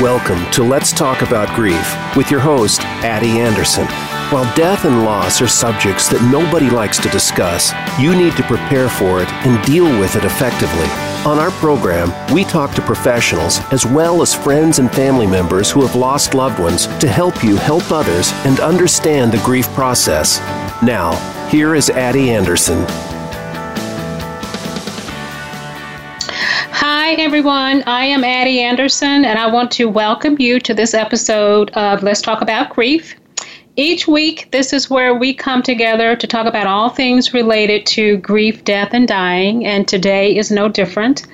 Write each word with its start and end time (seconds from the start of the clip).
Welcome 0.00 0.48
to 0.52 0.62
Let's 0.62 0.92
Talk 0.92 1.22
About 1.22 1.52
Grief 1.56 2.16
with 2.16 2.30
your 2.30 2.38
host, 2.38 2.82
Addie 3.02 3.40
Anderson. 3.40 3.84
While 4.30 4.44
death 4.54 4.84
and 4.84 5.02
loss 5.04 5.42
are 5.42 5.48
subjects 5.48 6.08
that 6.10 6.22
nobody 6.30 6.70
likes 6.70 6.98
to 6.98 7.08
discuss, 7.08 7.72
you 7.98 8.14
need 8.14 8.36
to 8.36 8.44
prepare 8.44 8.88
for 8.88 9.20
it 9.20 9.28
and 9.44 9.66
deal 9.66 9.86
with 9.98 10.14
it 10.14 10.24
effectively. 10.24 10.86
On 11.28 11.40
our 11.40 11.50
program, 11.50 12.12
we 12.32 12.44
talk 12.44 12.76
to 12.76 12.82
professionals 12.82 13.58
as 13.72 13.86
well 13.86 14.22
as 14.22 14.32
friends 14.32 14.78
and 14.78 14.88
family 14.92 15.26
members 15.26 15.68
who 15.68 15.84
have 15.84 15.96
lost 15.96 16.32
loved 16.32 16.60
ones 16.60 16.86
to 16.98 17.08
help 17.08 17.42
you 17.42 17.56
help 17.56 17.90
others 17.90 18.30
and 18.44 18.60
understand 18.60 19.32
the 19.32 19.42
grief 19.44 19.66
process. 19.70 20.38
Now, 20.80 21.16
here 21.48 21.74
is 21.74 21.90
Addie 21.90 22.30
Anderson. 22.30 22.86
Hi, 27.08 27.14
everyone. 27.14 27.82
I 27.86 28.04
am 28.04 28.22
Addie 28.22 28.60
Anderson, 28.60 29.24
and 29.24 29.38
I 29.38 29.50
want 29.50 29.70
to 29.70 29.86
welcome 29.86 30.36
you 30.38 30.60
to 30.60 30.74
this 30.74 30.92
episode 30.92 31.70
of 31.70 32.02
Let's 32.02 32.20
Talk 32.20 32.42
About 32.42 32.68
Grief. 32.68 33.14
Each 33.76 34.06
week, 34.06 34.50
this 34.52 34.74
is 34.74 34.90
where 34.90 35.14
we 35.14 35.32
come 35.32 35.62
together 35.62 36.14
to 36.14 36.26
talk 36.26 36.46
about 36.46 36.66
all 36.66 36.90
things 36.90 37.32
related 37.32 37.86
to 37.86 38.18
grief, 38.18 38.62
death, 38.62 38.90
and 38.92 39.08
dying, 39.08 39.64
and 39.64 39.88
today 39.88 40.36
is 40.36 40.50
no 40.50 40.68
different. 40.68 41.26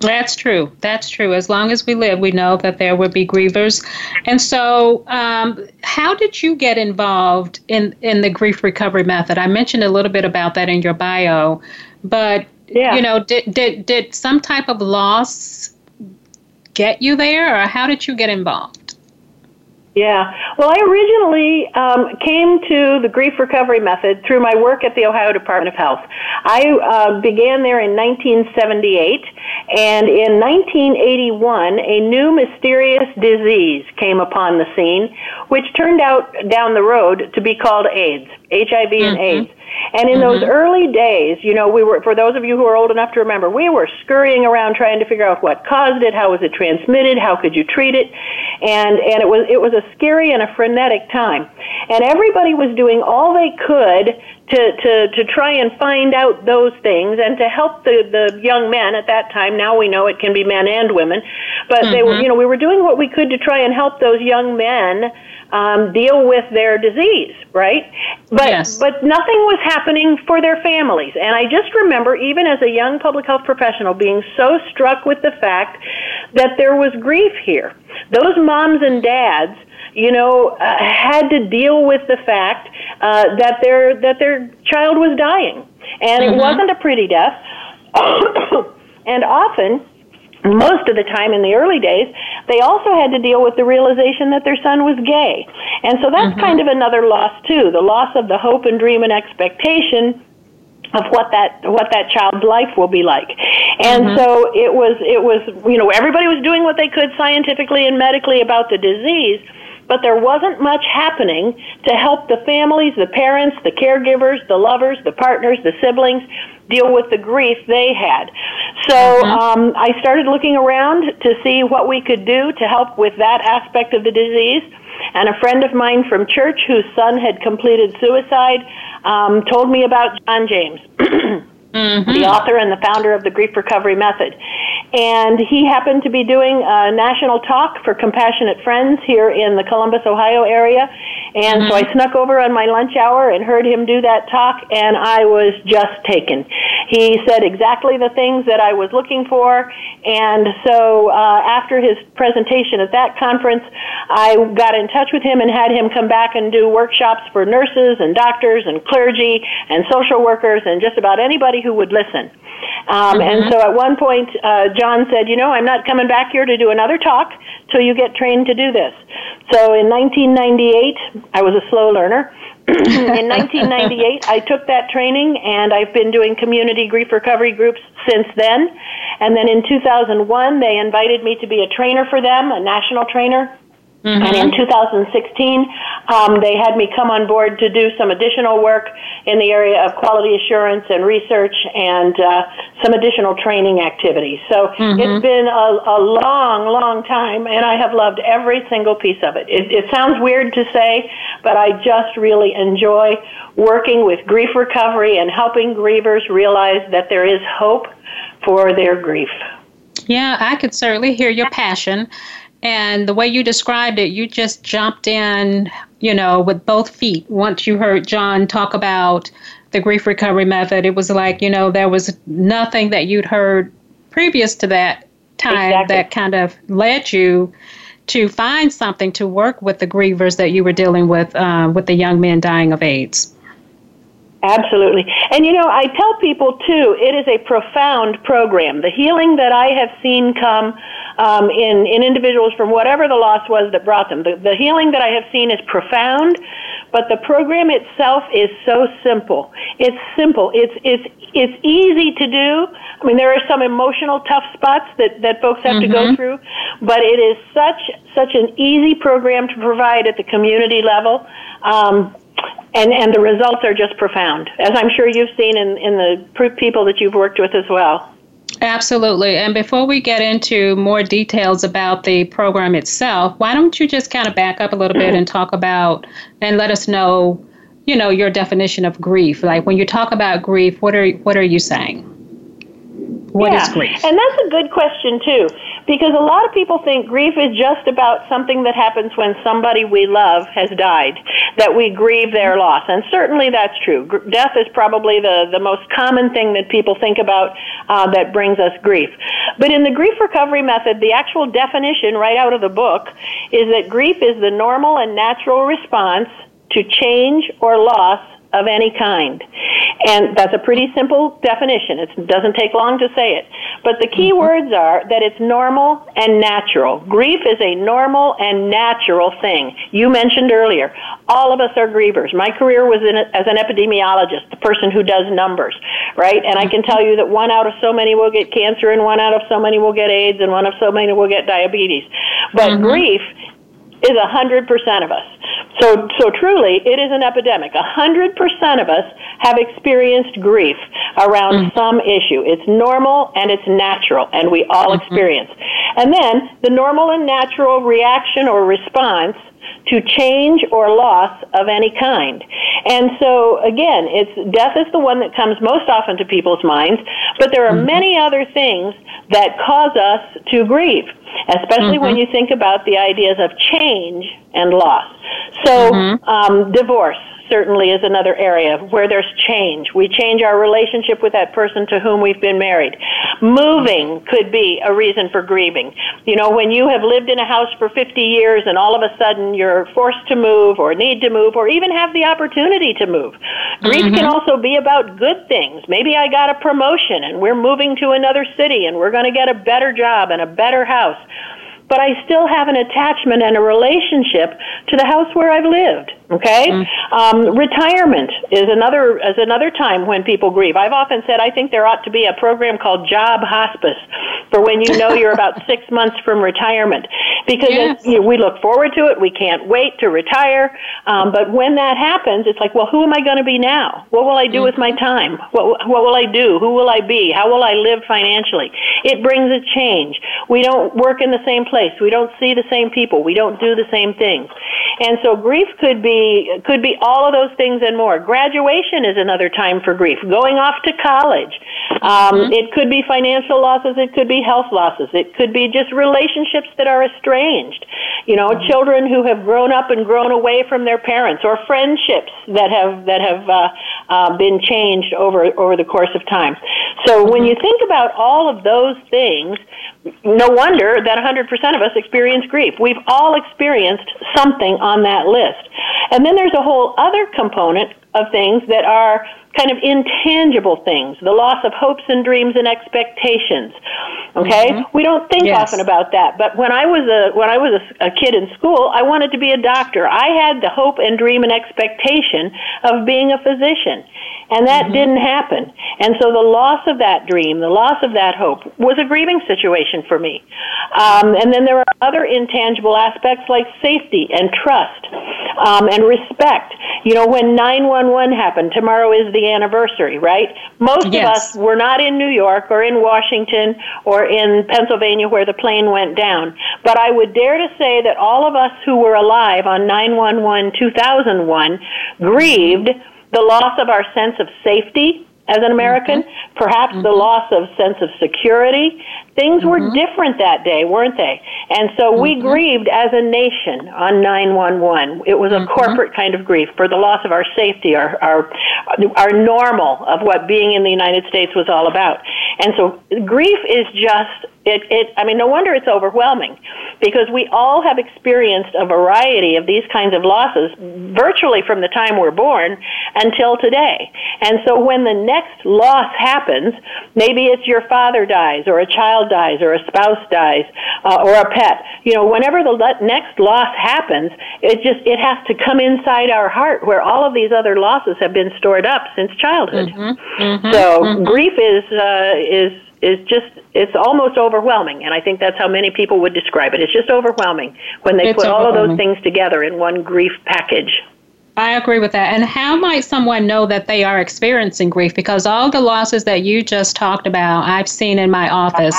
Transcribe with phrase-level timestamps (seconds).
[0.00, 0.72] That's true.
[0.80, 1.34] That's true.
[1.34, 3.84] As long as we live, we know that there will be grievers.
[4.24, 9.36] And so, um, how did you get involved in, in the grief recovery method?
[9.36, 11.60] I mentioned a little bit about that in your bio,
[12.02, 12.94] but yeah.
[12.94, 15.74] you know, did, did, did some type of loss
[16.80, 18.79] get you there, or how did you get involved?
[19.94, 20.30] Yeah.
[20.56, 25.04] Well, I originally um, came to the grief recovery method through my work at the
[25.04, 25.98] Ohio Department of Health.
[26.44, 29.24] I uh, began there in 1978,
[29.76, 35.10] and in 1981, a new mysterious disease came upon the scene,
[35.48, 39.46] which turned out down the road to be called AIDS, HIV and mm-hmm.
[39.46, 39.50] AIDS.
[39.92, 40.20] And in mm-hmm.
[40.20, 43.12] those early days, you know, we were, for those of you who are old enough
[43.14, 46.40] to remember, we were scurrying around trying to figure out what caused it, how was
[46.42, 48.10] it transmitted, how could you treat it,
[48.62, 51.48] and, and it was, it was a scary and a frenetic time.
[51.88, 54.16] And everybody was doing all they could
[54.50, 58.70] to, to, to try and find out those things and to help the, the young
[58.70, 59.56] men at that time.
[59.56, 61.22] Now we know it can be men and women,
[61.68, 61.92] but mm-hmm.
[61.92, 62.22] they were, mm-hmm.
[62.22, 65.12] you know, we were doing what we could to try and help those young men
[65.52, 67.90] um, deal with their disease, right?
[68.30, 68.78] But yes.
[68.78, 71.14] but nothing was happening for their families.
[71.20, 75.22] And I just remember, even as a young public health professional, being so struck with
[75.22, 75.78] the fact
[76.34, 77.74] that there was grief here.
[78.12, 79.58] Those moms and dads
[79.94, 82.68] you know, uh, had to deal with the fact
[83.00, 85.66] uh, that their that their child was dying,
[86.00, 86.34] and mm-hmm.
[86.34, 87.34] it wasn't a pretty death.
[89.06, 89.84] and often,
[90.44, 92.08] most of the time in the early days,
[92.48, 95.46] they also had to deal with the realization that their son was gay.
[95.82, 96.40] And so that's mm-hmm.
[96.40, 100.24] kind of another loss too, the loss of the hope and dream and expectation
[100.94, 103.30] of what that what that child's life will be like.
[103.84, 104.18] And mm-hmm.
[104.18, 107.98] so it was it was you know everybody was doing what they could scientifically and
[107.98, 109.40] medically about the disease,
[109.90, 111.52] but there wasn't much happening
[111.84, 116.22] to help the families, the parents, the caregivers, the lovers, the partners, the siblings
[116.70, 118.30] deal with the grief they had.
[118.88, 119.26] So mm-hmm.
[119.26, 123.40] um, I started looking around to see what we could do to help with that
[123.40, 124.62] aspect of the disease.
[125.14, 128.60] And a friend of mine from church whose son had completed suicide
[129.02, 130.78] um, told me about John James.
[131.70, 132.10] Mm-hmm.
[132.10, 134.34] the author and the founder of the Grief Recovery Method.
[134.92, 139.62] And he happened to be doing a national talk for Compassionate Friends here in the
[139.62, 140.90] Columbus, Ohio area.
[141.34, 141.92] And so I mm-hmm.
[141.94, 145.54] snuck over on my lunch hour and heard him do that talk, and I was
[145.64, 146.44] just taken.
[146.90, 149.70] He said exactly the things that I was looking for.
[150.04, 153.62] And so uh, after his presentation at that conference,
[154.10, 157.46] I got in touch with him and had him come back and do workshops for
[157.46, 159.38] nurses and doctors and clergy
[159.70, 162.30] and social workers and just about anybody who would listen.
[162.88, 163.22] Um, mm-hmm.
[163.22, 166.44] And so at one point, uh, John said, You know, I'm not coming back here
[166.44, 167.32] to do another talk
[167.70, 168.92] till you get trained to do this.
[169.52, 172.32] So in 1998, I was a slow learner.
[172.68, 178.26] in 1998, I took that training and I've been doing community grief recovery groups since
[178.36, 178.68] then.
[179.20, 183.06] And then in 2001, they invited me to be a trainer for them, a national
[183.10, 183.56] trainer.
[184.04, 184.22] Mm-hmm.
[184.22, 185.60] And in 2016,
[186.08, 188.88] um, they had me come on board to do some additional work
[189.26, 192.42] in the area of quality assurance and research and uh,
[192.82, 194.40] some additional training activities.
[194.48, 195.00] So mm-hmm.
[195.00, 199.36] it's been a, a long, long time, and I have loved every single piece of
[199.36, 199.46] it.
[199.50, 199.70] it.
[199.70, 201.10] It sounds weird to say,
[201.42, 203.20] but I just really enjoy
[203.56, 207.86] working with grief recovery and helping grievers realize that there is hope
[208.46, 209.28] for their grief.
[210.06, 212.08] Yeah, I could certainly hear your passion.
[212.62, 215.70] And the way you described it, you just jumped in,
[216.00, 217.28] you know, with both feet.
[217.30, 219.30] Once you heard John talk about
[219.70, 223.72] the grief recovery method, it was like, you know, there was nothing that you'd heard
[224.10, 225.08] previous to that
[225.38, 225.96] time exactly.
[225.96, 227.52] that kind of led you
[228.08, 231.86] to find something to work with the grievers that you were dealing with, uh, with
[231.86, 233.32] the young men dying of AIDS.
[234.42, 235.04] Absolutely.
[235.30, 238.80] And you know, I tell people too, it is a profound program.
[238.80, 240.72] The healing that I have seen come
[241.18, 244.92] um, in, in individuals from whatever the loss was that brought them, the, the healing
[244.92, 246.38] that I have seen is profound,
[246.90, 249.52] but the program itself is so simple.
[249.78, 250.50] It's simple.
[250.54, 251.04] It's, it's,
[251.34, 252.66] it's easy to do.
[252.72, 255.92] I mean, there are some emotional tough spots that, that folks have mm-hmm.
[255.92, 256.16] to go mm-hmm.
[256.16, 256.38] through,
[256.80, 257.80] but it is such,
[258.14, 261.26] such an easy program to provide at the community level.
[261.62, 262.16] Um,
[262.74, 266.50] and and the results are just profound, as I'm sure you've seen in in the
[266.58, 268.14] people that you've worked with as well.
[268.62, 269.36] Absolutely.
[269.36, 274.10] And before we get into more details about the program itself, why don't you just
[274.10, 276.06] kind of back up a little bit and talk about
[276.42, 277.42] and let us know,
[277.86, 279.42] you know, your definition of grief.
[279.42, 282.04] Like when you talk about grief, what are what are you saying?
[283.32, 283.62] What yeah.
[283.62, 284.04] is grief?
[284.04, 285.48] And that's a good question too,
[285.86, 289.84] because a lot of people think grief is just about something that happens when somebody
[289.84, 291.18] we love has died,
[291.56, 292.82] that we grieve their loss.
[292.88, 294.08] And certainly that's true.
[294.30, 297.56] Death is probably the, the most common thing that people think about
[297.88, 299.10] uh, that brings us grief.
[299.58, 303.08] But in the grief recovery method, the actual definition right out of the book
[303.52, 306.28] is that grief is the normal and natural response
[306.72, 308.20] to change or loss
[308.52, 309.42] of any kind.
[310.06, 311.98] And that's a pretty simple definition.
[311.98, 313.44] It doesn't take long to say it.
[313.84, 314.40] But the key mm-hmm.
[314.40, 317.00] words are that it's normal and natural.
[317.00, 319.76] Grief is a normal and natural thing.
[319.92, 320.94] You mentioned earlier,
[321.28, 322.32] all of us are grievers.
[322.32, 325.76] My career was in, as an epidemiologist, the person who does numbers,
[326.16, 326.42] right?
[326.44, 329.04] And I can tell you that one out of so many will get cancer, and
[329.04, 331.46] one out of so many will get AIDS, and one of so many will get
[331.46, 332.04] diabetes.
[332.54, 332.84] But mm-hmm.
[332.84, 333.20] grief
[334.02, 335.26] is a hundred percent of us.
[335.80, 337.72] So, so truly, it is an epidemic.
[337.74, 339.04] A hundred percent of us
[339.38, 340.76] have experienced grief
[341.18, 341.78] around mm-hmm.
[341.78, 342.42] some issue.
[342.44, 345.00] It's normal and it's natural, and we all mm-hmm.
[345.00, 345.50] experience.
[345.96, 349.36] And then the normal and natural reaction or response
[349.88, 352.42] to change or loss of any kind.
[352.86, 357.00] And so again, it's death is the one that comes most often to people's minds,
[357.38, 357.86] but there are mm-hmm.
[357.86, 358.94] many other things
[359.30, 361.04] that cause us to grieve,
[361.48, 362.02] especially mm-hmm.
[362.02, 365.06] when you think about the ideas of change and loss.
[365.64, 366.24] So, mm-hmm.
[366.24, 367.18] um, divorce
[367.50, 369.88] certainly is another area where there's change.
[369.94, 372.96] We change our relationship with that person to whom we've been married.
[373.42, 375.92] Moving could be a reason for grieving.
[376.24, 379.02] You know, when you have lived in a house for 50 years and all of
[379.02, 382.94] a sudden you're forced to move or need to move or even have the opportunity
[382.94, 383.34] to move.
[383.82, 384.14] Grief mm-hmm.
[384.14, 385.84] can also be about good things.
[385.86, 389.36] Maybe I got a promotion and we're moving to another city and we're going to
[389.36, 391.20] get a better job and a better house
[391.90, 394.56] but I still have an attachment and a relationship
[394.88, 396.12] to the house where I've lived.
[396.30, 396.86] Okay, mm.
[397.10, 400.76] um, retirement is another is another time when people grieve.
[400.76, 403.98] I've often said I think there ought to be a program called Job Hospice
[404.50, 407.06] for when you know you're about six months from retirement,
[407.48, 408.06] because yes.
[408.06, 409.20] you know, we look forward to it.
[409.20, 410.70] We can't wait to retire,
[411.06, 414.06] um, but when that happens, it's like, well, who am I going to be now?
[414.10, 414.70] What will I do mm-hmm.
[414.70, 415.36] with my time?
[415.50, 416.60] What what will I do?
[416.60, 417.32] Who will I be?
[417.34, 418.70] How will I live financially?
[419.02, 420.14] It brings a change.
[420.48, 421.90] We don't work in the same place.
[422.00, 423.24] We don't see the same people.
[423.24, 424.46] We don't do the same things,
[425.00, 426.19] and so grief could be
[426.64, 428.18] could be all of those things and more.
[428.18, 430.18] Graduation is another time for grief.
[430.22, 431.54] Going off to college.
[432.02, 432.52] Um, mm-hmm.
[432.52, 433.94] It could be financial losses.
[433.96, 435.08] It could be health losses.
[435.12, 437.84] It could be just relationships that are estranged.
[438.26, 438.70] You know, mm-hmm.
[438.70, 443.06] children who have grown up and grown away from their parents, or friendships that have
[443.06, 443.68] that have uh,
[444.08, 446.56] uh, been changed over over the course of time.
[447.06, 449.58] So when you think about all of those things,
[450.24, 452.74] no wonder that 100% of us experience grief.
[452.80, 455.68] We've all experienced something on that list.
[456.10, 459.24] And then there's a whole other component of things that are
[459.56, 463.74] kind of intangible things, the loss of hopes and dreams and expectations.
[464.36, 464.70] Okay?
[464.70, 464.96] Mm-hmm.
[464.96, 465.58] We don't think yes.
[465.60, 468.48] often about that, but when I was a when I was a, a kid in
[468.54, 470.06] school, I wanted to be a doctor.
[470.06, 472.54] I had the hope and dream and expectation
[472.84, 474.06] of being a physician.
[474.50, 474.92] And that mm-hmm.
[474.92, 475.72] didn't happen.
[476.00, 479.40] And so the loss of that dream, the loss of that hope, was a grieving
[479.46, 480.42] situation for me.
[480.94, 485.06] Um, and then there are other intangible aspects like safety and trust
[485.58, 486.74] um, and respect.
[487.04, 490.48] You know, when 911 happened, tomorrow is the anniversary, right?
[490.78, 491.22] Most yes.
[491.22, 495.54] of us were not in New York or in Washington or in Pennsylvania where the
[495.54, 496.56] plane went down.
[496.84, 500.72] But I would dare to say that all of us who were alive on 911
[500.78, 501.78] 2001
[502.18, 502.90] grieved
[503.32, 506.56] the loss of our sense of safety as an American, mm-hmm.
[506.56, 507.02] perhaps mm-hmm.
[507.02, 509.02] the loss of sense of security.
[509.40, 509.72] Things mm-hmm.
[509.72, 511.40] were different that day, weren't they?
[511.70, 512.46] And so we mm-hmm.
[512.46, 515.24] grieved as a nation on 911.
[515.24, 515.72] It was a mm-hmm.
[515.72, 518.52] corporate kind of grief for the loss of our safety, our, our,
[519.16, 522.20] our normal of what being in the United States was all about.
[522.60, 526.58] And so grief is just it, it, I mean, no wonder it's overwhelming
[527.00, 530.70] because we all have experienced a variety of these kinds of losses
[531.16, 532.76] virtually from the time we're born
[533.14, 534.12] until today.
[534.42, 536.74] And so when the next loss happens,
[537.14, 540.64] maybe it's your father dies or a child dies or a spouse dies
[541.04, 541.82] uh, or a pet.
[542.04, 546.30] You know, whenever the le- next loss happens, it just, it has to come inside
[546.30, 549.88] our heart where all of these other losses have been stored up since childhood.
[549.88, 550.42] Mm-hmm.
[550.42, 550.72] Mm-hmm.
[550.72, 551.24] So mm-hmm.
[551.24, 555.90] grief is, uh, is, is just it's almost overwhelming and i think that's how many
[555.90, 559.16] people would describe it it's just overwhelming when they it's put all of those things
[559.22, 561.00] together in one grief package
[561.60, 562.32] I agree with that.
[562.32, 565.14] And how might someone know that they are experiencing grief?
[565.14, 568.96] Because all the losses that you just talked about, I've seen in my office,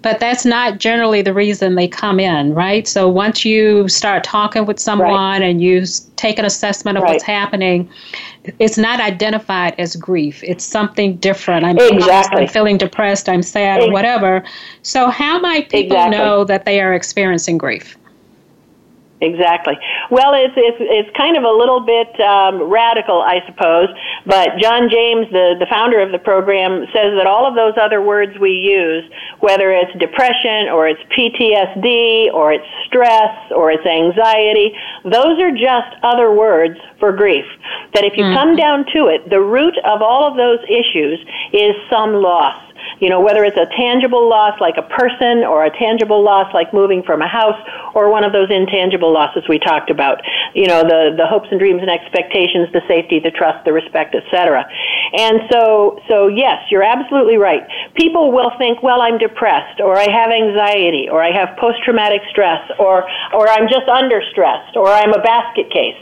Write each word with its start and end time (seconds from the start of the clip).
but 0.00 0.18
that's 0.18 0.46
not 0.46 0.78
generally 0.78 1.20
the 1.20 1.34
reason 1.34 1.74
they 1.74 1.86
come 1.86 2.18
in, 2.18 2.54
right? 2.54 2.88
So 2.88 3.08
once 3.08 3.44
you 3.44 3.88
start 3.88 4.24
talking 4.24 4.64
with 4.64 4.78
someone 4.78 5.10
right. 5.10 5.42
and 5.42 5.62
you 5.62 5.84
take 6.16 6.38
an 6.38 6.46
assessment 6.46 6.96
of 6.96 7.04
right. 7.04 7.12
what's 7.12 7.24
happening, 7.24 7.88
it's 8.58 8.78
not 8.78 9.00
identified 9.00 9.74
as 9.78 9.94
grief. 9.94 10.42
It's 10.42 10.64
something 10.64 11.16
different. 11.16 11.66
I'm, 11.66 11.76
exactly. 11.78 12.42
I'm 12.42 12.48
feeling 12.48 12.78
depressed, 12.78 13.28
I'm 13.28 13.42
sad, 13.42 13.82
or 13.82 13.92
whatever. 13.92 14.42
So, 14.80 15.10
how 15.10 15.38
might 15.40 15.68
people 15.68 15.98
exactly. 15.98 16.16
know 16.16 16.44
that 16.44 16.64
they 16.64 16.80
are 16.80 16.94
experiencing 16.94 17.58
grief? 17.58 17.98
Exactly. 19.20 19.74
Well, 20.10 20.32
it's 20.34 20.54
it's 20.56 20.78
it's 20.78 21.16
kind 21.16 21.36
of 21.36 21.42
a 21.42 21.50
little 21.50 21.80
bit 21.80 22.08
um, 22.20 22.62
radical, 22.62 23.20
I 23.20 23.42
suppose. 23.46 23.88
But 24.24 24.58
John 24.62 24.88
James, 24.88 25.26
the 25.32 25.56
the 25.58 25.66
founder 25.66 25.98
of 26.00 26.12
the 26.12 26.20
program, 26.20 26.86
says 26.94 27.18
that 27.18 27.26
all 27.26 27.44
of 27.44 27.56
those 27.56 27.74
other 27.80 28.00
words 28.00 28.38
we 28.38 28.52
use, 28.52 29.02
whether 29.40 29.72
it's 29.72 29.90
depression 29.98 30.70
or 30.70 30.86
it's 30.86 31.02
PTSD 31.10 32.32
or 32.32 32.52
it's 32.52 32.66
stress 32.86 33.34
or 33.50 33.72
it's 33.72 33.84
anxiety, 33.84 34.70
those 35.02 35.34
are 35.42 35.50
just 35.50 35.98
other 36.04 36.30
words 36.30 36.78
for 37.00 37.10
grief. 37.10 37.44
That 37.94 38.04
if 38.04 38.16
you 38.16 38.22
mm-hmm. 38.22 38.38
come 38.38 38.54
down 38.54 38.86
to 38.94 39.08
it, 39.10 39.28
the 39.30 39.40
root 39.40 39.74
of 39.84 40.00
all 40.00 40.30
of 40.30 40.36
those 40.36 40.62
issues 40.70 41.18
is 41.52 41.74
some 41.90 42.14
loss 42.22 42.67
You 43.00 43.08
know, 43.08 43.20
whether 43.20 43.44
it's 43.44 43.56
a 43.56 43.66
tangible 43.76 44.28
loss 44.28 44.60
like 44.60 44.76
a 44.76 44.82
person 44.82 45.46
or 45.46 45.64
a 45.64 45.70
tangible 45.70 46.22
loss 46.22 46.52
like 46.52 46.74
moving 46.74 47.02
from 47.02 47.22
a 47.22 47.28
house 47.28 47.58
or 47.94 48.10
one 48.10 48.24
of 48.24 48.32
those 48.32 48.50
intangible 48.50 49.12
losses 49.12 49.44
we 49.48 49.58
talked 49.58 49.90
about. 49.90 50.22
You 50.54 50.66
know, 50.66 50.82
the, 50.82 51.14
the 51.16 51.26
hopes 51.26 51.48
and 51.50 51.58
dreams 51.58 51.80
and 51.80 51.90
expectations, 51.90 52.68
the 52.72 52.82
safety, 52.88 53.20
the 53.20 53.30
trust, 53.30 53.64
the 53.64 53.72
respect, 53.72 54.14
etc. 54.14 54.66
And 55.14 55.40
so, 55.50 56.00
so 56.08 56.28
yes, 56.28 56.58
you're 56.70 56.82
absolutely 56.82 57.36
right. 57.36 57.62
People 57.94 58.32
will 58.32 58.52
think, 58.58 58.82
well, 58.82 59.00
I'm 59.00 59.18
depressed 59.18 59.80
or 59.80 59.96
I 59.96 60.10
have 60.10 60.30
anxiety 60.30 61.08
or 61.10 61.22
I 61.22 61.30
have 61.30 61.56
post-traumatic 61.58 62.22
stress 62.30 62.60
or, 62.78 63.08
or 63.32 63.48
I'm 63.48 63.68
just 63.68 63.88
under 63.88 64.22
stressed 64.30 64.76
or 64.76 64.88
I'm 64.88 65.12
a 65.12 65.22
basket 65.22 65.70
case. 65.70 65.96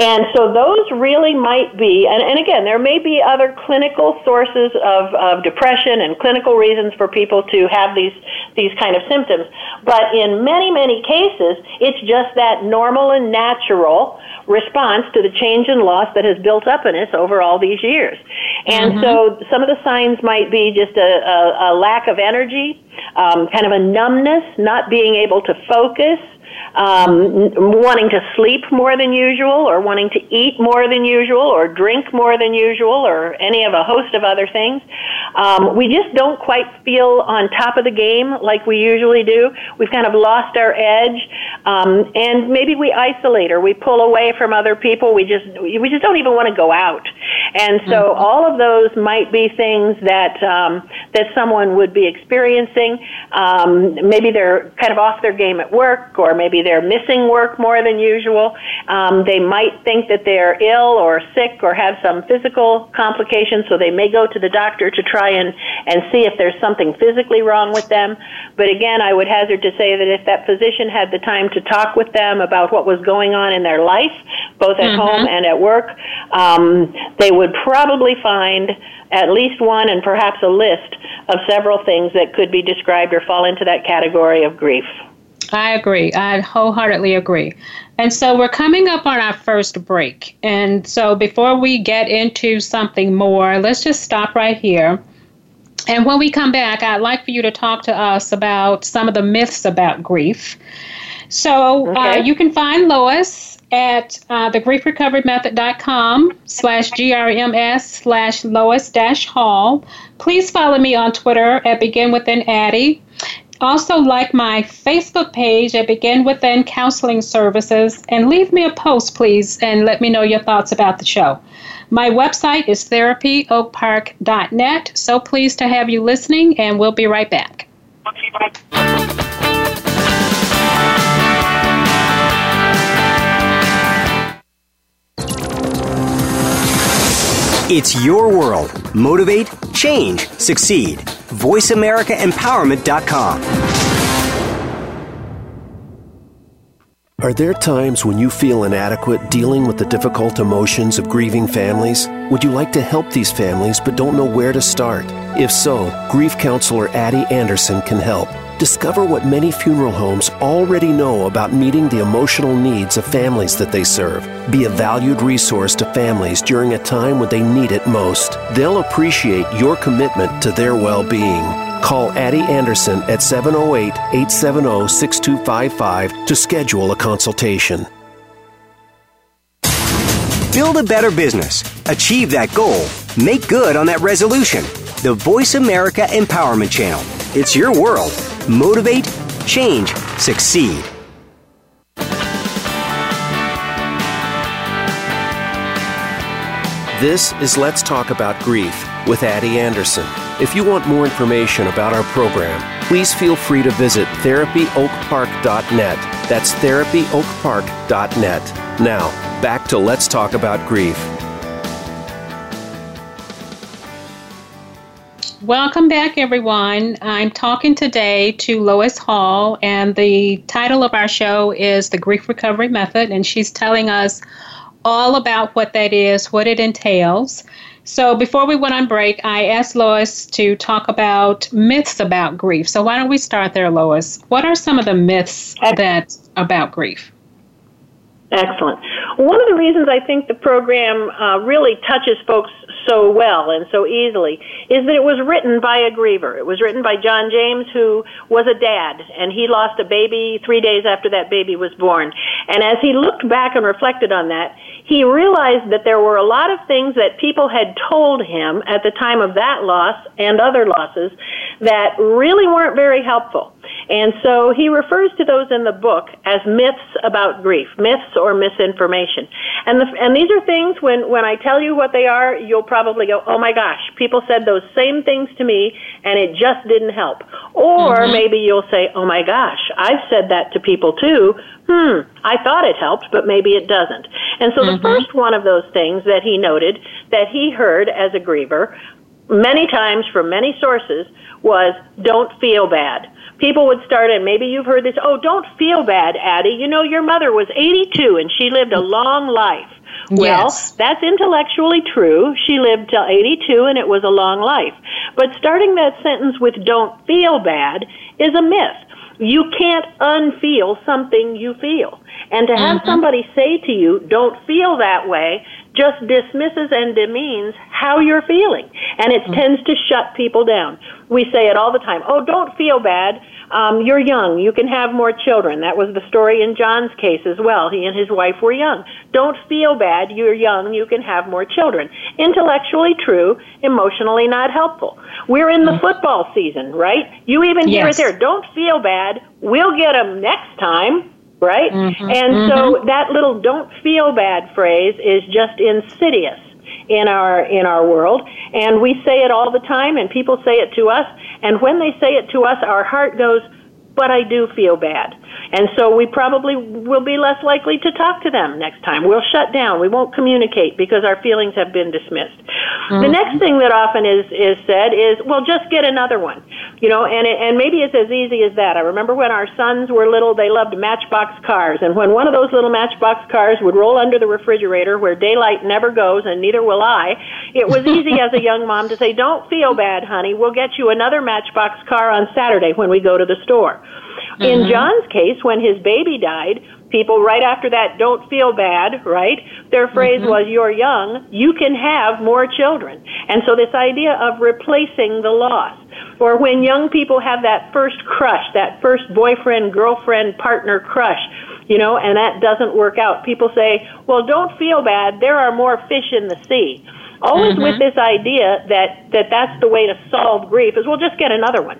And 0.00 0.24
so 0.34 0.52
those 0.52 0.84
really 0.92 1.34
might 1.34 1.76
be, 1.76 2.06
and, 2.08 2.22
and 2.22 2.38
again, 2.38 2.64
there 2.64 2.78
may 2.78 2.98
be 2.98 3.22
other 3.24 3.54
clinical 3.66 4.20
sources 4.24 4.70
of, 4.84 5.14
of 5.14 5.42
depression 5.42 6.00
and 6.00 6.18
clinical 6.18 6.37
reasons 6.46 6.92
for 6.94 7.08
people 7.08 7.42
to 7.42 7.66
have 7.70 7.94
these, 7.94 8.12
these 8.56 8.72
kind 8.78 8.94
of 8.94 9.02
symptoms. 9.08 9.46
But 9.84 10.14
in 10.14 10.44
many, 10.44 10.70
many 10.70 11.02
cases, 11.02 11.56
it's 11.80 12.00
just 12.00 12.34
that 12.36 12.64
normal 12.64 13.10
and 13.10 13.32
natural 13.32 14.20
response 14.46 15.04
to 15.14 15.22
the 15.22 15.30
change 15.30 15.68
and 15.68 15.82
loss 15.82 16.08
that 16.14 16.24
has 16.24 16.38
built 16.38 16.66
up 16.66 16.86
in 16.86 16.94
us 16.94 17.08
over 17.12 17.42
all 17.42 17.58
these 17.58 17.82
years. 17.82 18.18
And 18.68 18.92
mm-hmm. 18.92 19.02
so 19.02 19.40
some 19.50 19.62
of 19.62 19.68
the 19.68 19.82
signs 19.82 20.18
might 20.22 20.50
be 20.50 20.72
just 20.76 20.96
a, 20.96 21.00
a, 21.00 21.72
a 21.72 21.74
lack 21.74 22.06
of 22.06 22.18
energy, 22.18 22.84
um, 23.16 23.48
kind 23.48 23.64
of 23.64 23.72
a 23.72 23.78
numbness, 23.78 24.44
not 24.58 24.90
being 24.90 25.14
able 25.14 25.40
to 25.42 25.54
focus, 25.66 26.20
um, 26.74 27.50
wanting 27.56 28.10
to 28.10 28.20
sleep 28.36 28.60
more 28.70 28.96
than 28.96 29.12
usual, 29.12 29.66
or 29.66 29.80
wanting 29.80 30.10
to 30.10 30.20
eat 30.34 30.60
more 30.60 30.88
than 30.88 31.04
usual, 31.04 31.40
or 31.40 31.66
drink 31.66 32.12
more 32.12 32.38
than 32.38 32.52
usual, 32.52 32.92
or 32.92 33.34
any 33.40 33.64
of 33.64 33.72
a 33.72 33.82
host 33.82 34.14
of 34.14 34.22
other 34.22 34.46
things. 34.52 34.82
Um, 35.34 35.76
we 35.76 35.88
just 35.88 36.14
don't 36.14 36.38
quite 36.38 36.66
feel 36.84 37.24
on 37.26 37.48
top 37.50 37.76
of 37.76 37.84
the 37.84 37.90
game 37.90 38.36
like 38.42 38.66
we 38.66 38.78
usually 38.78 39.24
do. 39.24 39.50
We've 39.78 39.90
kind 39.90 40.06
of 40.06 40.14
lost 40.14 40.56
our 40.56 40.74
edge, 40.74 41.18
um, 41.64 42.12
and 42.14 42.48
maybe 42.48 42.74
we 42.74 42.92
isolate 42.92 43.50
or 43.50 43.60
we 43.60 43.72
pull 43.74 44.00
away 44.00 44.34
from 44.36 44.52
other 44.52 44.76
people. 44.76 45.14
We 45.14 45.24
just 45.24 45.46
we 45.62 45.88
just 45.88 46.02
don't 46.02 46.16
even 46.16 46.32
want 46.32 46.48
to 46.48 46.54
go 46.54 46.70
out, 46.70 47.06
and 47.54 47.80
so 47.86 48.12
mm-hmm. 48.12 48.18
all 48.18 48.50
of 48.50 48.58
those 48.58 48.94
might 48.96 49.32
be 49.32 49.48
things 49.56 49.96
that 50.02 50.42
um, 50.42 50.88
that 51.14 51.26
someone 51.34 51.76
would 51.76 51.92
be 51.94 52.06
experiencing. 52.06 52.98
Um, 53.32 53.94
maybe 54.08 54.30
they're 54.30 54.70
kind 54.80 54.92
of 54.92 54.98
off 54.98 55.22
their 55.22 55.32
game 55.32 55.60
at 55.60 55.72
work, 55.72 56.18
or 56.18 56.34
maybe 56.34 56.62
they're 56.62 56.82
missing 56.82 57.28
work 57.28 57.58
more 57.58 57.82
than 57.82 57.98
usual. 57.98 58.56
Um, 58.88 59.24
they 59.24 59.38
might 59.38 59.82
think 59.84 60.08
that 60.08 60.24
they're 60.24 60.60
ill 60.62 60.98
or 60.98 61.20
sick 61.34 61.62
or 61.62 61.74
have 61.74 61.94
some 62.02 62.22
physical 62.24 62.90
complications, 62.94 63.64
so 63.68 63.78
they 63.78 63.90
may 63.90 64.10
go 64.10 64.26
to 64.26 64.38
the 64.38 64.48
doctor 64.48 64.90
to 64.90 65.02
try 65.02 65.30
and, 65.30 65.54
and 65.86 66.02
see 66.12 66.24
if 66.24 66.34
there's 66.38 66.58
something 66.60 66.94
physically 66.98 67.42
wrong 67.42 67.72
with 67.72 67.88
them. 67.88 68.16
But 68.56 68.68
again, 68.70 69.00
I 69.00 69.12
would 69.12 69.28
hazard 69.28 69.62
to 69.62 69.70
say 69.78 69.96
that 69.96 70.08
if 70.08 70.26
that 70.26 70.46
physician 70.46 70.88
had 70.88 71.10
the 71.10 71.18
time 71.18 71.48
to 71.50 71.60
talk 71.62 71.96
with 71.96 72.12
them 72.12 72.40
about 72.40 72.72
what 72.72 72.86
was 72.86 73.00
going 73.04 73.34
on 73.34 73.52
in 73.52 73.62
their 73.62 73.82
life, 73.84 74.12
both 74.58 74.78
at 74.78 74.90
mm-hmm. 74.90 75.00
home 75.00 75.26
and 75.26 75.46
at 75.46 75.58
work, 75.60 75.90
um, 76.32 76.92
they 77.18 77.30
would 77.38 77.54
probably 77.62 78.16
find 78.20 78.72
at 79.12 79.30
least 79.30 79.60
one 79.60 79.88
and 79.88 80.02
perhaps 80.02 80.42
a 80.42 80.48
list 80.48 80.96
of 81.28 81.38
several 81.48 81.82
things 81.84 82.12
that 82.12 82.34
could 82.34 82.50
be 82.50 82.62
described 82.62 83.14
or 83.14 83.20
fall 83.22 83.44
into 83.44 83.64
that 83.64 83.86
category 83.86 84.42
of 84.44 84.56
grief. 84.56 84.84
I 85.52 85.70
agree. 85.70 86.12
I 86.12 86.40
wholeheartedly 86.40 87.14
agree. 87.14 87.54
And 87.96 88.12
so 88.12 88.36
we're 88.36 88.48
coming 88.48 88.88
up 88.88 89.06
on 89.06 89.18
our 89.18 89.32
first 89.32 89.82
break. 89.84 90.36
And 90.42 90.86
so 90.86 91.14
before 91.14 91.58
we 91.58 91.78
get 91.78 92.08
into 92.08 92.60
something 92.60 93.14
more, 93.14 93.58
let's 93.58 93.82
just 93.82 94.02
stop 94.02 94.34
right 94.34 94.56
here. 94.56 95.02
And 95.86 96.04
when 96.04 96.18
we 96.18 96.30
come 96.30 96.52
back, 96.52 96.82
I'd 96.82 97.00
like 97.00 97.24
for 97.24 97.30
you 97.30 97.40
to 97.40 97.50
talk 97.50 97.82
to 97.84 97.96
us 97.96 98.32
about 98.32 98.84
some 98.84 99.08
of 99.08 99.14
the 99.14 99.22
myths 99.22 99.64
about 99.64 100.02
grief. 100.02 100.58
So 101.28 101.86
uh, 101.86 101.90
okay. 101.90 102.20
uh, 102.20 102.22
you 102.22 102.34
can 102.34 102.52
find 102.52 102.88
Lois 102.88 103.57
at 103.70 104.18
uh, 104.30 104.50
thegriefrecoverymethod.com 104.50 106.38
slash 106.46 106.90
grms 106.92 107.80
slash 107.80 108.44
lois 108.44 108.90
dash 108.90 109.26
hall. 109.26 109.84
Please 110.18 110.50
follow 110.50 110.78
me 110.78 110.94
on 110.94 111.12
Twitter 111.12 111.60
at 111.66 111.80
Begin 111.80 112.12
Within 112.12 112.48
Addie 112.48 113.02
also, 113.60 113.96
like 113.96 114.32
my 114.32 114.62
Facebook 114.62 115.32
page 115.32 115.74
at 115.74 115.88
Begin 115.88 116.24
Within 116.24 116.64
Counseling 116.64 117.22
Services 117.22 118.02
and 118.08 118.28
leave 118.28 118.52
me 118.52 118.64
a 118.64 118.72
post, 118.72 119.14
please, 119.14 119.58
and 119.58 119.84
let 119.84 120.00
me 120.00 120.10
know 120.10 120.22
your 120.22 120.40
thoughts 120.40 120.72
about 120.72 120.98
the 120.98 121.04
show. 121.04 121.38
My 121.90 122.10
website 122.10 122.68
is 122.68 122.84
therapyoakpark.net. 122.88 124.92
So 124.94 125.18
pleased 125.18 125.58
to 125.58 125.68
have 125.68 125.88
you 125.88 126.02
listening, 126.02 126.60
and 126.60 126.78
we'll 126.78 126.92
be 126.92 127.06
right 127.06 127.30
back. 127.30 127.66
It's 137.70 138.02
your 138.02 138.34
world. 138.34 138.72
Motivate, 138.94 139.50
change, 139.74 140.26
succeed 140.30 141.00
VoiceAmericaEmpowerment.com. 141.28 143.42
Are 147.20 147.34
there 147.34 147.52
times 147.52 148.06
when 148.06 148.18
you 148.18 148.30
feel 148.30 148.64
inadequate 148.64 149.30
dealing 149.30 149.66
with 149.66 149.76
the 149.76 149.84
difficult 149.84 150.38
emotions 150.38 150.98
of 150.98 151.10
grieving 151.10 151.46
families? 151.46 152.08
Would 152.30 152.42
you 152.42 152.50
like 152.50 152.72
to 152.72 152.80
help 152.80 153.10
these 153.10 153.30
families 153.30 153.80
but 153.80 153.96
don't 153.96 154.16
know 154.16 154.24
where 154.24 154.52
to 154.52 154.62
start? 154.62 155.04
If 155.38 155.50
so, 155.50 155.90
grief 156.10 156.38
counselor 156.38 156.88
Addie 156.88 157.26
Anderson 157.30 157.82
can 157.82 157.98
help. 157.98 158.30
Discover 158.58 159.04
what 159.04 159.24
many 159.24 159.52
funeral 159.52 159.92
homes 159.92 160.30
already 160.40 160.88
know 160.88 161.26
about 161.26 161.52
meeting 161.52 161.88
the 161.88 162.02
emotional 162.02 162.56
needs 162.56 162.96
of 162.96 163.04
families 163.04 163.56
that 163.56 163.70
they 163.70 163.84
serve. 163.84 164.24
Be 164.50 164.64
a 164.64 164.68
valued 164.68 165.22
resource 165.22 165.76
to 165.76 165.84
families 165.94 166.42
during 166.42 166.74
a 166.74 166.78
time 166.78 167.20
when 167.20 167.28
they 167.28 167.40
need 167.40 167.70
it 167.70 167.86
most. 167.86 168.36
They'll 168.54 168.80
appreciate 168.80 169.46
your 169.54 169.76
commitment 169.76 170.42
to 170.42 170.50
their 170.50 170.74
well 170.74 171.08
being. 171.08 171.44
Call 171.82 172.10
Addie 172.18 172.40
Anderson 172.40 173.00
at 173.04 173.22
708 173.22 173.92
870 173.92 174.88
6255 174.88 176.26
to 176.26 176.34
schedule 176.34 176.90
a 176.90 176.96
consultation. 176.96 177.86
Build 180.52 180.78
a 180.78 180.82
better 180.82 181.12
business. 181.12 181.62
Achieve 181.86 182.32
that 182.32 182.52
goal. 182.52 182.84
Make 183.16 183.46
good 183.46 183.76
on 183.76 183.86
that 183.86 184.00
resolution. 184.00 184.64
The 185.04 185.14
Voice 185.14 185.54
America 185.54 186.06
Empowerment 186.10 186.72
Channel. 186.72 187.04
It's 187.40 187.54
your 187.54 187.72
world 187.80 188.10
motivate, 188.48 189.10
change, 189.46 189.94
succeed. 190.18 190.84
This 197.00 197.32
is 197.34 197.56
Let's 197.56 197.80
Talk 197.80 198.10
About 198.10 198.42
Grief 198.42 198.74
with 199.06 199.22
Addie 199.22 199.60
Anderson. 199.60 200.04
If 200.40 200.56
you 200.56 200.64
want 200.64 200.88
more 200.88 201.04
information 201.04 201.68
about 201.68 201.92
our 201.92 202.02
program, 202.04 202.60
please 202.88 203.14
feel 203.14 203.36
free 203.36 203.62
to 203.62 203.70
visit 203.70 204.08
therapyoakpark.net. 204.22 205.96
That's 206.28 206.52
therapyoakpark.net. 206.54 208.80
Now, 208.80 209.10
back 209.40 209.68
to 209.68 209.78
Let's 209.78 210.08
Talk 210.08 210.32
About 210.32 210.68
Grief. 210.68 210.96
Welcome 215.48 215.88
back, 215.88 216.18
everyone. 216.18 216.98
I'm 217.00 217.30
talking 217.30 217.74
today 217.74 218.32
to 218.32 218.60
Lois 218.60 218.98
Hall, 218.98 219.56
and 219.62 219.94
the 219.94 220.44
title 220.46 220.84
of 220.84 220.92
our 220.92 221.08
show 221.08 221.52
is 221.52 221.88
The 221.88 221.96
Grief 221.96 222.28
Recovery 222.28 222.68
Method, 222.68 223.10
and 223.10 223.24
she's 223.24 223.50
telling 223.50 223.88
us 223.88 224.20
all 224.84 225.16
about 225.16 225.54
what 225.54 225.72
that 225.72 225.94
is, 225.94 226.30
what 226.30 226.46
it 226.46 226.60
entails. 226.60 227.44
So, 227.84 228.14
before 228.14 228.46
we 228.46 228.56
went 228.56 228.74
on 228.74 228.88
break, 228.88 229.22
I 229.24 229.46
asked 229.46 229.74
Lois 229.74 230.26
to 230.26 230.54
talk 230.54 230.86
about 230.86 231.50
myths 231.50 231.98
about 231.98 232.36
grief. 232.36 232.68
So, 232.68 232.82
why 232.82 232.98
don't 232.98 233.08
we 233.08 233.16
start 233.16 233.54
there, 233.54 233.70
Lois? 233.70 234.18
What 234.28 234.44
are 234.44 234.54
some 234.54 234.78
of 234.78 234.84
the 234.84 234.92
myths 234.92 235.54
that 235.62 236.14
about 236.36 236.72
grief? 236.72 237.10
Excellent. 238.30 238.78
One 239.16 239.40
of 239.40 239.48
the 239.48 239.56
reasons 239.56 239.88
I 239.88 240.04
think 240.04 240.28
the 240.28 240.34
program 240.34 241.08
uh, 241.08 241.38
really 241.38 241.76
touches 241.88 242.20
folks 242.26 242.50
so 242.86 243.10
well 243.10 243.50
and 243.50 243.64
so 243.72 243.86
easily 243.86 244.36
is 244.68 244.84
that 244.84 244.94
it 244.94 245.04
was 245.04 245.16
written 245.24 245.60
by 245.60 245.78
a 245.78 245.90
griever. 245.90 246.36
It 246.36 246.44
was 246.44 246.60
written 246.60 246.82
by 246.82 246.96
John 246.96 247.30
James, 247.32 247.64
who 247.72 248.04
was 248.28 248.44
a 248.44 248.52
dad, 248.52 249.00
and 249.16 249.32
he 249.32 249.48
lost 249.48 249.80
a 249.80 249.84
baby 249.84 250.40
three 250.44 250.60
days 250.60 250.84
after 250.84 251.08
that 251.10 251.30
baby 251.30 251.56
was 251.56 251.72
born. 251.80 252.12
And 252.48 252.62
as 252.62 252.76
he 252.80 252.92
looked 252.92 253.28
back 253.28 253.56
and 253.56 253.64
reflected 253.64 254.12
on 254.12 254.28
that, 254.28 254.56
he 254.88 255.04
realized 255.04 255.70
that 255.70 255.84
there 255.84 256.00
were 256.00 256.16
a 256.16 256.24
lot 256.24 256.50
of 256.50 256.58
things 256.66 256.94
that 256.94 257.20
people 257.20 257.46
had 257.46 257.76
told 257.90 258.24
him 258.24 258.62
at 258.66 258.82
the 258.82 258.90
time 258.98 259.20
of 259.20 259.34
that 259.34 259.62
loss 259.62 259.94
and 260.16 260.40
other 260.40 260.64
losses 260.64 261.12
that 261.60 261.92
really 261.98 262.46
weren't 262.46 262.74
very 262.74 263.04
helpful. 263.04 263.52
And 263.90 264.14
so 264.22 264.52
he 264.56 264.68
refers 264.68 265.10
to 265.18 265.24
those 265.24 265.46
in 265.50 265.64
the 265.64 265.72
book 265.72 266.08
as 266.24 266.40
myths 266.46 266.88
about 267.04 267.42
grief, 267.42 267.68
myths 267.76 268.16
or 268.16 268.32
misinformation. 268.32 269.28
And 269.66 269.80
the, 269.80 269.86
and 270.00 270.16
these 270.16 270.30
are 270.30 270.44
things 270.46 270.80
when 270.80 271.08
when 271.10 271.24
I 271.24 271.36
tell 271.36 271.60
you 271.60 271.76
what 271.76 271.92
they 271.92 272.06
are, 272.06 272.36
you'll 272.36 272.62
probably 272.62 273.06
go, 273.06 273.22
"Oh 273.26 273.38
my 273.38 273.52
gosh, 273.52 273.80
people 273.96 274.22
said 274.26 274.46
those 274.46 274.62
same 274.74 275.02
things 275.04 275.28
to 275.36 275.44
me 275.44 275.76
and 276.04 276.18
it 276.18 276.32
just 276.32 276.66
didn't 276.66 276.94
help." 276.94 277.22
Or 277.52 277.96
mm-hmm. 277.96 278.12
maybe 278.12 278.38
you'll 278.38 278.68
say, 278.70 278.88
"Oh 278.94 279.04
my 279.04 279.22
gosh, 279.22 279.60
I've 279.76 280.00
said 280.08 280.30
that 280.30 280.52
to 280.52 280.60
people 280.60 280.94
too." 280.94 281.34
Hmm, 281.68 282.00
I 282.24 282.42
thought 282.42 282.64
it 282.64 282.76
helped, 282.76 283.06
but 283.12 283.26
maybe 283.26 283.50
it 283.50 283.68
doesn't. 283.68 284.06
And 284.40 284.52
so 284.56 284.62
mm-hmm. 284.62 284.76
the 284.76 284.82
first 284.82 285.14
one 285.14 285.34
of 285.34 285.44
those 285.44 285.64
things 285.72 286.02
that 286.04 286.22
he 286.22 286.38
noted 286.38 286.78
that 287.10 287.28
he 287.28 287.50
heard 287.50 287.88
as 287.88 288.14
a 288.14 288.20
griever 288.20 288.78
many 289.28 289.66
times 289.66 290.04
from 290.12 290.30
many 290.30 290.56
sources 290.60 291.06
was 291.42 291.74
don't 292.02 292.32
feel 292.40 292.66
bad. 292.66 293.12
People 293.38 293.66
would 293.66 293.84
start, 293.86 294.10
and 294.10 294.24
maybe 294.24 294.46
you've 294.46 294.66
heard 294.66 294.84
this, 294.84 294.96
oh, 295.02 295.18
don't 295.22 295.46
feel 295.58 295.84
bad, 295.84 296.16
Addie. 296.16 296.56
You 296.58 296.66
know, 296.66 296.82
your 296.82 297.02
mother 297.02 297.30
was 297.30 297.46
82 297.54 298.16
and 298.16 298.30
she 298.36 298.50
lived 298.50 298.72
a 298.72 298.80
long 298.80 299.28
life. 299.28 299.70
Well, 300.10 300.44
yes. 300.44 300.72
that's 300.72 301.02
intellectually 301.02 301.82
true. 301.94 302.34
She 302.46 302.58
lived 302.58 302.90
till 302.90 303.04
82 303.04 303.64
and 303.64 303.78
it 303.78 303.86
was 303.86 304.02
a 304.02 304.08
long 304.08 304.40
life. 304.40 304.74
But 305.16 305.34
starting 305.38 305.74
that 305.76 306.02
sentence 306.02 306.40
with 306.40 306.54
don't 306.64 307.06
feel 307.06 307.38
bad 307.38 307.84
is 308.18 308.34
a 308.34 308.42
myth. 308.42 308.87
You 309.18 309.50
can't 309.58 309.86
unfeel 309.98 310.84
something 310.86 311.36
you 311.36 311.54
feel. 311.60 312.00
And 312.30 312.46
to 312.48 312.56
have 312.56 312.78
mm-hmm. 312.78 312.86
somebody 312.86 313.26
say 313.34 313.58
to 313.66 313.72
you, 313.72 314.00
don't 314.08 314.36
feel 314.46 314.76
that 314.78 315.08
way, 315.08 315.44
just 315.78 316.02
dismisses 316.02 316.74
and 316.74 316.94
demeans 316.94 317.54
how 317.70 318.00
you're 318.00 318.22
feeling. 318.22 318.68
And 318.98 319.12
it 319.12 319.22
mm-hmm. 319.22 319.34
tends 319.34 319.62
to 319.64 319.74
shut 319.86 320.14
people 320.16 320.44
down. 320.44 320.78
We 321.08 321.24
say 321.32 321.46
it 321.46 321.56
all 321.56 321.72
the 321.72 321.78
time. 321.78 322.02
Oh, 322.06 322.24
don't 322.24 322.54
feel 322.56 322.80
bad. 322.80 323.22
Um, 323.50 323.80
you're 323.86 324.00
young. 324.00 324.38
You 324.38 324.52
can 324.52 324.68
have 324.68 324.92
more 324.92 325.12
children. 325.12 325.60
That 325.62 325.76
was 325.76 325.94
the 325.94 326.06
story 326.08 326.42
in 326.42 326.54
John's 326.54 326.90
case 327.00 327.22
as 327.24 327.38
well. 327.38 327.70
He 327.70 327.86
and 327.86 327.96
his 327.96 328.10
wife 328.10 328.42
were 328.42 328.52
young. 328.52 328.84
Don't 329.12 329.36
feel 329.48 329.78
bad. 329.78 330.10
You're 330.10 330.34
young. 330.34 330.74
You 330.74 330.84
can 330.84 331.00
have 331.00 331.28
more 331.28 331.46
children. 331.46 331.88
Intellectually 332.18 332.92
true, 333.02 333.38
emotionally 333.62 334.28
not 334.28 334.50
helpful. 334.50 334.98
We're 335.28 335.48
in 335.48 335.64
the 335.64 335.72
mm-hmm. 335.72 335.80
football 335.80 336.30
season, 336.34 336.72
right? 336.72 337.06
You 337.24 337.44
even 337.44 337.68
hear 337.68 337.88
it 337.88 337.96
there. 337.96 338.18
Don't 338.18 338.44
feel 338.54 338.80
bad. 338.80 339.22
We'll 339.40 339.78
get 339.78 339.92
them 339.92 340.20
next 340.20 340.58
time 340.58 341.14
right? 341.40 341.72
Mm-hmm, 341.72 342.10
and 342.10 342.34
mm-hmm. 342.34 342.50
so 342.50 342.84
that 342.86 343.10
little 343.10 343.40
don't 343.40 343.70
feel 343.82 344.12
bad 344.12 344.54
phrase 344.54 344.94
is 345.02 345.22
just 345.26 345.60
insidious 345.60 346.40
in 346.88 347.08
our 347.08 347.44
in 347.44 347.66
our 347.66 347.86
world 347.86 348.22
and 348.54 348.80
we 348.80 348.94
say 349.04 349.20
it 349.24 349.30
all 349.30 349.50
the 349.50 349.60
time 349.60 349.96
and 349.96 350.08
people 350.10 350.36
say 350.44 350.52
it 350.52 350.72
to 350.74 350.88
us 350.88 351.06
and 351.42 351.60
when 351.60 351.78
they 351.78 351.92
say 352.00 352.12
it 352.16 352.28
to 352.30 352.44
us 352.44 352.56
our 352.62 352.84
heart 352.84 353.18
goes 353.18 353.40
but 353.98 354.10
I 354.10 354.22
do 354.22 354.46
feel 354.54 354.76
bad 354.76 355.18
and 355.52 355.68
so 355.76 355.94
we 355.96 356.06
probably 356.06 356.56
will 356.56 357.04
be 357.04 357.16
less 357.16 357.42
likely 357.42 357.78
to 357.78 357.92
talk 357.92 358.22
to 358.22 358.30
them 358.30 358.58
next 358.58 358.82
time. 358.84 359.08
We'll 359.08 359.24
shut 359.32 359.52
down. 359.52 359.80
We 359.80 359.88
won't 359.88 360.14
communicate 360.14 360.76
because 360.76 361.04
our 361.04 361.20
feelings 361.22 361.54
have 361.54 361.72
been 361.72 361.90
dismissed. 361.90 362.36
Mm-hmm. 362.90 363.02
The 363.02 363.08
next 363.08 363.38
thing 363.38 363.58
that 363.58 363.72
often 363.72 364.04
is, 364.04 364.28
is 364.28 364.60
said 364.66 364.92
is, 364.92 365.16
well, 365.24 365.44
just 365.44 365.70
get 365.70 365.84
another 365.84 366.18
one. 366.18 366.44
You 366.80 366.88
know, 366.88 367.06
and, 367.06 367.26
it, 367.26 367.40
and 367.40 367.56
maybe 367.56 367.80
it's 367.80 367.94
as 367.94 368.12
easy 368.12 368.44
as 368.44 368.56
that. 368.56 368.76
I 368.76 368.80
remember 368.80 369.14
when 369.14 369.32
our 369.32 369.48
sons 369.56 369.90
were 369.90 370.08
little, 370.08 370.34
they 370.34 370.50
loved 370.50 370.76
matchbox 370.76 371.40
cars. 371.46 371.78
And 371.80 371.96
when 371.96 372.12
one 372.12 372.28
of 372.28 372.34
those 372.34 372.52
little 372.52 372.70
matchbox 372.70 373.30
cars 373.32 373.56
would 373.62 373.74
roll 373.74 373.96
under 373.96 374.18
the 374.18 374.26
refrigerator 374.28 374.98
where 374.98 375.16
daylight 375.16 375.64
never 375.64 375.90
goes 375.90 376.24
and 376.26 376.40
neither 376.40 376.62
will 376.62 376.82
I, 376.82 377.16
it 377.54 377.68
was 377.68 377.86
easy 377.86 378.20
as 378.20 378.32
a 378.36 378.42
young 378.42 378.66
mom 378.66 378.90
to 378.90 378.96
say, 378.96 379.14
don't 379.14 379.48
feel 379.48 379.72
bad, 379.72 380.04
honey. 380.04 380.34
We'll 380.34 380.52
get 380.52 380.76
you 380.76 380.90
another 380.90 381.22
matchbox 381.22 381.80
car 381.88 382.10
on 382.10 382.28
Saturday 382.34 382.72
when 382.76 382.90
we 382.90 383.00
go 383.00 383.16
to 383.16 383.24
the 383.24 383.36
store. 383.44 383.80
Mm-hmm. 384.38 384.44
In 384.44 384.70
John's 384.70 385.06
case, 385.10 385.42
when 385.42 385.60
his 385.60 385.82
baby 385.82 386.18
died, 386.18 386.62
people 386.90 387.20
right 387.20 387.42
after 387.42 387.68
that 387.70 387.98
don't 387.98 388.28
feel 388.30 388.52
bad, 388.52 389.04
right? 389.04 389.38
Their 389.70 389.88
phrase 389.88 390.20
mm-hmm. 390.20 390.30
was, 390.30 390.46
You're 390.48 390.70
young, 390.70 391.26
you 391.30 391.52
can 391.54 391.74
have 391.74 392.22
more 392.22 392.46
children. 392.46 393.04
And 393.28 393.42
so, 393.46 393.56
this 393.56 393.74
idea 393.74 394.14
of 394.14 394.40
replacing 394.40 395.22
the 395.22 395.34
loss, 395.34 395.76
or 396.20 396.38
when 396.38 396.62
young 396.62 396.88
people 396.88 397.20
have 397.20 397.42
that 397.42 397.72
first 397.72 397.98
crush, 398.06 398.44
that 398.54 398.80
first 398.80 399.02
boyfriend, 399.14 399.72
girlfriend, 399.72 400.38
partner 400.38 400.80
crush, 400.80 401.20
you 401.66 401.78
know, 401.78 401.98
and 401.98 402.16
that 402.16 402.40
doesn't 402.40 402.76
work 402.76 402.98
out, 402.98 403.24
people 403.24 403.50
say, 403.54 403.88
Well, 404.06 404.24
don't 404.24 404.56
feel 404.58 404.82
bad, 404.82 405.20
there 405.20 405.36
are 405.36 405.54
more 405.54 405.82
fish 405.88 406.12
in 406.12 406.28
the 406.28 406.38
sea. 406.48 406.86
Always 407.20 407.54
mm-hmm. 407.54 407.62
with 407.62 407.78
this 407.78 407.96
idea 407.98 408.64
that, 408.68 409.10
that 409.12 409.26
that's 409.30 409.60
the 409.60 409.68
way 409.68 409.86
to 409.86 409.94
solve 410.10 410.48
grief 410.48 410.74
is 410.76 410.86
we'll 410.86 411.02
just 411.02 411.18
get 411.18 411.32
another 411.32 411.62
one. 411.62 411.78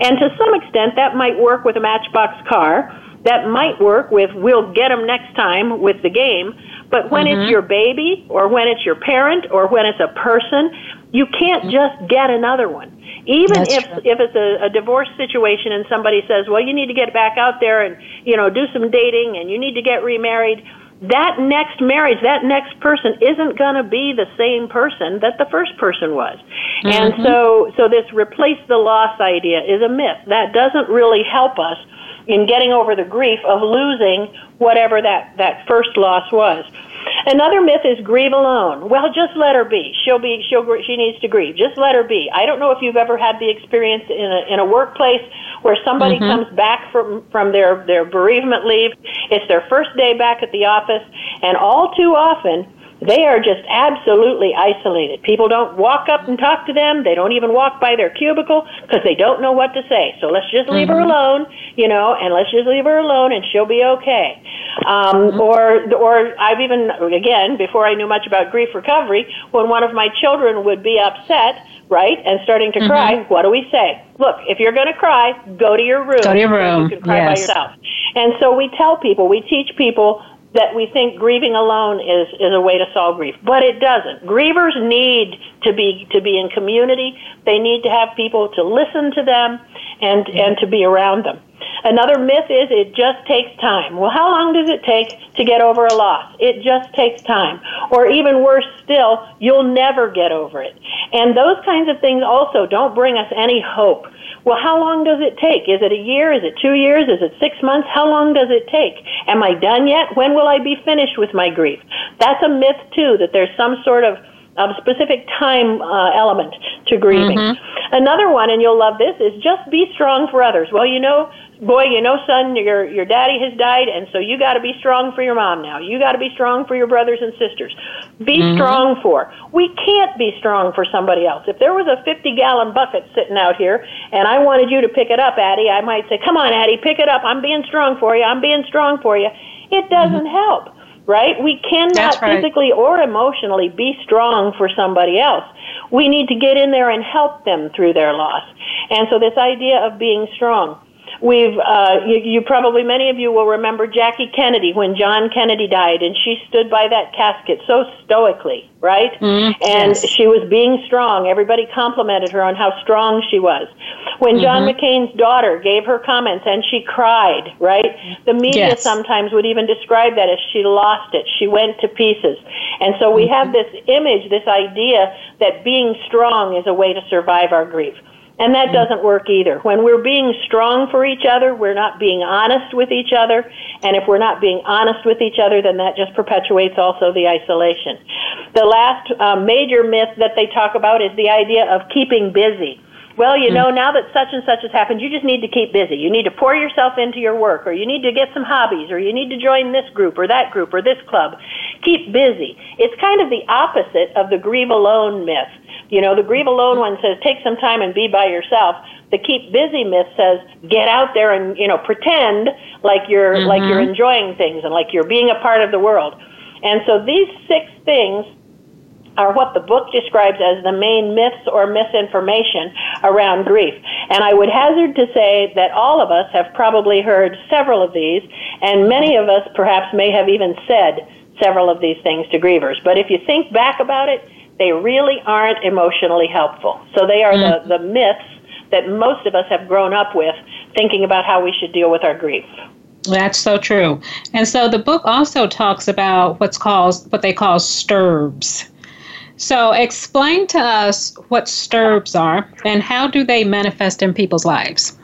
And 0.00 0.18
to 0.18 0.34
some 0.36 0.54
extent 0.54 0.96
that 0.96 1.14
might 1.14 1.38
work 1.38 1.64
with 1.64 1.76
a 1.76 1.80
matchbox 1.80 2.48
car. 2.48 2.90
That 3.24 3.50
might 3.50 3.78
work 3.78 4.10
with 4.10 4.30
we'll 4.34 4.72
get 4.72 4.88
them 4.88 5.06
next 5.06 5.36
time 5.36 5.82
with 5.82 6.00
the 6.02 6.08
game. 6.08 6.54
But 6.90 7.10
when 7.10 7.26
mm-hmm. 7.26 7.42
it's 7.42 7.50
your 7.50 7.60
baby 7.60 8.24
or 8.30 8.48
when 8.48 8.66
it's 8.66 8.84
your 8.84 8.94
parent 8.94 9.44
or 9.50 9.68
when 9.68 9.84
it's 9.84 10.00
a 10.00 10.08
person, 10.18 10.72
you 11.12 11.26
can't 11.26 11.64
mm-hmm. 11.64 11.70
just 11.70 12.10
get 12.10 12.30
another 12.30 12.68
one. 12.68 12.96
Even 13.26 13.60
That's 13.60 13.74
if 13.74 13.84
true. 13.84 14.00
if 14.04 14.18
it's 14.20 14.34
a, 14.34 14.64
a 14.64 14.70
divorce 14.70 15.08
situation 15.16 15.72
and 15.72 15.84
somebody 15.88 16.22
says, 16.26 16.48
"Well, 16.48 16.60
you 16.60 16.72
need 16.72 16.86
to 16.86 16.94
get 16.94 17.12
back 17.12 17.36
out 17.36 17.60
there 17.60 17.84
and 17.84 18.00
you 18.24 18.36
know 18.36 18.48
do 18.48 18.64
some 18.72 18.90
dating 18.90 19.36
and 19.36 19.50
you 19.50 19.58
need 19.58 19.74
to 19.74 19.82
get 19.82 20.02
remarried," 20.02 20.64
that 21.02 21.40
next 21.40 21.80
marriage, 21.80 22.18
that 22.22 22.44
next 22.44 22.78
person 22.80 23.16
isn't 23.22 23.56
going 23.56 23.74
to 23.74 23.82
be 23.82 24.12
the 24.12 24.26
same 24.36 24.68
person 24.68 25.20
that 25.20 25.38
the 25.38 25.46
first 25.50 25.76
person 25.78 26.14
was. 26.14 26.38
Mm-hmm. 26.84 26.88
And 26.88 27.14
so, 27.24 27.72
so 27.76 27.88
this 27.88 28.04
replace 28.12 28.58
the 28.68 28.76
loss 28.76 29.18
idea 29.20 29.60
is 29.62 29.80
a 29.80 29.88
myth. 29.88 30.18
That 30.26 30.52
doesn't 30.52 30.88
really 30.88 31.22
help 31.22 31.58
us 31.58 31.78
in 32.26 32.46
getting 32.46 32.72
over 32.72 32.94
the 32.94 33.04
grief 33.04 33.40
of 33.46 33.62
losing 33.62 34.26
whatever 34.58 35.00
that, 35.00 35.36
that 35.38 35.66
first 35.66 35.96
loss 35.96 36.30
was. 36.32 36.64
Another 37.26 37.60
myth 37.60 37.82
is 37.84 37.98
grieve 38.04 38.32
alone. 38.32 38.88
Well, 38.88 39.08
just 39.12 39.36
let 39.36 39.54
her 39.54 39.64
be. 39.64 39.92
She'll 40.04 40.18
be. 40.18 40.44
She'll. 40.48 40.64
She 40.86 40.96
needs 40.96 41.18
to 41.20 41.28
grieve. 41.28 41.56
Just 41.56 41.76
let 41.76 41.94
her 41.94 42.04
be. 42.04 42.30
I 42.32 42.46
don't 42.46 42.58
know 42.58 42.70
if 42.70 42.78
you've 42.80 42.96
ever 42.96 43.16
had 43.16 43.38
the 43.38 43.48
experience 43.48 44.04
in 44.08 44.24
a 44.24 44.52
in 44.52 44.58
a 44.58 44.64
workplace 44.64 45.22
where 45.62 45.76
somebody 45.84 46.16
mm-hmm. 46.16 46.44
comes 46.44 46.56
back 46.56 46.90
from 46.92 47.24
from 47.30 47.52
their 47.52 47.84
their 47.86 48.04
bereavement 48.04 48.66
leave. 48.66 48.92
It's 49.30 49.46
their 49.48 49.66
first 49.68 49.90
day 49.96 50.16
back 50.16 50.42
at 50.42 50.52
the 50.52 50.64
office, 50.64 51.02
and 51.42 51.56
all 51.56 51.92
too 51.94 52.14
often 52.16 52.66
they 53.00 53.24
are 53.24 53.38
just 53.38 53.64
absolutely 53.68 54.52
isolated. 54.54 55.22
People 55.22 55.48
don't 55.48 55.76
walk 55.76 56.08
up 56.08 56.28
and 56.28 56.38
talk 56.38 56.66
to 56.66 56.72
them. 56.72 57.02
They 57.02 57.14
don't 57.14 57.32
even 57.32 57.52
walk 57.52 57.80
by 57.80 57.96
their 57.96 58.10
cubicle 58.10 58.66
because 58.82 59.00
they 59.04 59.14
don't 59.14 59.40
know 59.40 59.52
what 59.52 59.72
to 59.72 59.82
say. 59.88 60.16
So 60.20 60.28
let's 60.28 60.50
just 60.50 60.68
leave 60.68 60.88
mm-hmm. 60.88 60.96
her 60.96 61.00
alone, 61.00 61.46
you 61.76 61.88
know, 61.88 62.14
and 62.14 62.34
let's 62.34 62.50
just 62.50 62.68
leave 62.68 62.84
her 62.84 62.98
alone 62.98 63.32
and 63.32 63.44
she'll 63.50 63.66
be 63.66 63.82
okay. 63.82 64.42
Um, 64.86 65.32
mm-hmm. 65.32 65.40
Or, 65.40 65.92
or 65.94 66.38
I've 66.38 66.60
even, 66.60 66.90
again, 67.12 67.56
before 67.56 67.86
I 67.86 67.94
knew 67.94 68.06
much 68.06 68.26
about 68.26 68.50
grief 68.50 68.68
recovery, 68.74 69.26
when 69.50 69.68
one 69.68 69.82
of 69.82 69.94
my 69.94 70.08
children 70.20 70.64
would 70.64 70.82
be 70.82 71.00
upset, 71.00 71.64
right, 71.88 72.18
and 72.24 72.38
starting 72.44 72.72
to 72.72 72.80
mm-hmm. 72.80 72.88
cry, 72.88 73.24
what 73.28 73.42
do 73.42 73.50
we 73.50 73.66
say? 73.72 74.04
Look, 74.18 74.36
if 74.46 74.58
you're 74.60 74.72
going 74.72 74.92
to 74.92 74.98
cry, 74.98 75.32
go 75.58 75.76
to 75.76 75.82
your 75.82 76.04
room. 76.04 76.20
Go 76.22 76.34
to 76.34 76.38
your 76.38 76.52
room. 76.52 76.82
You 76.84 76.96
can 76.96 77.02
cry 77.02 77.16
yes. 77.16 77.26
by 77.26 77.40
yourself. 77.40 77.70
And 78.14 78.32
so 78.40 78.54
we 78.54 78.70
tell 78.76 78.96
people, 78.98 79.28
we 79.28 79.40
teach 79.42 79.76
people 79.76 80.22
that 80.54 80.74
we 80.74 80.86
think 80.92 81.18
grieving 81.18 81.54
alone 81.54 82.00
is, 82.00 82.28
is 82.40 82.52
a 82.52 82.60
way 82.60 82.78
to 82.78 82.86
solve 82.92 83.16
grief. 83.16 83.36
But 83.44 83.62
it 83.62 83.78
doesn't. 83.78 84.26
Grievers 84.26 84.74
need 84.82 85.38
to 85.62 85.72
be 85.72 86.08
to 86.10 86.20
be 86.20 86.38
in 86.40 86.48
community. 86.50 87.16
They 87.46 87.58
need 87.58 87.82
to 87.84 87.90
have 87.90 88.16
people 88.16 88.48
to 88.56 88.62
listen 88.62 89.12
to 89.14 89.22
them 89.22 89.60
and, 90.00 90.26
and 90.28 90.56
to 90.58 90.66
be 90.66 90.84
around 90.84 91.24
them. 91.24 91.40
Another 91.84 92.18
myth 92.18 92.50
is 92.50 92.68
it 92.70 92.94
just 92.94 93.26
takes 93.26 93.54
time. 93.60 93.96
Well, 93.96 94.10
how 94.10 94.30
long 94.30 94.52
does 94.52 94.68
it 94.68 94.82
take 94.84 95.08
to 95.36 95.44
get 95.44 95.60
over 95.60 95.86
a 95.86 95.94
loss? 95.94 96.34
It 96.38 96.62
just 96.62 96.92
takes 96.94 97.22
time. 97.22 97.60
Or 97.90 98.06
even 98.06 98.42
worse 98.42 98.66
still, 98.84 99.26
you'll 99.38 99.72
never 99.72 100.10
get 100.10 100.32
over 100.32 100.62
it. 100.62 100.76
And 101.12 101.36
those 101.36 101.56
kinds 101.64 101.88
of 101.88 102.00
things 102.00 102.22
also 102.24 102.66
don't 102.66 102.94
bring 102.94 103.16
us 103.16 103.32
any 103.36 103.64
hope. 103.64 104.06
Well, 104.44 104.58
how 104.60 104.80
long 104.80 105.04
does 105.04 105.20
it 105.20 105.36
take? 105.38 105.68
Is 105.68 105.82
it 105.82 105.92
a 105.92 106.02
year? 106.02 106.32
Is 106.32 106.42
it 106.42 106.54
two 106.60 106.72
years? 106.72 107.04
Is 107.04 107.20
it 107.20 107.32
six 107.40 107.56
months? 107.62 107.88
How 107.92 108.08
long 108.08 108.32
does 108.32 108.48
it 108.48 108.66
take? 108.72 109.04
Am 109.26 109.42
I 109.42 109.52
done 109.54 109.86
yet? 109.86 110.16
When 110.16 110.34
will 110.34 110.48
I 110.48 110.58
be 110.58 110.76
finished 110.84 111.18
with 111.18 111.34
my 111.34 111.50
grief? 111.50 111.80
That's 112.18 112.42
a 112.42 112.48
myth 112.48 112.80
too, 112.94 113.16
that 113.20 113.32
there's 113.32 113.54
some 113.56 113.76
sort 113.84 114.04
of 114.04 114.16
of 114.56 114.70
specific 114.76 115.26
time 115.38 115.80
uh, 115.80 116.10
element 116.10 116.52
to 116.88 116.98
grieving. 116.98 117.38
Mm-hmm. 117.38 117.94
Another 117.96 118.28
one, 118.28 118.50
and 118.50 118.60
you'll 118.60 118.78
love 118.78 118.98
this, 118.98 119.14
is 119.20 119.32
just 119.42 119.62
be 119.70 119.86
strong 119.94 120.28
for 120.30 120.42
others. 120.42 120.68
Well, 120.72 120.84
you 120.84 121.00
know, 121.00 121.30
boy, 121.60 121.84
you 121.84 122.00
know, 122.00 122.16
son, 122.26 122.56
your 122.56 122.88
your 122.88 123.04
daddy 123.04 123.38
has 123.40 123.56
died, 123.58 123.88
and 123.88 124.08
so 124.12 124.18
you 124.18 124.38
got 124.38 124.54
to 124.54 124.60
be 124.60 124.72
strong 124.78 125.12
for 125.14 125.22
your 125.22 125.34
mom 125.34 125.62
now. 125.62 125.78
You 125.78 125.98
got 125.98 126.12
to 126.12 126.18
be 126.18 126.30
strong 126.32 126.66
for 126.66 126.74
your 126.74 126.86
brothers 126.86 127.18
and 127.20 127.32
sisters. 127.36 127.74
Be 128.24 128.40
mm-hmm. 128.40 128.56
strong 128.56 129.00
for. 129.02 129.32
We 129.52 129.68
can't 129.84 130.16
be 130.18 130.34
strong 130.38 130.72
for 130.72 130.84
somebody 130.90 131.26
else. 131.26 131.44
If 131.46 131.58
there 131.58 131.74
was 131.74 131.86
a 131.86 132.02
50 132.04 132.34
gallon 132.36 132.72
bucket 132.72 133.04
sitting 133.14 133.36
out 133.36 133.56
here, 133.56 133.84
and 134.12 134.26
I 134.26 134.38
wanted 134.40 134.70
you 134.70 134.80
to 134.80 134.88
pick 134.88 135.10
it 135.10 135.20
up, 135.20 135.36
Addie, 135.36 135.68
I 135.68 135.80
might 135.82 136.08
say, 136.08 136.18
"Come 136.24 136.36
on, 136.36 136.52
Addie, 136.52 136.78
pick 136.82 136.98
it 136.98 137.08
up. 137.08 137.22
I'm 137.24 137.42
being 137.42 137.62
strong 137.68 137.98
for 138.00 138.16
you. 138.16 138.24
I'm 138.24 138.40
being 138.40 138.64
strong 138.66 139.00
for 139.02 139.16
you." 139.16 139.28
It 139.70 139.88
doesn't 139.90 140.26
mm-hmm. 140.26 140.40
help. 140.48 140.76
Right? 141.06 141.42
We 141.42 141.58
cannot 141.68 142.22
right. 142.22 142.38
physically 142.38 142.70
or 142.70 142.98
emotionally 142.98 143.68
be 143.68 143.98
strong 144.04 144.54
for 144.56 144.68
somebody 144.76 145.18
else. 145.18 145.42
We 145.90 146.06
need 146.06 146.28
to 146.28 146.36
get 146.36 146.56
in 146.56 146.70
there 146.70 146.88
and 146.88 147.02
help 147.02 147.44
them 147.44 147.70
through 147.74 147.94
their 147.94 148.12
loss. 148.12 148.44
And 148.90 149.08
so 149.10 149.18
this 149.18 149.36
idea 149.36 149.80
of 149.80 149.98
being 149.98 150.28
strong 150.36 150.78
We've, 151.22 151.58
uh, 151.58 152.00
you, 152.06 152.16
you 152.24 152.40
probably, 152.40 152.82
many 152.82 153.10
of 153.10 153.18
you 153.18 153.30
will 153.30 153.46
remember 153.46 153.86
Jackie 153.86 154.30
Kennedy 154.34 154.72
when 154.72 154.96
John 154.96 155.28
Kennedy 155.28 155.68
died, 155.68 156.02
and 156.02 156.16
she 156.24 156.42
stood 156.48 156.70
by 156.70 156.88
that 156.88 157.12
casket 157.14 157.60
so 157.66 157.84
stoically, 158.04 158.70
right? 158.80 159.12
Mm, 159.20 159.54
and 159.60 159.92
yes. 159.92 160.06
she 160.08 160.26
was 160.26 160.48
being 160.48 160.82
strong. 160.86 161.28
Everybody 161.28 161.68
complimented 161.74 162.32
her 162.32 162.42
on 162.42 162.54
how 162.56 162.72
strong 162.82 163.22
she 163.30 163.38
was. 163.38 163.68
When 164.18 164.40
John 164.40 164.62
Mm-hmm. 164.62 164.78
McCain's 164.78 165.16
daughter 165.16 165.58
gave 165.58 165.84
her 165.84 165.98
comments 165.98 166.44
and 166.46 166.64
she 166.70 166.82
cried, 166.86 167.52
right? 167.60 167.96
The 168.26 168.34
media 168.34 168.76
Yes. 168.76 168.82
sometimes 168.82 169.32
would 169.32 169.46
even 169.46 169.66
describe 169.66 170.16
that 170.16 170.28
as 170.28 170.38
she 170.52 170.62
lost 170.64 171.14
it. 171.14 171.26
She 171.38 171.46
went 171.46 171.80
to 171.80 171.88
pieces. 171.88 172.36
And 172.80 172.94
so 173.00 173.10
we 173.10 173.26
have 173.28 173.52
this 173.52 173.68
image, 173.86 174.28
this 174.30 174.46
idea 174.46 175.14
that 175.40 175.64
being 175.64 175.94
strong 176.06 176.56
is 176.56 176.66
a 176.66 176.74
way 176.74 176.92
to 176.92 177.00
survive 177.08 177.52
our 177.52 177.64
grief. 177.64 177.94
And 178.40 178.54
that 178.54 178.72
doesn't 178.72 179.04
work 179.04 179.28
either. 179.28 179.58
When 179.60 179.84
we're 179.84 180.02
being 180.02 180.32
strong 180.46 180.88
for 180.90 181.04
each 181.04 181.28
other, 181.28 181.54
we're 181.54 181.76
not 181.76 182.00
being 182.00 182.22
honest 182.22 182.72
with 182.72 182.90
each 182.90 183.12
other. 183.12 183.44
And 183.84 183.94
if 183.96 184.08
we're 184.08 184.16
not 184.16 184.40
being 184.40 184.62
honest 184.64 185.04
with 185.04 185.20
each 185.20 185.38
other, 185.38 185.60
then 185.60 185.76
that 185.76 185.94
just 185.94 186.14
perpetuates 186.16 186.78
also 186.78 187.12
the 187.12 187.28
isolation. 187.28 188.00
The 188.54 188.64
last 188.64 189.12
uh, 189.20 189.36
major 189.36 189.84
myth 189.84 190.16
that 190.16 190.32
they 190.36 190.46
talk 190.46 190.74
about 190.74 191.02
is 191.02 191.14
the 191.20 191.28
idea 191.28 191.68
of 191.68 191.84
keeping 191.92 192.32
busy. 192.32 192.80
Well, 193.20 193.36
you 193.36 193.52
know, 193.52 193.68
now 193.68 193.92
that 193.92 194.08
such 194.16 194.32
and 194.32 194.42
such 194.46 194.62
has 194.62 194.72
happened, 194.72 195.02
you 195.02 195.10
just 195.10 195.24
need 195.24 195.42
to 195.42 195.48
keep 195.48 195.74
busy. 195.74 195.96
You 195.96 196.08
need 196.08 196.24
to 196.24 196.30
pour 196.30 196.54
yourself 196.54 196.96
into 196.96 197.18
your 197.18 197.36
work, 197.36 197.66
or 197.66 197.72
you 197.72 197.84
need 197.84 198.00
to 198.08 198.12
get 198.12 198.32
some 198.32 198.44
hobbies, 198.44 198.90
or 198.90 198.98
you 198.98 199.12
need 199.12 199.28
to 199.28 199.36
join 199.36 199.72
this 199.72 199.84
group, 199.92 200.16
or 200.16 200.26
that 200.26 200.50
group, 200.50 200.72
or 200.72 200.80
this 200.80 200.96
club. 201.06 201.36
Keep 201.84 202.12
busy. 202.12 202.56
It's 202.78 202.98
kind 202.98 203.20
of 203.20 203.28
the 203.28 203.44
opposite 203.46 204.16
of 204.16 204.30
the 204.30 204.38
grieve 204.38 204.70
alone 204.70 205.26
myth. 205.26 205.52
You 205.90 206.00
know, 206.00 206.14
the 206.14 206.22
grieve 206.22 206.46
alone 206.46 206.78
one 206.78 206.96
says 207.02 207.18
take 207.22 207.38
some 207.44 207.56
time 207.56 207.82
and 207.82 207.92
be 207.92 208.08
by 208.08 208.26
yourself. 208.26 208.76
The 209.10 209.18
keep 209.18 209.52
busy 209.52 209.84
myth 209.84 210.06
says 210.16 210.38
get 210.68 210.88
out 210.88 211.14
there 211.14 211.32
and 211.32 211.58
you 211.58 211.66
know 211.66 211.78
pretend 211.78 212.50
like 212.82 213.02
you're 213.08 213.38
like 213.40 213.62
you're 213.62 213.82
mm-hmm. 213.82 213.90
enjoying 213.90 214.36
things 214.36 214.62
and 214.64 214.72
like 214.72 214.92
you're 214.92 215.06
being 215.06 215.30
a 215.30 215.38
part 215.42 215.62
of 215.62 215.70
the 215.70 215.78
world. 215.78 216.14
And 216.62 216.80
so 216.86 217.04
these 217.04 217.28
six 217.48 217.66
things 217.84 218.26
are 219.16 219.32
what 219.32 219.54
the 219.54 219.60
book 219.60 219.90
describes 219.92 220.38
as 220.38 220.62
the 220.62 220.72
main 220.72 221.14
myths 221.14 221.44
or 221.52 221.66
misinformation 221.66 222.72
around 223.02 223.44
grief. 223.44 223.74
And 224.08 224.22
I 224.22 224.32
would 224.32 224.48
hazard 224.48 224.94
to 224.96 225.06
say 225.12 225.52
that 225.56 225.72
all 225.72 226.00
of 226.00 226.10
us 226.10 226.30
have 226.32 226.46
probably 226.54 227.02
heard 227.02 227.36
several 227.50 227.82
of 227.82 227.92
these, 227.92 228.22
and 228.62 228.88
many 228.88 229.16
of 229.16 229.28
us 229.28 229.46
perhaps 229.54 229.92
may 229.94 230.10
have 230.10 230.28
even 230.28 230.54
said 230.66 231.06
several 231.42 231.68
of 231.68 231.80
these 231.80 231.96
things 232.02 232.28
to 232.30 232.38
grievers. 232.38 232.82
But 232.84 232.98
if 232.98 233.10
you 233.10 233.18
think 233.26 233.52
back 233.52 233.80
about 233.80 234.08
it, 234.08 234.22
they 234.60 234.72
really 234.72 235.16
aren't 235.24 235.64
emotionally 235.64 236.28
helpful. 236.28 236.78
So 236.94 237.06
they 237.06 237.24
are 237.24 237.36
the, 237.36 237.64
mm. 237.64 237.68
the 237.68 237.78
myths 237.78 238.68
that 238.70 238.88
most 238.88 239.26
of 239.26 239.34
us 239.34 239.46
have 239.48 239.66
grown 239.66 239.94
up 239.94 240.14
with 240.14 240.34
thinking 240.76 241.02
about 241.02 241.24
how 241.24 241.42
we 241.42 241.52
should 241.58 241.72
deal 241.72 241.90
with 241.90 242.04
our 242.04 242.16
grief. 242.16 242.44
That's 243.04 243.38
so 243.38 243.56
true. 243.56 244.00
And 244.34 244.46
so 244.46 244.68
the 244.68 244.78
book 244.78 245.00
also 245.06 245.46
talks 245.48 245.88
about 245.88 246.38
what's 246.38 246.58
called 246.58 247.10
what 247.10 247.22
they 247.22 247.32
call 247.32 247.58
STERBs. 247.58 248.68
So 249.38 249.72
explain 249.72 250.46
to 250.48 250.58
us 250.58 251.16
what 251.28 251.44
STERBs 251.44 252.14
are 252.14 252.46
and 252.66 252.82
how 252.82 253.08
do 253.08 253.24
they 253.24 253.42
manifest 253.44 254.02
in 254.02 254.12
people's 254.12 254.44
lives? 254.44 254.98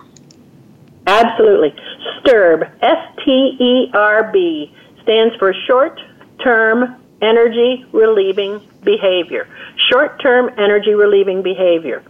Absolutely. 1.06 1.74
STERB, 2.20 2.70
S 2.82 2.98
T 3.24 3.56
E 3.58 3.90
R 3.94 4.30
B, 4.30 4.70
stands 5.02 5.34
for 5.36 5.54
short 5.66 5.98
term 6.44 6.94
energy 7.22 7.84
relieving 7.92 8.60
behavior. 8.84 9.48
Short 9.90 10.20
term 10.22 10.50
energy 10.58 10.94
relieving 10.94 11.42
behavior. 11.42 12.02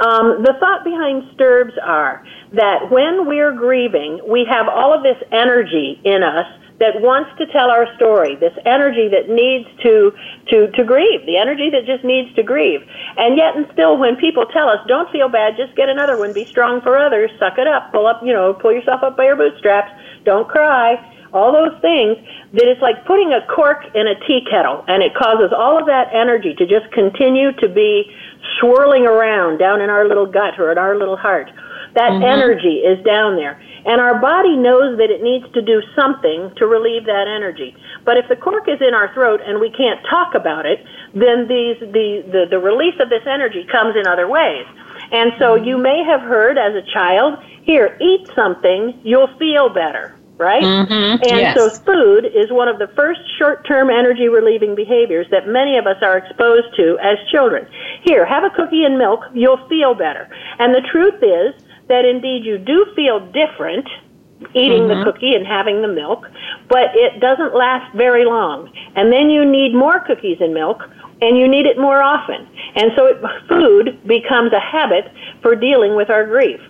Um, 0.00 0.42
the 0.42 0.54
thought 0.60 0.84
behind 0.84 1.36
STERBs 1.36 1.76
are 1.82 2.24
that 2.52 2.90
when 2.90 3.26
we're 3.26 3.52
grieving, 3.52 4.20
we 4.28 4.46
have 4.48 4.68
all 4.68 4.92
of 4.94 5.02
this 5.02 5.20
energy 5.32 6.00
in 6.04 6.22
us 6.22 6.46
that 6.80 7.00
wants 7.00 7.30
to 7.38 7.46
tell 7.54 7.70
our 7.70 7.86
story, 7.94 8.34
this 8.36 8.52
energy 8.66 9.06
that 9.06 9.30
needs 9.30 9.68
to, 9.82 10.10
to, 10.50 10.70
to 10.72 10.82
grieve, 10.82 11.24
the 11.24 11.38
energy 11.38 11.70
that 11.70 11.86
just 11.86 12.02
needs 12.02 12.34
to 12.34 12.42
grieve. 12.42 12.82
And 13.16 13.36
yet 13.38 13.54
and 13.54 13.66
still 13.72 13.96
when 13.96 14.16
people 14.16 14.46
tell 14.46 14.68
us, 14.68 14.82
don't 14.88 15.10
feel 15.12 15.28
bad, 15.28 15.54
just 15.56 15.76
get 15.76 15.88
another 15.88 16.18
one, 16.18 16.32
be 16.32 16.44
strong 16.44 16.80
for 16.80 16.98
others, 16.98 17.30
suck 17.38 17.58
it 17.58 17.68
up, 17.68 17.92
pull 17.92 18.06
up, 18.06 18.22
you 18.24 18.32
know, 18.32 18.54
pull 18.54 18.72
yourself 18.72 19.02
up 19.04 19.16
by 19.16 19.24
your 19.24 19.36
bootstraps, 19.36 19.92
don't 20.24 20.48
cry, 20.48 20.98
all 21.34 21.52
those 21.52 21.74
things, 21.82 22.16
that 22.54 22.64
it's 22.64 22.80
like 22.80 23.04
putting 23.04 23.34
a 23.34 23.44
cork 23.50 23.84
in 23.94 24.06
a 24.06 24.14
tea 24.26 24.46
kettle 24.48 24.84
and 24.86 25.02
it 25.02 25.12
causes 25.14 25.50
all 25.50 25.76
of 25.76 25.86
that 25.86 26.14
energy 26.14 26.54
to 26.54 26.64
just 26.64 26.90
continue 26.92 27.52
to 27.58 27.68
be 27.68 28.14
swirling 28.60 29.04
around 29.04 29.58
down 29.58 29.80
in 29.80 29.90
our 29.90 30.06
little 30.06 30.26
gut 30.26 30.58
or 30.58 30.70
in 30.70 30.78
our 30.78 30.96
little 30.96 31.16
heart. 31.16 31.50
That 31.94 32.10
mm-hmm. 32.10 32.24
energy 32.24 32.82
is 32.86 33.04
down 33.04 33.36
there. 33.36 33.60
And 33.86 34.00
our 34.00 34.18
body 34.18 34.56
knows 34.56 34.96
that 34.98 35.10
it 35.10 35.22
needs 35.22 35.44
to 35.52 35.60
do 35.60 35.82
something 35.94 36.50
to 36.56 36.66
relieve 36.66 37.04
that 37.04 37.28
energy. 37.28 37.76
But 38.04 38.16
if 38.16 38.28
the 38.28 38.36
cork 38.36 38.68
is 38.68 38.80
in 38.80 38.94
our 38.94 39.12
throat 39.12 39.40
and 39.44 39.60
we 39.60 39.70
can't 39.70 40.00
talk 40.08 40.34
about 40.34 40.64
it, 40.64 40.84
then 41.12 41.46
these, 41.48 41.78
the, 41.80 42.24
the, 42.30 42.46
the 42.50 42.58
release 42.58 42.98
of 43.00 43.10
this 43.10 43.22
energy 43.26 43.66
comes 43.70 43.94
in 43.96 44.06
other 44.06 44.26
ways. 44.26 44.66
And 45.12 45.32
so 45.38 45.54
mm-hmm. 45.54 45.64
you 45.64 45.78
may 45.78 46.02
have 46.04 46.22
heard 46.22 46.56
as 46.56 46.74
a 46.74 46.82
child, 46.92 47.38
here, 47.62 47.96
eat 48.00 48.28
something, 48.34 48.98
you'll 49.04 49.32
feel 49.38 49.68
better, 49.68 50.13
right? 50.38 50.62
Mhm, 50.62 51.22
And 51.30 51.40
yes. 51.40 51.56
so 51.56 51.70
food 51.70 52.24
is 52.24 52.50
one 52.50 52.68
of 52.68 52.78
the 52.78 52.88
first 52.88 53.20
short-term 53.38 53.90
energy 53.90 54.28
relieving 54.28 54.74
behaviors 54.74 55.26
that 55.30 55.46
many 55.46 55.76
of 55.78 55.86
us 55.86 56.02
are 56.02 56.18
exposed 56.18 56.74
to 56.76 56.98
as 57.00 57.18
children. 57.30 57.66
Here, 58.02 58.24
have 58.24 58.44
a 58.44 58.50
cookie 58.50 58.84
and 58.84 58.98
milk, 58.98 59.24
you'll 59.32 59.64
feel 59.68 59.94
better. 59.94 60.28
And 60.58 60.74
the 60.74 60.80
truth 60.80 61.22
is 61.22 61.54
that 61.88 62.04
indeed 62.04 62.44
you 62.44 62.58
do 62.58 62.86
feel 62.96 63.20
different 63.20 63.88
eating 64.52 64.88
the 64.88 65.02
cookie 65.04 65.34
and 65.34 65.46
having 65.46 65.80
the 65.80 65.88
milk, 65.88 66.26
but 66.68 66.90
it 66.94 67.20
doesn't 67.20 67.54
last 67.54 67.94
very 67.94 68.24
long. 68.24 68.70
And 68.94 69.12
then 69.12 69.30
you 69.30 69.44
need 69.44 69.74
more 69.74 70.00
cookies 70.00 70.38
and 70.40 70.52
milk 70.52 70.82
and 71.22 71.38
you 71.38 71.48
need 71.48 71.66
it 71.66 71.78
more 71.78 72.02
often. 72.02 72.46
And 72.74 72.92
so 72.96 73.06
it, 73.06 73.16
food 73.48 74.00
becomes 74.06 74.52
a 74.52 74.60
habit 74.60 75.10
for 75.42 75.54
dealing 75.54 75.96
with 75.96 76.10
our 76.10 76.26
grief. 76.26 76.60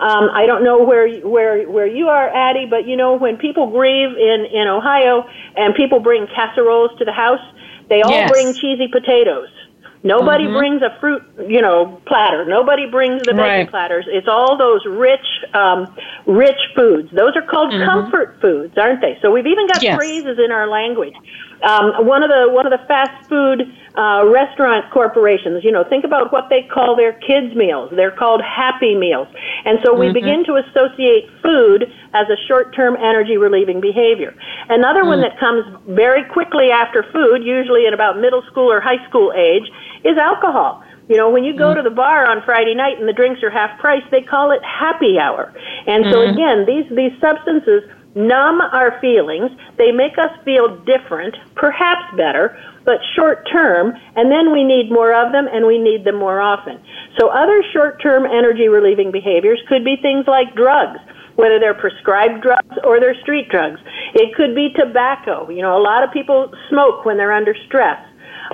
Um, 0.00 0.28
I 0.34 0.46
don't 0.46 0.64
know 0.64 0.82
where 0.84 1.08
where 1.20 1.68
where 1.70 1.86
you 1.86 2.08
are, 2.08 2.28
Addie, 2.28 2.66
but 2.68 2.86
you 2.86 2.96
know 2.96 3.14
when 3.16 3.36
people 3.36 3.70
grieve 3.70 4.10
in 4.16 4.46
in 4.52 4.66
Ohio 4.68 5.24
and 5.56 5.74
people 5.74 6.00
bring 6.00 6.26
casseroles 6.34 6.90
to 6.98 7.04
the 7.04 7.12
house, 7.12 7.40
they 7.88 8.02
all 8.02 8.10
Yes. 8.10 8.30
bring 8.30 8.54
cheesy 8.54 8.88
potatoes. 8.88 9.48
Nobody 10.06 10.46
brings 10.46 10.82
a 10.82 10.90
fruit, 11.00 11.22
you 11.48 11.62
know, 11.62 11.98
platter. 12.06 12.44
Nobody 12.44 12.84
brings 12.90 13.24
the 13.24 13.32
veggie 13.32 13.64
Right. 13.64 13.70
platters. 13.70 14.04
It's 14.06 14.28
all 14.28 14.58
those 14.58 14.84
rich, 14.84 15.24
um, 15.54 15.88
rich 16.26 16.60
foods. 16.76 17.08
Those 17.16 17.32
are 17.36 17.42
called 17.42 17.72
comfort 17.86 18.36
foods, 18.42 18.76
aren't 18.76 19.00
they? 19.00 19.16
So 19.22 19.30
we've 19.30 19.46
even 19.46 19.66
got 19.66 19.80
Yes. 19.82 19.96
phrases 19.96 20.38
in 20.44 20.52
our 20.52 20.68
language. 20.68 21.14
Um, 21.62 22.04
one 22.06 22.22
of 22.22 22.28
the 22.28 22.50
one 22.52 22.66
of 22.66 22.72
the 22.78 22.84
fast 22.86 23.16
food 23.30 23.62
uh, 23.96 24.26
restaurant 24.26 24.90
corporations, 24.90 25.62
you 25.62 25.70
know, 25.70 25.84
think 25.88 26.04
about 26.04 26.32
what 26.32 26.50
they 26.50 26.62
call 26.66 26.96
their 26.96 27.12
kids 27.12 27.54
meals. 27.54 27.92
They're 27.94 28.14
called 28.14 28.42
happy 28.42 28.94
meals, 28.94 29.28
and 29.64 29.78
so 29.84 29.94
we 29.94 30.06
mm-hmm. 30.06 30.14
begin 30.14 30.44
to 30.50 30.58
associate 30.58 31.30
food 31.42 31.86
as 32.12 32.26
a 32.26 32.36
short-term 32.48 32.96
energy 32.96 33.36
relieving 33.36 33.80
behavior. 33.80 34.34
Another 34.68 35.04
one 35.04 35.18
mm. 35.18 35.28
that 35.28 35.38
comes 35.38 35.62
very 35.86 36.24
quickly 36.30 36.70
after 36.70 37.04
food, 37.12 37.42
usually 37.44 37.86
at 37.86 37.94
about 37.94 38.18
middle 38.18 38.42
school 38.50 38.70
or 38.70 38.80
high 38.80 39.02
school 39.08 39.32
age, 39.34 39.70
is 40.04 40.18
alcohol. 40.18 40.82
You 41.08 41.16
know, 41.16 41.28
when 41.28 41.44
you 41.44 41.56
go 41.56 41.70
mm. 41.70 41.76
to 41.76 41.82
the 41.82 41.94
bar 41.94 42.26
on 42.30 42.42
Friday 42.44 42.74
night 42.74 42.98
and 42.98 43.06
the 43.06 43.12
drinks 43.12 43.42
are 43.42 43.50
half 43.50 43.78
price, 43.78 44.02
they 44.10 44.22
call 44.22 44.50
it 44.50 44.60
happy 44.64 45.18
hour. 45.18 45.52
And 45.86 46.06
so 46.10 46.18
mm-hmm. 46.18 46.34
again, 46.34 46.58
these 46.66 46.88
these 46.96 47.12
substances 47.20 47.84
numb 48.14 48.60
our 48.60 48.98
feelings. 49.00 49.50
They 49.76 49.92
make 49.92 50.18
us 50.18 50.30
feel 50.44 50.76
different, 50.84 51.36
perhaps 51.54 52.16
better, 52.16 52.56
but 52.84 52.98
short 53.16 53.48
term, 53.50 53.92
and 54.16 54.30
then 54.30 54.52
we 54.52 54.62
need 54.62 54.90
more 54.90 55.14
of 55.14 55.32
them 55.32 55.46
and 55.50 55.66
we 55.66 55.78
need 55.78 56.04
them 56.04 56.16
more 56.16 56.40
often. 56.40 56.80
So 57.18 57.28
other 57.28 57.62
short 57.72 58.02
term 58.02 58.24
energy 58.24 58.68
relieving 58.68 59.10
behaviors 59.10 59.60
could 59.68 59.84
be 59.84 59.96
things 60.00 60.26
like 60.26 60.54
drugs 60.54 61.00
whether 61.36 61.58
they're 61.58 61.74
prescribed 61.74 62.42
drugs 62.42 62.78
or 62.84 63.00
they're 63.00 63.18
street 63.22 63.48
drugs. 63.48 63.80
It 64.14 64.34
could 64.34 64.54
be 64.54 64.70
tobacco. 64.70 65.50
You 65.50 65.62
know, 65.62 65.76
a 65.76 65.82
lot 65.82 66.04
of 66.04 66.12
people 66.12 66.52
smoke 66.68 67.04
when 67.04 67.16
they're 67.16 67.32
under 67.32 67.56
stress. 67.66 67.98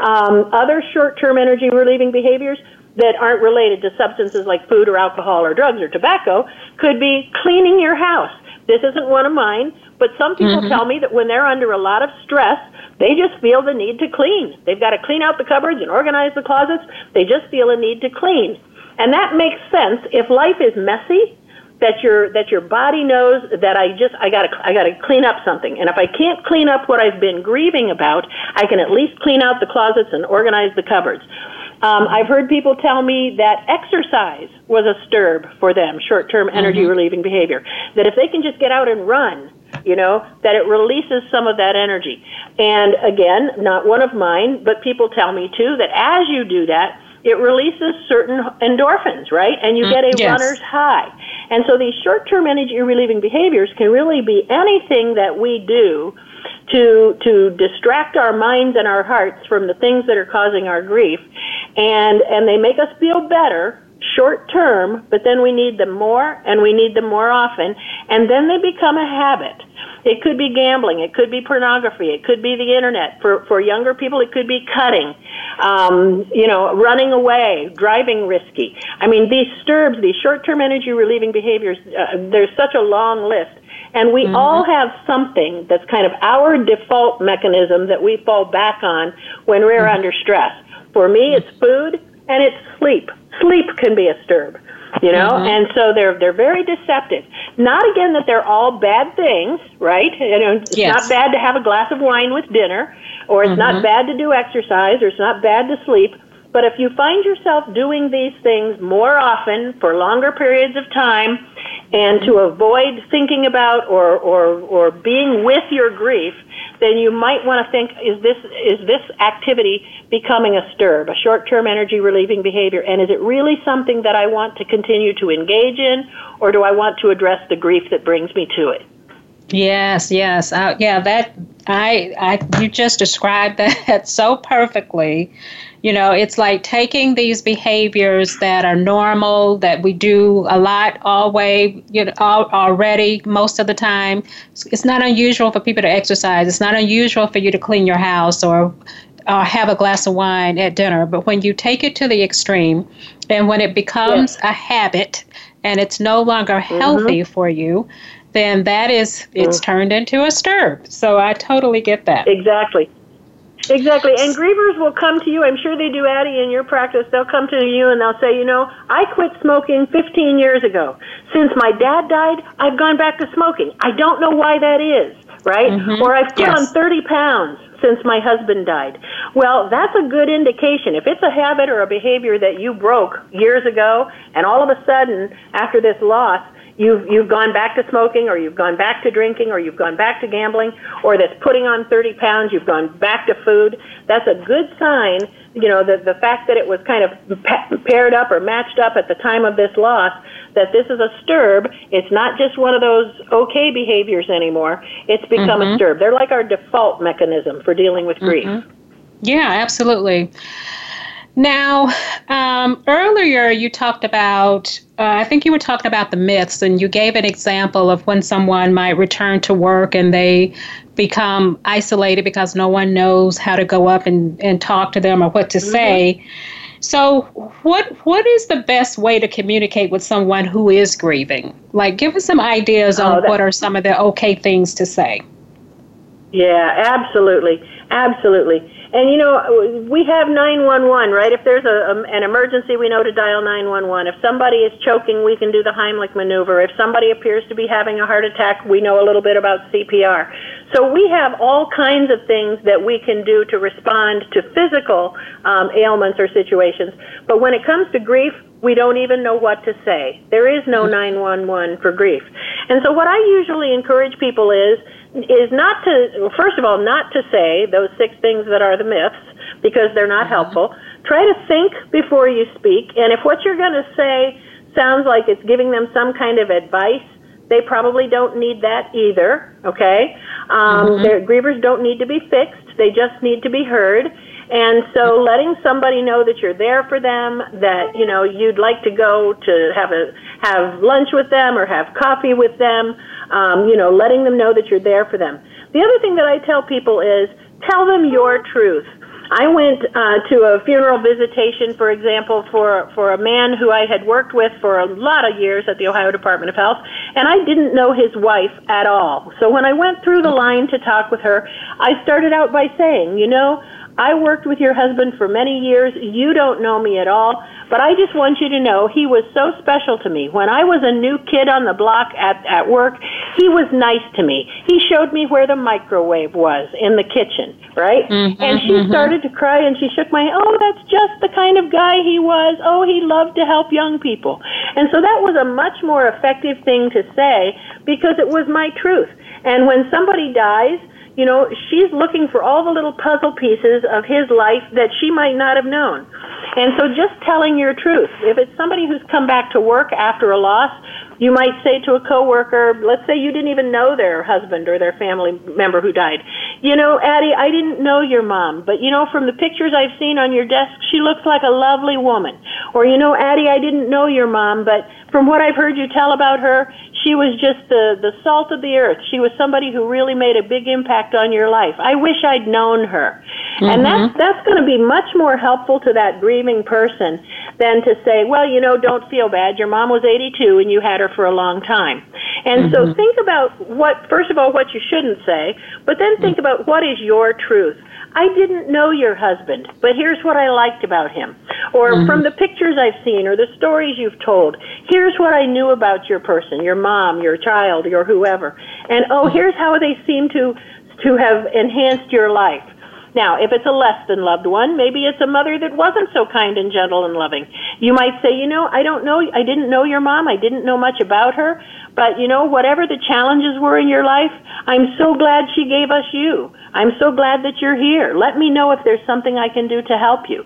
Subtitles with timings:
[0.01, 2.59] Um, other short-term energy relieving behaviors
[2.97, 6.47] that aren't related to substances like food or alcohol or drugs or tobacco
[6.79, 8.33] could be cleaning your house.
[8.71, 10.71] This isn't one of mine, but some people mm-hmm.
[10.71, 12.55] tell me that when they're under a lot of stress,
[13.03, 14.55] they just feel the need to clean.
[14.63, 16.87] They've got to clean out the cupboards and organize the closets.
[17.11, 18.55] They just feel a need to clean.
[19.03, 21.35] And that makes sense if life is messy
[21.81, 24.95] that your that your body knows that I just I got to I got to
[25.03, 25.81] clean up something.
[25.81, 29.19] And if I can't clean up what I've been grieving about, I can at least
[29.19, 31.25] clean out the closets and organize the cupboards.
[31.83, 36.81] Um, I've heard people tell me that exercise was a STERB for them, short-term energy
[36.81, 36.91] mm-hmm.
[36.91, 37.65] relieving behavior.
[37.97, 39.51] That if they can just get out and run,
[39.85, 42.23] you know, that it releases some of that energy.
[42.59, 46.67] And again, not one of mine, but people tell me too that as you do
[46.67, 49.57] that, it releases certain endorphins, right?
[49.63, 50.31] And you mm, get a yes.
[50.31, 51.09] runner's high.
[51.51, 56.15] And so these short-term energy relieving behaviors can really be anything that we do
[56.73, 60.83] to to distract our minds and our hearts from the things that are causing our
[60.83, 61.21] grief
[61.77, 63.83] and and they make us feel better
[64.17, 67.75] short term but then we need them more and we need them more often
[68.09, 69.63] and then they become a habit
[70.05, 71.01] it could be gambling.
[71.01, 72.09] It could be pornography.
[72.09, 73.21] It could be the internet.
[73.21, 75.15] For for younger people, it could be cutting.
[75.61, 78.77] Um, you know, running away, driving risky.
[78.99, 81.77] I mean, these STERBs, these short-term energy relieving behaviors.
[81.87, 83.53] Uh, there's such a long list.
[83.93, 84.37] And we mm-hmm.
[84.37, 89.13] all have something that's kind of our default mechanism that we fall back on
[89.47, 89.97] when we're mm-hmm.
[89.97, 90.53] under stress.
[90.93, 93.11] For me, it's food and it's sleep.
[93.41, 94.61] Sleep can be a STERB
[95.03, 95.47] you know mm-hmm.
[95.47, 97.25] and so they're they're very deceptive
[97.57, 100.95] not again that they're all bad things right you know it's yes.
[100.95, 102.97] not bad to have a glass of wine with dinner
[103.29, 103.61] or it's mm-hmm.
[103.61, 106.15] not bad to do exercise or it's not bad to sleep
[106.53, 111.39] but if you find yourself doing these things more often for longer periods of time
[111.93, 116.35] and to avoid thinking about or or or being with your grief
[116.81, 118.37] then you might want to think is this
[118.67, 123.57] is this activity becoming a STERB, a short-term energy relieving behavior and is it really
[123.65, 126.05] something that I want to continue to engage in
[126.41, 128.83] or do I want to address the grief that brings me to it?
[129.53, 130.53] Yes, yes.
[130.53, 131.35] Uh, yeah, that
[131.71, 135.33] I I you just described that so perfectly
[135.83, 140.99] you know, it's like taking these behaviors that are normal, that we do a lot
[141.03, 144.23] always, you know, already most of the time.
[144.67, 146.49] It's not unusual for people to exercise.
[146.49, 148.75] It's not unusual for you to clean your house or
[149.27, 151.07] or have a glass of wine at dinner.
[151.07, 152.89] But when you take it to the extreme,
[153.29, 154.39] and when it becomes yes.
[154.43, 155.25] a habit
[155.63, 157.33] and it's no longer healthy mm-hmm.
[157.33, 157.87] for you,
[158.33, 159.63] then that is it's mm.
[159.63, 160.91] turned into a STERB.
[160.91, 162.29] So I totally get that.
[162.29, 162.89] Exactly.
[163.69, 164.13] Exactly.
[164.19, 165.45] And grievers will come to you.
[165.45, 167.07] I'm sure they do, Addie, in your practice.
[167.13, 170.97] They'll come to you and they'll say, you know, I quit smoking 15 years ago.
[171.33, 173.73] Since my dad died, I've gone back to smoking.
[173.81, 175.15] I don't know why that is,
[175.45, 175.71] right?
[175.71, 176.03] Mm-hmm.
[176.03, 176.59] Or I've put yes.
[176.59, 178.99] on 30 pounds since my husband died.
[179.35, 180.95] Well, that's a good indication.
[180.95, 184.77] If it's a habit or a behavior that you broke years ago and all of
[184.77, 186.45] a sudden after this loss,
[186.81, 189.97] you've you've gone back to smoking or you've gone back to drinking or you've gone
[189.97, 190.73] back to gambling
[191.05, 193.77] or that's putting on 30 pounds you've gone back to food
[194.09, 195.21] that's a good sign
[195.55, 198.97] you know the the fact that it was kind of paired up or matched up
[198.97, 200.13] at the time of this loss
[200.55, 201.73] that this is a STERB.
[201.93, 204.83] It's not just one of those okay behaviors anymore.
[205.07, 205.75] It's become mm-hmm.
[205.75, 206.01] a STERB.
[206.01, 208.47] They're like our default mechanism for dealing with grief.
[208.47, 208.71] Mm-hmm.
[209.23, 210.33] yeah absolutely
[211.37, 211.91] now,
[212.29, 216.81] um, earlier you talked about, uh, I think you were talking about the myths, and
[216.81, 220.53] you gave an example of when someone might return to work and they
[220.97, 225.23] become isolated because no one knows how to go up and, and talk to them
[225.23, 225.71] or what to mm-hmm.
[225.71, 226.27] say.
[226.81, 227.23] So,
[227.63, 231.55] what what is the best way to communicate with someone who is grieving?
[231.73, 234.87] Like, give us some ideas on oh, what are some of the okay things to
[234.87, 235.21] say.
[236.33, 238.73] Yeah, absolutely, absolutely.
[238.93, 241.33] And you know, we have 911, right?
[241.33, 244.11] If there's a, a, an emergency, we know to dial 911.
[244.11, 246.61] If somebody is choking, we can do the Heimlich maneuver.
[246.61, 249.71] If somebody appears to be having a heart attack, we know a little bit about
[249.71, 250.27] CPR.
[250.75, 255.15] So we have all kinds of things that we can do to respond to physical
[255.45, 256.91] um, ailments or situations.
[257.29, 260.21] But when it comes to grief, we don't even know what to say.
[260.31, 262.23] There is no 911 for grief.
[262.69, 264.79] And so what I usually encourage people is
[265.15, 268.85] is not to, first of all, not to say those six things that are the
[268.85, 269.19] myths
[269.63, 270.75] because they're not helpful.
[271.05, 274.41] Try to think before you speak, and if what you're going to say
[274.75, 277.03] sounds like it's giving them some kind of advice,
[277.49, 280.15] they probably don't need that either, okay?
[280.49, 281.27] Um, mm-hmm.
[281.27, 284.07] Grievers don't need to be fixed, they just need to be heard.
[284.51, 288.83] And so letting somebody know that you're there for them, that, you know, you'd like
[288.83, 290.11] to go to have a,
[290.43, 292.97] have lunch with them or have coffee with them,
[293.31, 295.39] um, you know, letting them know that you're there for them.
[295.73, 297.31] The other thing that I tell people is
[297.71, 298.87] tell them your truth.
[299.31, 303.87] I went uh, to a funeral visitation, for example, for for a man who I
[303.87, 306.79] had worked with for a lot of years at the Ohio Department of Health,
[307.15, 309.31] and I didn't know his wife at all.
[309.39, 311.47] So when I went through the line to talk with her,
[311.79, 313.63] I started out by saying, you know,
[314.01, 315.93] I worked with your husband for many years.
[316.01, 317.37] You don't know me at all,
[317.69, 320.33] but I just want you to know he was so special to me.
[320.33, 322.97] When I was a new kid on the block at, at work,
[323.37, 324.49] he was nice to me.
[324.65, 328.09] He showed me where the microwave was in the kitchen, right?
[328.09, 328.89] Mm-hmm, and she mm-hmm.
[328.89, 330.33] started to cry and she shook my hand.
[330.33, 332.57] Oh, that's just the kind of guy he was.
[332.65, 334.41] Oh, he loved to help young people.
[334.81, 337.53] And so that was a much more effective thing to say
[337.85, 339.13] because it was my truth.
[339.45, 340.81] And when somebody dies,
[341.21, 345.13] you know, she's looking for all the little puzzle pieces of his life that she
[345.13, 346.09] might not have known.
[346.57, 348.09] And so just telling your truth.
[348.25, 350.73] If it's somebody who's come back to work after a loss,
[351.21, 354.81] you might say to a coworker, let's say you didn't even know their husband or
[354.81, 356.25] their family member who died.
[356.65, 359.93] You know, Addie, I didn't know your mom, but you know, from the pictures I've
[360.01, 362.41] seen on your desk, she looks like a lovely woman.
[362.73, 365.93] Or, you know, Addie, I didn't know your mom, but from what I've heard you
[365.93, 366.73] tell about her,
[367.03, 368.99] she was just the, the salt of the earth.
[369.11, 371.75] She was somebody who really made a big impact on your life.
[371.79, 373.23] I wish I'd known her.
[373.61, 373.65] Mm-hmm.
[373.65, 377.21] And that's, that's going to be much more helpful to that grieving person
[377.59, 379.59] than to say, well, you know, don't feel bad.
[379.59, 382.05] Your mom was 82 and you had her for a long time.
[382.45, 382.75] And mm-hmm.
[382.75, 386.47] so think about what, first of all, what you shouldn't say, but then think mm-hmm.
[386.47, 387.77] about what is your truth.
[388.15, 391.37] I didn't know your husband, but here's what I liked about him.
[391.73, 392.07] Or mm-hmm.
[392.07, 394.57] from the pictures I've seen or the stories you've told,
[394.89, 398.59] here's what I knew about your person, your mom, your child, your whoever.
[398.89, 399.37] And oh, mm-hmm.
[399.37, 400.55] here's how they seem to
[401.05, 402.63] to have enhanced your life.
[403.15, 406.27] Now, if it's a less than loved one, maybe it's a mother that wasn't so
[406.31, 407.47] kind and gentle and loving.
[407.81, 410.65] You might say, you know, I don't know, I didn't know your mom, I didn't
[410.65, 411.63] know much about her,
[411.97, 414.31] but you know, whatever the challenges were in your life,
[414.67, 416.53] I'm so glad she gave us you.
[416.73, 418.15] I'm so glad that you're here.
[418.15, 420.45] Let me know if there's something I can do to help you.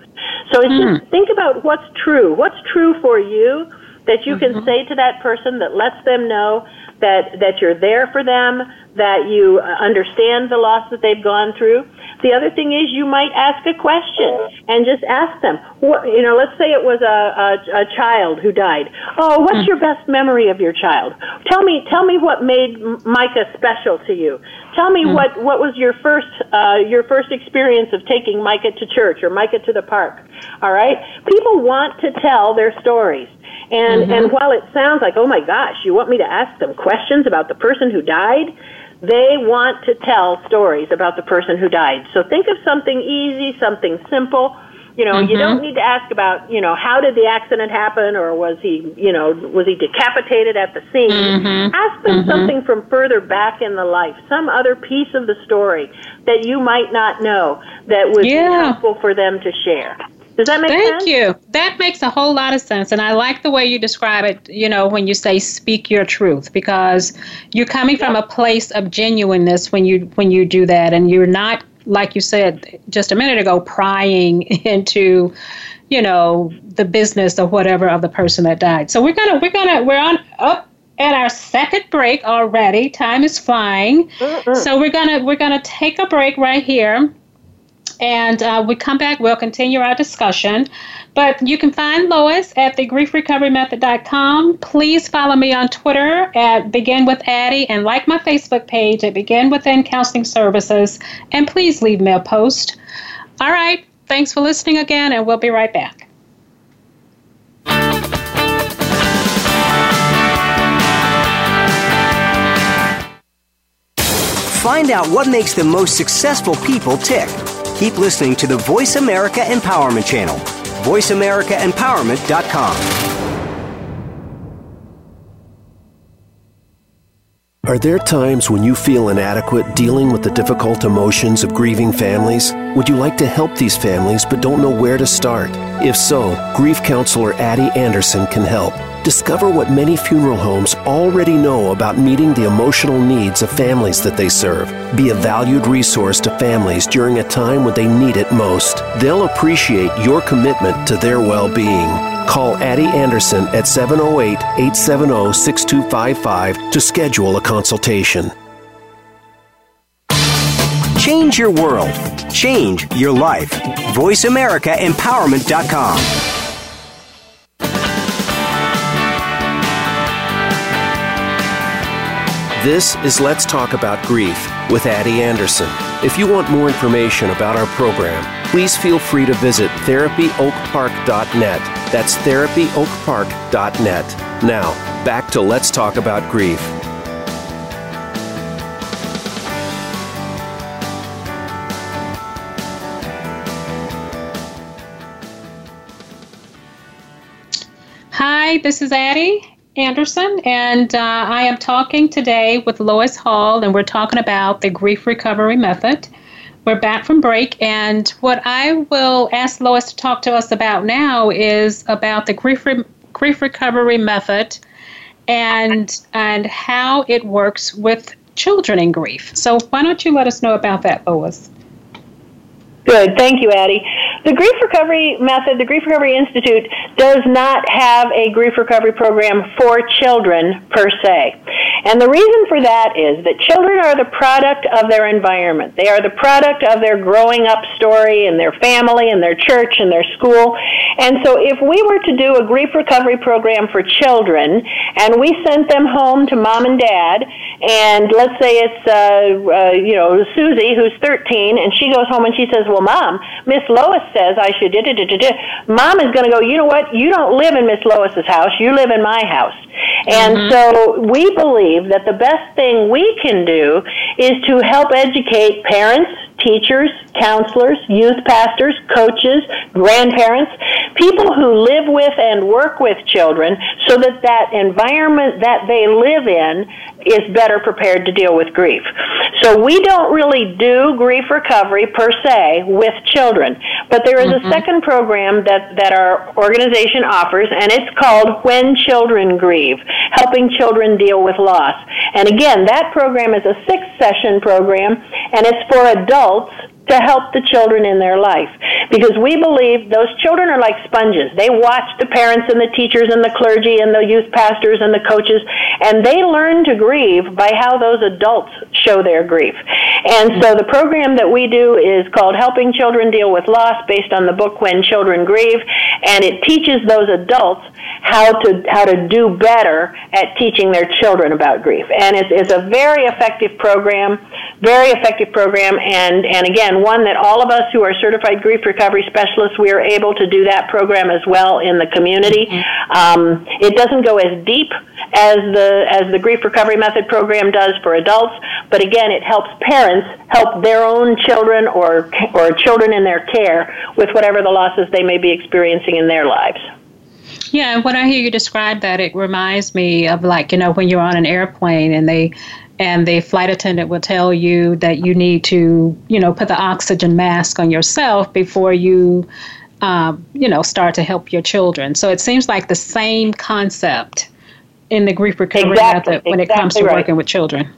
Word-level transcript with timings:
So 0.52 0.60
it's 0.64 0.72
mm. 0.72 0.98
just 1.00 1.10
think 1.10 1.28
about 1.30 1.64
what's 1.64 1.84
true. 2.02 2.32
What's 2.32 2.56
true 2.72 2.96
for 3.02 3.18
you 3.18 3.68
that 4.07 4.26
you 4.26 4.36
mm-hmm. 4.36 4.55
can 4.55 4.64
say 4.64 4.84
to 4.84 4.94
that 4.94 5.22
person 5.22 5.59
that 5.59 5.74
lets 5.74 6.02
them 6.05 6.28
know 6.28 6.66
that 7.00 7.40
that 7.40 7.61
you're 7.61 7.78
there 7.78 8.09
for 8.12 8.22
them, 8.22 8.62
that 8.96 9.26
you 9.28 9.61
understand 9.61 10.50
the 10.50 10.57
loss 10.57 10.88
that 10.90 11.02
they've 11.02 11.22
gone 11.22 11.52
through. 11.59 11.84
The 12.22 12.32
other 12.32 12.48
thing 12.48 12.72
is 12.72 12.88
you 12.88 13.05
might 13.05 13.32
ask 13.34 13.66
a 13.66 13.74
question 13.74 14.32
and 14.68 14.86
just 14.86 15.05
ask 15.05 15.42
them. 15.42 15.59
What, 15.80 16.07
you 16.07 16.22
know, 16.22 16.36
let's 16.36 16.57
say 16.57 16.72
it 16.72 16.80
was 16.80 17.02
a, 17.02 17.18
a, 17.36 17.82
a 17.82 17.96
child 17.96 18.40
who 18.40 18.52
died. 18.52 18.88
Oh, 19.18 19.40
what's 19.40 19.61
mm. 19.61 19.66
your 19.66 19.78
best 19.78 20.09
memory 20.09 20.48
of 20.48 20.61
your 20.61 20.72
child? 20.72 21.12
Tell 21.50 21.62
me, 21.62 21.84
tell 21.90 22.07
me 22.07 22.16
what 22.16 22.42
made 22.42 22.80
Micah 23.05 23.52
special 23.52 23.98
to 24.07 24.14
you. 24.14 24.40
Tell 24.74 24.90
me 24.90 25.05
mm. 25.05 25.12
what 25.12 25.36
what 25.42 25.61
was 25.61 25.76
your 25.76 25.92
first 26.00 26.32
uh, 26.52 26.78
your 26.88 27.02
first 27.05 27.30
experience 27.30 27.92
of 27.92 28.00
taking 28.07 28.42
Micah 28.42 28.72
to 28.72 28.86
church 28.94 29.22
or 29.22 29.28
Micah 29.28 29.59
to 29.66 29.72
the 29.72 29.82
park. 29.82 30.24
All 30.62 30.72
right, 30.72 30.96
people 31.28 31.61
want 31.61 32.00
to 32.00 32.12
tell 32.22 32.55
their 32.55 32.72
stories. 32.80 33.28
And 33.74 34.02
mm-hmm. 34.02 34.12
and 34.12 34.32
while 34.32 34.52
it 34.52 34.62
sounds 34.72 35.02
like, 35.02 35.14
oh 35.16 35.26
my 35.26 35.40
gosh, 35.40 35.74
you 35.84 35.92
want 35.92 36.08
me 36.08 36.18
to 36.18 36.24
ask 36.24 36.58
them 36.60 36.74
questions 36.74 37.26
about 37.26 37.48
the 37.48 37.56
person 37.56 37.90
who 37.90 38.02
died, 38.02 38.54
they 39.02 39.34
want 39.34 39.84
to 39.86 39.94
tell 40.06 40.40
stories 40.46 40.88
about 40.92 41.16
the 41.16 41.22
person 41.22 41.58
who 41.58 41.68
died. 41.68 42.06
So 42.14 42.22
think 42.22 42.46
of 42.46 42.56
something 42.64 43.02
easy, 43.02 43.58
something 43.58 43.98
simple. 44.08 44.56
You 44.96 45.04
know, 45.04 45.14
mm-hmm. 45.14 45.28
you 45.28 45.38
don't 45.38 45.60
need 45.60 45.74
to 45.74 45.80
ask 45.82 46.12
about, 46.12 46.52
you 46.52 46.60
know, 46.60 46.76
how 46.76 47.00
did 47.00 47.16
the 47.16 47.26
accident 47.26 47.72
happen 47.72 48.14
or 48.14 48.32
was 48.32 48.56
he, 48.62 48.94
you 48.96 49.12
know, 49.12 49.32
was 49.32 49.66
he 49.66 49.74
decapitated 49.74 50.56
at 50.56 50.72
the 50.72 50.80
scene? 50.92 51.10
Mm-hmm. 51.10 51.74
Ask 51.74 52.04
them 52.04 52.20
mm-hmm. 52.20 52.30
something 52.30 52.62
from 52.62 52.88
further 52.88 53.20
back 53.20 53.60
in 53.60 53.74
the 53.74 53.84
life, 53.84 54.14
some 54.28 54.48
other 54.48 54.76
piece 54.76 55.12
of 55.14 55.26
the 55.26 55.34
story 55.44 55.90
that 56.26 56.46
you 56.46 56.60
might 56.60 56.92
not 56.92 57.22
know 57.22 57.60
that 57.88 58.14
would 58.14 58.24
yeah. 58.24 58.46
be 58.46 58.54
helpful 58.54 58.94
for 59.00 59.16
them 59.16 59.40
to 59.40 59.50
share. 59.64 59.98
Does 60.37 60.47
that 60.47 60.61
make 60.61 60.70
Thank 60.70 60.89
sense? 60.89 61.05
Thank 61.05 61.16
you. 61.16 61.51
That 61.53 61.78
makes 61.78 62.03
a 62.03 62.11
whole 62.11 62.35
lot 62.35 62.55
of 62.55 62.61
sense. 62.61 62.91
And 62.93 63.01
I 63.01 63.12
like 63.12 63.43
the 63.43 63.51
way 63.51 63.64
you 63.64 63.78
describe 63.78 64.24
it, 64.24 64.49
you 64.49 64.68
know, 64.68 64.89
when 64.89 65.07
you 65.07 65.14
say 65.14 65.39
speak 65.39 65.91
your 65.91 66.05
truth 66.05 66.53
because 66.53 67.12
you're 67.53 67.66
coming 67.66 67.97
from 67.97 68.16
a 68.16 68.26
place 68.26 68.70
of 68.72 68.91
genuineness 68.91 69.70
when 69.70 69.85
you 69.85 70.01
when 70.16 70.30
you 70.30 70.45
do 70.45 70.66
that 70.66 70.93
and 70.93 71.11
you're 71.11 71.26
not 71.26 71.62
like 71.87 72.14
you 72.14 72.20
said 72.20 72.80
just 72.89 73.12
a 73.12 73.14
minute 73.14 73.39
ago 73.39 73.61
prying 73.61 74.43
into 74.64 75.32
you 75.91 76.01
know 76.01 76.53
the 76.62 76.85
business 76.85 77.39
or 77.39 77.47
whatever 77.47 77.89
of 77.89 78.03
the 78.03 78.09
person 78.09 78.45
that 78.45 78.59
died. 78.59 78.91
So 78.91 79.03
we're 79.03 79.14
going 79.14 79.35
to 79.35 79.39
we're 79.41 79.53
going 79.53 79.76
to 79.76 79.82
we're 79.85 80.01
on 80.01 80.18
up 80.39 80.68
at 80.99 81.14
our 81.14 81.28
second 81.28 81.85
break 81.91 82.24
already. 82.24 82.91
Time 82.91 83.24
is 83.24 83.39
flying. 83.39 84.09
Mm-mm. 84.18 84.57
So 84.57 84.78
we're 84.78 84.91
to 84.91 85.24
we're 85.24 85.37
going 85.37 85.53
to 85.53 85.62
take 85.62 85.99
a 85.99 86.07
break 86.07 86.37
right 86.37 86.62
here. 86.62 87.14
And 88.01 88.42
uh, 88.42 88.64
we 88.66 88.74
come 88.74 88.99
back, 88.99 89.20
we'll 89.20 89.36
continue 89.36 89.80
our 89.80 89.95
discussion. 89.95 90.66
But 91.14 91.40
you 91.47 91.57
can 91.57 91.72
find 91.72 92.09
Lois 92.09 92.53
at 92.57 92.76
thegriefrecoverymethod.com. 92.76 94.59
Please 94.59 95.09
follow 95.09 95.36
me 95.36 95.53
on 95.53 95.68
Twitter 95.68 96.30
at 96.34 96.72
Begin 96.72 97.07
Within 97.07 97.28
Addie 97.28 97.68
and 97.68 97.84
like 97.84 98.09
my 98.09 98.18
Facebook 98.18 98.66
page 98.66 99.05
at 99.05 99.14
Begin 99.14 99.51
Within 99.51 99.84
Counseling 99.84 100.24
Services. 100.24 100.99
And 101.32 101.47
please 101.47 101.82
leave 101.82 102.01
me 102.01 102.12
a 102.12 102.20
post. 102.20 102.76
All 103.40 103.51
right. 103.51 103.84
Thanks 104.07 104.32
for 104.32 104.40
listening 104.40 104.78
again, 104.78 105.12
and 105.12 105.26
we'll 105.26 105.38
be 105.38 105.51
right 105.51 105.72
back. 105.72 106.09
Find 114.64 114.90
out 114.90 115.07
what 115.09 115.28
makes 115.28 115.53
the 115.53 115.62
most 115.62 115.97
successful 115.97 116.57
people 116.57 116.97
tick 116.97 117.28
Keep 117.76 117.98
listening 117.98 118.36
to 118.36 118.46
the 118.46 118.56
Voice 118.56 118.96
America 118.96 119.40
Empowerment 119.40 120.06
Channel. 120.06 120.36
VoiceAmericaEmpowerment.com. 120.84 122.76
Are 127.66 127.78
there 127.78 127.98
times 127.98 128.50
when 128.50 128.62
you 128.62 128.74
feel 128.74 129.08
inadequate 129.08 129.74
dealing 129.74 130.12
with 130.12 130.22
the 130.22 130.30
difficult 130.30 130.84
emotions 130.84 131.42
of 131.42 131.54
grieving 131.54 131.92
families? 131.92 132.52
Would 132.76 132.88
you 132.88 132.96
like 132.96 133.16
to 133.16 133.26
help 133.26 133.56
these 133.56 133.76
families 133.76 134.24
but 134.24 134.42
don't 134.42 134.60
know 134.60 134.70
where 134.70 134.98
to 134.98 135.06
start? 135.06 135.50
If 135.82 135.96
so, 135.96 136.36
grief 136.54 136.82
counselor 136.82 137.32
Addie 137.34 137.76
Anderson 137.76 138.26
can 138.28 138.42
help. 138.42 138.74
Discover 139.05 139.50
what 139.50 139.70
many 139.70 139.96
funeral 139.98 140.38
homes 140.38 140.74
already 140.86 141.34
know 141.34 141.72
about 141.72 141.98
meeting 141.98 142.32
the 142.32 142.46
emotional 142.46 142.98
needs 142.98 143.42
of 143.42 143.50
families 143.50 144.02
that 144.02 144.16
they 144.16 144.30
serve. 144.30 144.70
Be 144.96 145.11
a 145.11 145.14
valued 145.14 145.66
resource 145.66 146.18
to 146.20 146.30
families 146.38 146.86
during 146.86 147.18
a 147.18 147.28
time 147.28 147.66
when 147.66 147.74
they 147.74 147.86
need 147.86 148.16
it 148.16 148.32
most. 148.32 148.78
They'll 149.00 149.26
appreciate 149.26 149.90
your 150.02 150.22
commitment 150.22 150.88
to 150.88 150.96
their 150.96 151.20
well 151.20 151.55
being. 151.55 151.86
Call 152.26 152.57
Addie 152.57 152.86
Anderson 152.86 153.46
at 153.48 153.68
708 153.68 154.38
870 154.38 155.34
6255 155.34 156.70
to 156.70 156.80
schedule 156.80 157.36
a 157.36 157.42
consultation. 157.42 158.30
Change 160.98 161.38
your 161.38 161.50
world. 161.50 161.92
Change 162.32 162.90
your 162.94 163.12
life. 163.12 163.50
VoiceAmericaEmpowerment.com. 163.92 166.43
This 172.64 172.96
is 173.04 173.20
Let's 173.20 173.44
Talk 173.44 173.74
About 173.74 174.02
Grief 174.06 174.38
with 174.70 174.86
Addie 174.86 175.22
Anderson. 175.22 175.68
If 176.02 176.16
you 176.16 176.26
want 176.26 176.50
more 176.50 176.68
information 176.68 177.28
about 177.28 177.56
our 177.56 177.66
program, 177.66 178.24
please 178.46 178.74
feel 178.74 178.98
free 178.98 179.26
to 179.26 179.34
visit 179.34 179.70
therapyoakpark.net. 179.82 181.60
That's 181.92 182.16
therapyoakpark.net. 182.16 184.42
Now, 184.42 184.72
back 185.04 185.30
to 185.32 185.42
Let's 185.42 185.70
Talk 185.70 185.96
About 185.96 186.32
Grief. 186.32 186.58
Hi, 198.12 198.56
this 198.62 198.80
is 198.80 198.90
Addie. 198.90 199.53
Anderson, 199.76 200.40
and 200.44 200.94
uh, 200.94 200.98
I 200.98 201.42
am 201.42 201.58
talking 201.58 202.08
today 202.08 202.58
with 202.58 202.78
Lois 202.78 203.16
Hall, 203.16 203.64
and 203.64 203.74
we're 203.74 203.82
talking 203.82 204.20
about 204.20 204.60
the 204.60 204.70
grief 204.70 205.04
recovery 205.04 205.56
method. 205.56 206.06
We're 206.64 206.78
back 206.78 207.04
from 207.04 207.20
break, 207.20 207.60
and 207.60 208.08
what 208.20 208.40
I 208.44 208.74
will 208.74 209.28
ask 209.32 209.60
Lois 209.60 209.90
to 209.90 209.96
talk 209.96 210.22
to 210.22 210.32
us 210.32 210.52
about 210.52 210.84
now 210.84 211.28
is 211.28 211.84
about 211.88 212.26
the 212.26 212.32
grief, 212.32 212.64
re- 212.64 212.84
grief 213.12 213.42
recovery 213.42 213.98
method 213.98 214.56
and 215.26 216.00
and 216.12 216.46
how 216.46 217.04
it 217.08 217.24
works 217.24 217.74
with 217.74 218.14
children 218.36 218.78
in 218.78 218.92
grief. 218.92 219.36
So 219.36 219.58
why 219.70 219.82
don't 219.82 220.04
you 220.04 220.14
let 220.14 220.28
us 220.28 220.40
know 220.40 220.54
about 220.54 220.82
that, 220.82 221.04
Lois? 221.04 221.50
Good. 222.84 223.16
Thank 223.18 223.42
you, 223.42 223.50
Addie. 223.50 223.84
The 224.24 224.32
Grief 224.32 224.56
Recovery 224.62 225.18
Method, 225.20 225.60
the 225.60 225.66
Grief 225.66 225.82
Recovery 225.84 226.16
Institute, 226.16 226.64
does 226.96 227.20
not 227.26 227.68
have 227.68 228.08
a 228.12 228.32
grief 228.32 228.56
recovery 228.56 228.92
program 228.92 229.52
for 229.60 229.84
children 230.00 230.64
per 230.70 230.88
se. 231.04 231.36
And 231.84 232.00
the 232.00 232.08
reason 232.08 232.48
for 232.48 232.62
that 232.62 232.96
is 232.96 233.22
that 233.28 233.36
children 233.44 233.84
are 233.84 233.92
the 233.92 234.08
product 234.16 234.64
of 234.80 234.88
their 234.88 235.12
environment. 235.12 235.76
They 235.76 235.88
are 235.88 236.00
the 236.00 236.16
product 236.16 236.64
of 236.64 236.80
their 236.80 236.96
growing 236.96 237.46
up 237.46 237.60
story 237.76 238.26
and 238.26 238.40
their 238.40 238.52
family 238.64 239.10
and 239.10 239.22
their 239.22 239.36
church 239.36 239.76
and 239.78 239.92
their 239.92 240.04
school. 240.16 240.56
And 240.99 241.18
so 241.24 241.36
if 241.38 241.59
we 241.61 241.82
were 241.82 241.99
to 241.99 242.16
do 242.16 242.36
a 242.36 242.47
grief 242.47 242.70
recovery 242.74 243.18
program 243.18 243.68
for 243.72 243.82
children 243.82 244.62
and 244.97 245.20
we 245.20 245.34
sent 245.47 245.68
them 245.68 245.86
home 245.86 246.26
to 246.28 246.36
mom 246.36 246.64
and 246.64 246.78
dad, 246.78 247.24
and 247.62 248.12
let's 248.12 248.34
say 248.40 248.62
it's, 248.62 248.82
uh, 248.86 249.34
uh, 249.51 249.72
you 249.72 249.95
know, 249.95 250.24
Susie 250.34 250.74
who's 250.74 250.92
13 251.03 251.59
and 251.59 251.72
she 251.74 251.92
goes 251.92 252.07
home 252.09 252.24
and 252.24 252.34
she 252.34 252.47
says, 252.53 252.66
well, 252.68 252.82
mom, 252.82 253.18
Miss 253.47 253.62
Lois 253.68 254.03
says 254.14 254.36
I 254.38 254.53
should, 254.59 254.72
da, 254.72 254.82
da, 254.82 254.95
da, 254.95 255.07
da, 255.07 255.32
mom 255.66 256.01
is 256.01 256.12
going 256.12 256.24
to 256.24 256.30
go, 256.30 256.40
you 256.40 256.57
know 256.57 256.66
what? 256.66 256.95
You 256.95 257.11
don't 257.11 257.36
live 257.36 257.55
in 257.55 257.66
Miss 257.66 257.82
Lois's 257.84 258.26
house. 258.26 258.53
You 258.59 258.74
live 258.74 258.90
in 258.90 259.03
my 259.03 259.24
house. 259.24 259.57
And 260.07 260.36
mm-hmm. 260.36 260.51
so 260.53 261.01
we 261.01 261.34
believe 261.34 261.88
that 261.90 262.05
the 262.07 262.12
best 262.12 262.55
thing 262.55 262.90
we 262.90 263.03
can 263.22 263.45
do 263.45 263.82
is 264.18 264.32
to 264.47 264.61
help 264.62 264.92
educate 264.95 265.64
parents, 265.64 266.11
teachers, 266.38 266.90
counselors, 267.18 267.78
youth 267.88 268.18
pastors, 268.26 268.74
coaches, 268.95 269.42
grandparents, 269.72 270.53
people 270.97 271.32
who 271.35 271.64
live 271.64 271.85
with 271.87 272.12
and 272.18 272.49
work 272.49 272.80
with 272.80 272.99
children 273.07 273.57
so 273.87 273.97
that 273.97 274.22
that 274.22 274.53
environment 274.53 275.41
that 275.41 275.66
they 275.66 275.87
live 275.87 276.26
in 276.26 276.66
is 277.07 277.35
better 277.35 277.61
prepared 277.61 278.07
to 278.07 278.12
deal 278.12 278.35
with 278.37 278.53
grief. 278.55 278.82
So 279.43 279.62
we 279.62 279.80
don't 279.82 280.12
really 280.12 280.57
do 280.57 280.97
grief 280.97 281.24
recovery 281.30 281.87
per 281.87 282.11
se 282.24 282.64
with 282.66 282.95
children, 283.07 283.61
but 283.91 284.03
there 284.05 284.20
is 284.20 284.28
mm-hmm. 284.28 284.47
a 284.47 284.51
second 284.51 284.82
program 284.82 285.45
that, 285.45 285.76
that 285.76 285.93
our 285.93 286.35
organization 286.37 287.05
offers, 287.05 287.49
and 287.51 287.70
it's 287.72 287.91
called 287.99 288.45
When 288.45 288.74
Children 288.76 289.37
Grieve, 289.37 289.78
helping 290.12 290.51
children 290.51 290.97
deal 290.97 291.22
with 291.22 291.37
loss. 291.39 291.76
And 292.14 292.28
again, 292.28 292.64
that 292.66 292.91
program 292.93 293.35
is 293.35 293.45
a 293.45 293.55
six 293.68 293.82
session 293.99 294.41
program, 294.41 294.97
and 294.97 295.47
it's 295.47 295.64
for 295.68 295.85
adults 295.87 296.55
to 296.89 296.97
help 297.01 297.32
the 297.32 297.41
children 297.47 297.87
in 297.87 297.99
their 297.99 298.18
life. 298.18 298.51
Because 298.91 299.16
we 299.16 299.37
believe 299.37 299.89
those 299.89 300.09
children 300.20 300.49
are 300.49 300.61
like 300.61 300.76
sponges. 300.85 301.30
They 301.37 301.49
watch 301.49 301.89
the 301.99 302.07
parents 302.07 302.53
and 302.53 302.61
the 302.61 302.72
teachers 302.76 303.09
and 303.11 303.24
the 303.24 303.32
clergy 303.37 303.80
and 303.80 303.95
the 303.95 304.05
youth 304.05 304.30
pastors 304.32 304.78
and 304.80 304.93
the 304.93 305.01
coaches, 305.09 305.41
and 305.80 306.05
they 306.05 306.22
learn 306.22 306.64
to 306.64 306.76
grieve 306.76 307.35
by 307.35 307.53
how 307.55 307.78
those 307.78 308.03
adults 308.03 308.53
show 308.72 309.03
their 309.03 309.24
grief. 309.24 309.55
And 310.05 310.43
so 310.43 310.55
the 310.55 310.68
program 310.68 311.16
that 311.16 311.30
we 311.30 311.47
do 311.47 311.76
is 311.76 312.07
called 312.12 312.37
Helping 312.37 312.72
Children 312.72 313.11
Deal 313.11 313.32
with 313.32 313.49
Loss 313.49 313.87
based 313.89 314.12
on 314.12 314.26
the 314.26 314.32
book 314.32 314.61
When 314.61 314.82
Children 314.82 315.24
Grieve, 315.24 315.61
and 316.05 316.24
it 316.24 316.43
teaches 316.45 316.85
those 316.87 317.09
adults 317.09 317.64
how 318.03 318.32
to 318.32 318.62
how 318.68 318.85
to 318.85 319.09
do 319.09 319.37
better 319.39 319.97
at 320.12 320.37
teaching 320.37 320.70
their 320.70 320.85
children 321.01 321.32
about 321.32 321.62
grief. 321.62 321.87
And 321.99 322.16
it's, 322.16 322.28
it's 322.30 322.53
a 322.53 322.68
very 322.68 323.05
effective 323.05 323.57
program, 323.59 324.18
very 324.61 324.89
effective 324.91 325.32
program, 325.32 325.78
and, 325.78 326.26
and 326.26 326.47
again, 326.47 326.73
and 326.74 326.82
one 326.82 327.04
that 327.04 327.16
all 327.16 327.42
of 327.42 327.50
us 327.50 327.72
who 327.72 327.82
are 327.82 327.94
certified 327.94 328.42
grief 328.42 328.64
recovery 328.66 329.04
specialists, 329.06 329.58
we 329.58 329.70
are 329.70 329.80
able 329.80 330.14
to 330.14 330.26
do 330.26 330.44
that 330.44 330.68
program 330.68 331.10
as 331.10 331.24
well 331.26 331.60
in 331.60 331.78
the 331.78 331.86
community. 331.86 332.46
Mm-hmm. 332.46 332.90
Um, 332.90 333.46
it 333.60 333.76
doesn't 333.76 334.04
go 334.04 334.18
as 334.18 334.44
deep 334.44 334.70
as 335.14 335.36
the 335.36 335.86
as 335.88 336.10
the 336.10 336.18
grief 336.18 336.42
recovery 336.42 336.76
method 336.76 337.06
program 337.08 337.50
does 337.52 337.74
for 337.82 337.94
adults, 337.94 338.34
but 338.70 338.82
again, 338.82 339.12
it 339.12 339.22
helps 339.22 339.50
parents 339.60 340.08
help 340.28 340.64
their 340.64 340.84
own 340.84 341.16
children 341.16 341.68
or 341.68 342.10
or 342.34 342.52
children 342.52 342.92
in 342.92 343.04
their 343.04 343.24
care 343.26 343.94
with 343.96 344.10
whatever 344.10 344.42
the 344.42 344.50
losses 344.50 344.88
they 344.90 345.02
may 345.02 345.18
be 345.18 345.30
experiencing 345.30 345.96
in 345.96 346.08
their 346.08 346.26
lives. 346.26 346.58
Yeah, 347.50 347.80
when 347.82 347.94
I 347.94 348.08
hear 348.08 348.20
you 348.20 348.30
describe 348.30 348.80
that, 348.80 348.98
it 348.98 349.14
reminds 349.14 349.74
me 349.74 350.08
of 350.08 350.24
like, 350.24 350.50
you 350.50 350.58
know, 350.58 350.72
when 350.72 350.88
you're 350.88 351.00
on 351.00 351.16
an 351.16 351.24
airplane 351.24 351.92
and 351.92 352.08
they 352.08 352.32
and 352.78 353.06
the 353.06 353.20
flight 353.20 353.50
attendant 353.50 353.88
will 353.88 354.00
tell 354.00 354.34
you 354.34 354.76
that 354.76 354.98
you 354.98 355.14
need 355.14 355.44
to, 355.44 355.96
you 356.08 356.18
know, 356.18 356.32
put 356.32 356.48
the 356.48 356.56
oxygen 356.56 357.14
mask 357.14 357.58
on 357.58 357.70
yourself 357.70 358.32
before 358.32 358.72
you, 358.72 359.28
um, 359.80 360.24
you 360.32 360.48
know, 360.48 360.62
start 360.62 360.94
to 360.96 361.02
help 361.02 361.32
your 361.32 361.42
children. 361.42 361.94
So 361.94 362.08
it 362.10 362.20
seems 362.20 362.48
like 362.48 362.68
the 362.68 362.74
same 362.74 363.32
concept 363.32 364.28
in 364.90 365.04
the 365.04 365.12
grief 365.12 365.38
recovery 365.38 365.72
exactly, 365.72 366.14
method 366.14 366.30
when 366.30 366.40
exactly 366.40 366.58
it 366.58 366.60
comes 366.60 366.74
to 366.74 366.84
right. 366.84 366.96
working 366.96 367.16
with 367.16 367.26
children. 367.26 367.72